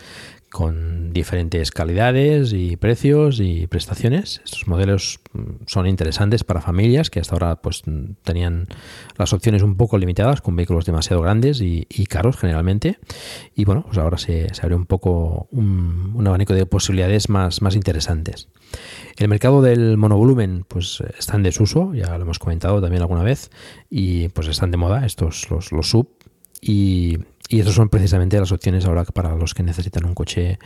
con 0.49 1.13
diferentes 1.13 1.71
calidades 1.71 2.53
y 2.53 2.75
precios 2.75 3.39
y 3.39 3.67
prestaciones. 3.67 4.41
Estos 4.43 4.67
modelos 4.67 5.19
mm, 5.33 5.65
son 5.65 5.87
interesantes 5.87 6.43
para 6.43 6.61
familias 6.61 7.09
que 7.09 7.19
hasta 7.19 7.35
ahora 7.35 7.61
pues 7.61 7.83
tenían 8.23 8.67
las 9.17 9.33
opciones 9.33 9.61
un 9.61 9.77
poco 9.77 9.97
limitadas 9.97 10.41
con 10.41 10.55
vehículos 10.55 10.85
demasiado 10.85 11.21
grandes 11.21 11.61
y, 11.61 11.85
caros 12.09 12.37
generalmente. 12.37 12.97
Y 13.55 13.65
bueno, 13.65 13.83
pues 13.85 13.97
ahora 13.99 14.17
se, 14.17 14.47
abre 14.61 14.75
un 14.75 14.85
poco 14.85 15.47
un, 15.51 16.13
un, 16.15 16.27
abanico 16.27 16.53
de 16.53 16.65
posibilidades 16.65 17.29
más, 17.29 17.61
más 17.61 17.75
interesantes. 17.75 18.49
El 19.17 19.27
mercado 19.27 19.61
del 19.61 19.97
monovolumen 19.97 20.65
pues 20.67 21.03
está 21.17 21.35
en 21.35 21.43
desuso, 21.43 21.93
ya 21.93 22.17
lo 22.17 22.23
hemos 22.23 22.39
comentado 22.39 22.81
también 22.81 23.01
alguna 23.01 23.23
vez, 23.23 23.51
y 23.89 24.29
pues 24.29 24.47
están 24.47 24.71
de 24.71 24.77
moda 24.77 25.05
estos 25.05 25.49
los, 25.51 25.71
los 25.71 25.89
sub 25.89 26.07
y, 26.61 27.19
y 27.49 27.59
estos 27.59 27.75
son 27.75 27.89
precisamente 27.89 28.39
las 28.39 28.51
opciones 28.51 28.85
ahora 28.85 29.03
para 29.03 29.35
los 29.35 29.55
que 29.55 29.63
necesitan 29.63 30.05
un 30.05 30.13
coche 30.13 30.59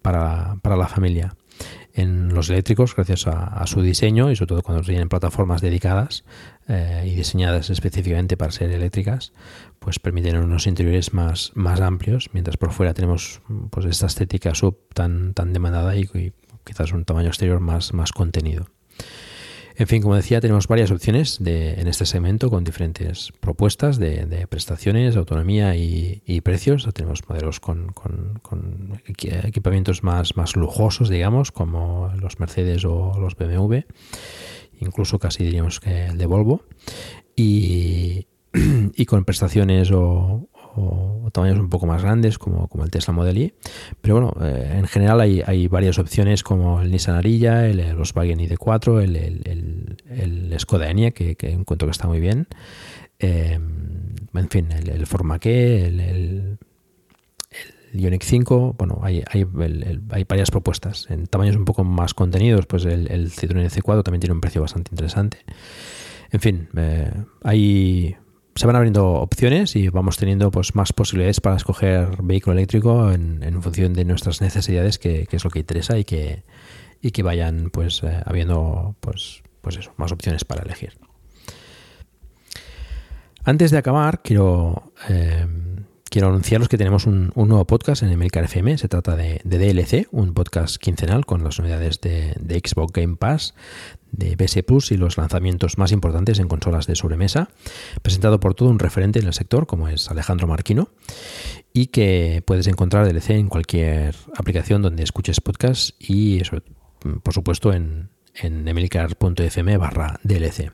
para, 0.00 0.56
la 0.64 0.88
familia. 0.88 1.36
En 1.92 2.32
los 2.32 2.48
eléctricos, 2.48 2.96
gracias 2.96 3.26
a, 3.26 3.66
su 3.66 3.82
diseño 3.82 4.30
y 4.30 4.36
sobre 4.36 4.48
todo 4.48 4.62
cuando 4.62 4.82
tienen 4.82 5.10
plataformas 5.10 5.60
dedicadas 5.60 6.24
eh, 6.66 7.04
y 7.06 7.14
diseñadas 7.14 7.68
específicamente 7.68 8.38
para 8.38 8.52
ser 8.52 8.70
eléctricas, 8.70 9.32
pues 9.80 9.98
permiten 9.98 10.38
unos 10.38 10.66
interiores 10.66 11.12
más, 11.12 11.52
más 11.54 11.78
amplios, 11.82 12.30
mientras 12.32 12.56
por 12.56 12.72
fuera 12.72 12.94
tenemos 12.94 13.42
pues 13.68 13.84
esta 13.84 14.06
estética 14.06 14.54
sub 14.54 14.78
tan, 14.94 15.34
tan 15.34 15.52
demandada 15.52 15.94
y, 15.94 16.08
y 16.14 16.32
quizás 16.64 16.92
un 16.92 17.04
tamaño 17.04 17.28
exterior 17.28 17.60
más, 17.60 17.92
más 17.92 18.12
contenido. 18.12 18.66
En 19.80 19.86
fin, 19.86 20.02
como 20.02 20.14
decía, 20.14 20.42
tenemos 20.42 20.68
varias 20.68 20.90
opciones 20.90 21.40
en 21.40 21.88
este 21.88 22.04
segmento 22.04 22.50
con 22.50 22.64
diferentes 22.64 23.32
propuestas 23.40 23.98
de, 23.98 24.46
prestaciones, 24.46 25.16
autonomía 25.16 25.74
y, 25.74 26.42
precios. 26.42 26.86
Tenemos 26.92 27.26
modelos 27.26 27.60
con, 27.60 27.94
equipamientos 29.42 30.02
más, 30.02 30.54
lujosos, 30.54 31.08
digamos, 31.08 31.50
como 31.50 32.12
los 32.20 32.38
Mercedes 32.40 32.84
o 32.84 33.14
los 33.18 33.36
BMW, 33.36 33.78
incluso 34.80 35.18
casi 35.18 35.44
diríamos 35.44 35.80
que 35.80 36.08
el 36.08 36.18
de 36.18 36.26
Volvo, 36.26 36.62
y 37.34 38.26
con 39.06 39.24
prestaciones 39.24 39.90
o, 39.92 40.46
o, 40.76 41.28
tamaños 41.32 41.58
un 41.58 41.68
poco 41.68 41.86
más 41.86 42.02
grandes 42.02 42.38
como, 42.38 42.68
como 42.68 42.84
el 42.84 42.90
Tesla 42.90 43.12
Model 43.12 43.38
Y. 43.38 43.54
Pero 44.00 44.14
bueno, 44.14 44.34
eh, 44.42 44.76
en 44.78 44.86
general 44.86 45.20
hay, 45.20 45.42
hay, 45.46 45.68
varias 45.68 45.98
opciones 45.98 46.42
como 46.42 46.80
el 46.80 46.90
Nissan 46.90 47.16
Ariya, 47.16 47.66
el, 47.66 47.80
el 47.80 47.96
Volkswagen 47.96 48.38
ID4, 48.38 49.02
el, 49.02 49.16
el, 49.16 49.96
el, 50.08 50.58
Skoda 50.58 50.90
Enyaq, 50.90 51.14
que, 51.14 51.36
que, 51.36 51.52
encuentro 51.52 51.86
que 51.86 51.92
está 51.92 52.08
muy 52.08 52.20
bien. 52.20 52.48
Eh, 53.18 53.58
en 54.34 54.48
fin, 54.48 54.68
el, 54.72 55.06
Formaque, 55.06 55.86
el, 55.86 56.58
Ioniq 57.92 58.22
5, 58.22 58.76
bueno, 58.78 59.00
hay, 59.02 59.22
hay, 59.30 59.44
hay, 60.10 60.24
varias 60.24 60.50
propuestas. 60.50 61.08
En 61.10 61.26
tamaños 61.26 61.56
un 61.56 61.64
poco 61.64 61.82
más 61.82 62.14
contenidos, 62.14 62.66
pues 62.66 62.84
el, 62.84 63.10
el 63.10 63.30
Citroën 63.30 63.68
C4 63.68 64.04
también 64.04 64.20
tiene 64.20 64.34
un 64.34 64.40
precio 64.40 64.60
bastante 64.60 64.90
interesante. 64.92 65.38
En 66.30 66.40
fin, 66.40 66.68
eh, 66.76 67.10
hay 67.42 68.16
se 68.54 68.66
van 68.66 68.76
abriendo 68.76 69.12
opciones 69.14 69.76
y 69.76 69.88
vamos 69.88 70.16
teniendo 70.16 70.50
pues 70.50 70.74
más 70.74 70.92
posibilidades 70.92 71.40
para 71.40 71.56
escoger 71.56 72.22
vehículo 72.22 72.56
eléctrico 72.56 73.10
en, 73.10 73.62
función 73.62 73.94
de 73.94 74.04
nuestras 74.04 74.40
necesidades, 74.40 74.98
que, 74.98 75.26
es 75.30 75.44
lo 75.44 75.50
que 75.50 75.60
interesa 75.60 75.98
y 75.98 76.04
que, 76.04 76.44
y 77.00 77.10
que 77.10 77.22
vayan 77.22 77.70
pues 77.70 78.02
eh, 78.02 78.22
habiendo 78.24 78.96
pues, 79.00 79.42
pues 79.60 79.76
eso, 79.76 79.92
más 79.96 80.12
opciones 80.12 80.44
para 80.44 80.62
elegir. 80.62 80.94
Antes 83.44 83.70
de 83.70 83.78
acabar, 83.78 84.20
quiero, 84.22 84.92
eh, 85.08 85.46
quiero 86.10 86.28
anunciaros 86.28 86.68
que 86.68 86.76
tenemos 86.76 87.06
un, 87.06 87.32
nuevo 87.36 87.64
podcast 87.66 88.02
en 88.02 88.10
Emilcar 88.10 88.44
FM. 88.44 88.76
Se 88.78 88.88
trata 88.88 89.16
de, 89.16 89.40
DLC, 89.44 90.08
un 90.10 90.34
podcast 90.34 90.76
quincenal 90.76 91.24
con 91.24 91.44
las 91.44 91.58
novedades 91.58 92.00
de, 92.00 92.34
Xbox 92.62 92.92
Game 92.92 93.16
Pass, 93.16 93.54
de 94.10 94.36
PS 94.36 94.64
Plus 94.64 94.90
y 94.90 94.96
los 94.96 95.16
lanzamientos 95.16 95.78
más 95.78 95.92
importantes 95.92 96.40
en 96.40 96.48
consolas 96.48 96.88
de 96.88 96.96
sobremesa, 96.96 97.48
presentado 98.02 98.40
por 98.40 98.54
todo 98.54 98.68
un 98.68 98.80
referente 98.80 99.20
en 99.20 99.26
el 99.28 99.34
sector 99.34 99.68
como 99.68 99.88
es 99.88 100.10
Alejandro 100.10 100.48
Marquino 100.48 100.88
y 101.72 101.86
que 101.86 102.42
puedes 102.44 102.66
encontrar 102.66 103.06
DLC 103.06 103.30
en 103.30 103.48
cualquier 103.48 104.16
aplicación 104.36 104.82
donde 104.82 105.04
escuches 105.04 105.40
podcast 105.40 105.90
y 106.00 106.42
por 107.22 107.32
supuesto 107.32 107.72
en, 107.72 108.10
en 108.42 108.66
emilcar.fm 108.66 109.76
barra 109.76 110.18
DLC. 110.22 110.72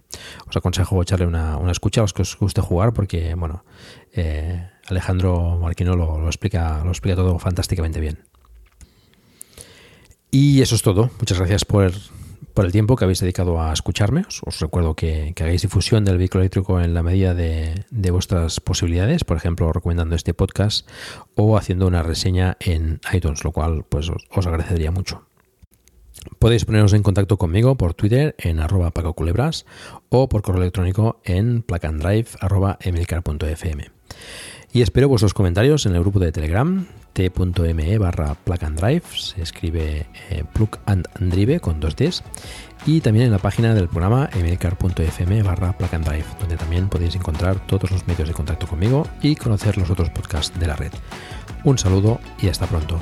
Os 0.49 0.57
aconsejo 0.57 1.03
echarle 1.03 1.27
una, 1.27 1.59
escucha 1.71 2.01
a 2.01 2.05
los 2.05 2.13
que 2.13 2.23
os 2.23 2.37
guste 2.39 2.61
jugar 2.61 2.93
porque, 2.93 3.35
bueno, 3.35 3.65
eh, 4.13 4.69
Alejandro 4.89 5.59
Marquino 5.61 5.97
lo, 5.97 6.19
lo, 6.21 6.27
explica, 6.27 6.83
lo 6.85 6.91
explica 6.91 7.17
todo 7.17 7.39
fantásticamente 7.39 8.01
bien. 8.01 8.19
Y 10.31 10.61
eso 10.61 10.75
es 10.75 10.83
todo. 10.83 11.11
Muchas 11.19 11.39
gracias 11.39 11.65
por 11.65 11.93
por 12.57 12.65
el 12.65 12.73
tiempo 12.73 12.97
que 12.97 13.05
habéis 13.05 13.21
dedicado 13.21 13.61
a 13.61 13.71
escucharme. 13.71 14.25
Os, 14.47 14.61
recuerdo 14.61 14.95
que, 14.95 15.35
hagáis 15.39 15.61
difusión 15.61 16.07
del 16.07 16.17
vehículo 16.17 16.41
eléctrico 16.41 16.81
en 16.81 16.95
la 16.95 17.03
medida 17.03 17.35
de, 17.35 17.85
vuestras 18.11 18.61
posibilidades, 18.61 19.25
por 19.25 19.37
ejemplo, 19.37 19.71
recomendando 19.75 20.17
este 20.17 20.33
podcast 20.33 20.89
o 21.35 21.59
haciendo 21.59 21.87
una 21.87 22.03
reseña 22.03 22.57
en 22.61 22.99
iTunes, 23.13 23.45
lo 23.45 23.53
cual 23.53 23.85
pues 23.87 24.09
os, 24.09 24.47
agradecería 24.47 24.91
mucho. 24.91 25.27
Podéis 26.39 26.65
poneros 26.65 26.93
en 26.93 27.03
contacto 27.03 27.37
conmigo 27.37 27.77
por 27.77 27.95
Twitter 27.95 28.37
en 28.39 28.61
arroba 28.61 28.91
pacoculebras 28.91 29.67
o 30.09 30.29
por 30.29 30.43
correo 30.43 30.63
electrónico 30.63 31.21
en 31.25 31.63
placandrive.emilcar.fm. 31.63 33.91
Y 34.73 34.83
espero 34.83 35.09
vuestros 35.09 35.35
comentarios 35.35 35.87
en 35.87 35.95
el 35.95 36.01
grupo 36.01 36.19
de 36.19 36.33
Telegram 36.33 36.87
t.me 37.17 37.99
barra 37.99 38.35
plug 38.35 38.63
and 38.63 38.79
drive, 38.79 39.03
se 39.17 39.41
escribe 39.41 40.07
eh, 40.29 40.45
plug 40.53 40.79
and 40.85 41.09
drive 41.19 41.61
con 41.61 41.81
dos 41.81 41.97
Ds, 41.97 42.23
y 42.85 43.01
también 43.01 43.27
en 43.27 43.33
la 43.33 43.39
página 43.39 43.75
del 43.75 43.89
programa 43.89 44.29
emilcar.fm 44.35 45.43
barra 45.43 45.73
plug 45.79 45.95
and 45.95 46.05
drive, 46.05 46.27
donde 46.39 46.59
también 46.59 46.91
podéis 46.91 47.17
encontrar 47.17 47.67
todos 47.67 47.91
los 47.91 48.07
medios 48.07 48.29
de 48.29 48.35
contacto 48.35 48.67
conmigo 48.67 49.07
y 49.23 49.35
conocer 49.35 49.79
los 49.79 49.89
otros 49.89 50.11
podcasts 50.11 50.61
de 50.61 50.67
la 50.67 50.77
red. 50.77 50.93
Un 51.65 51.79
saludo 51.79 52.21
y 52.43 52.49
hasta 52.49 52.67
pronto. 52.67 52.99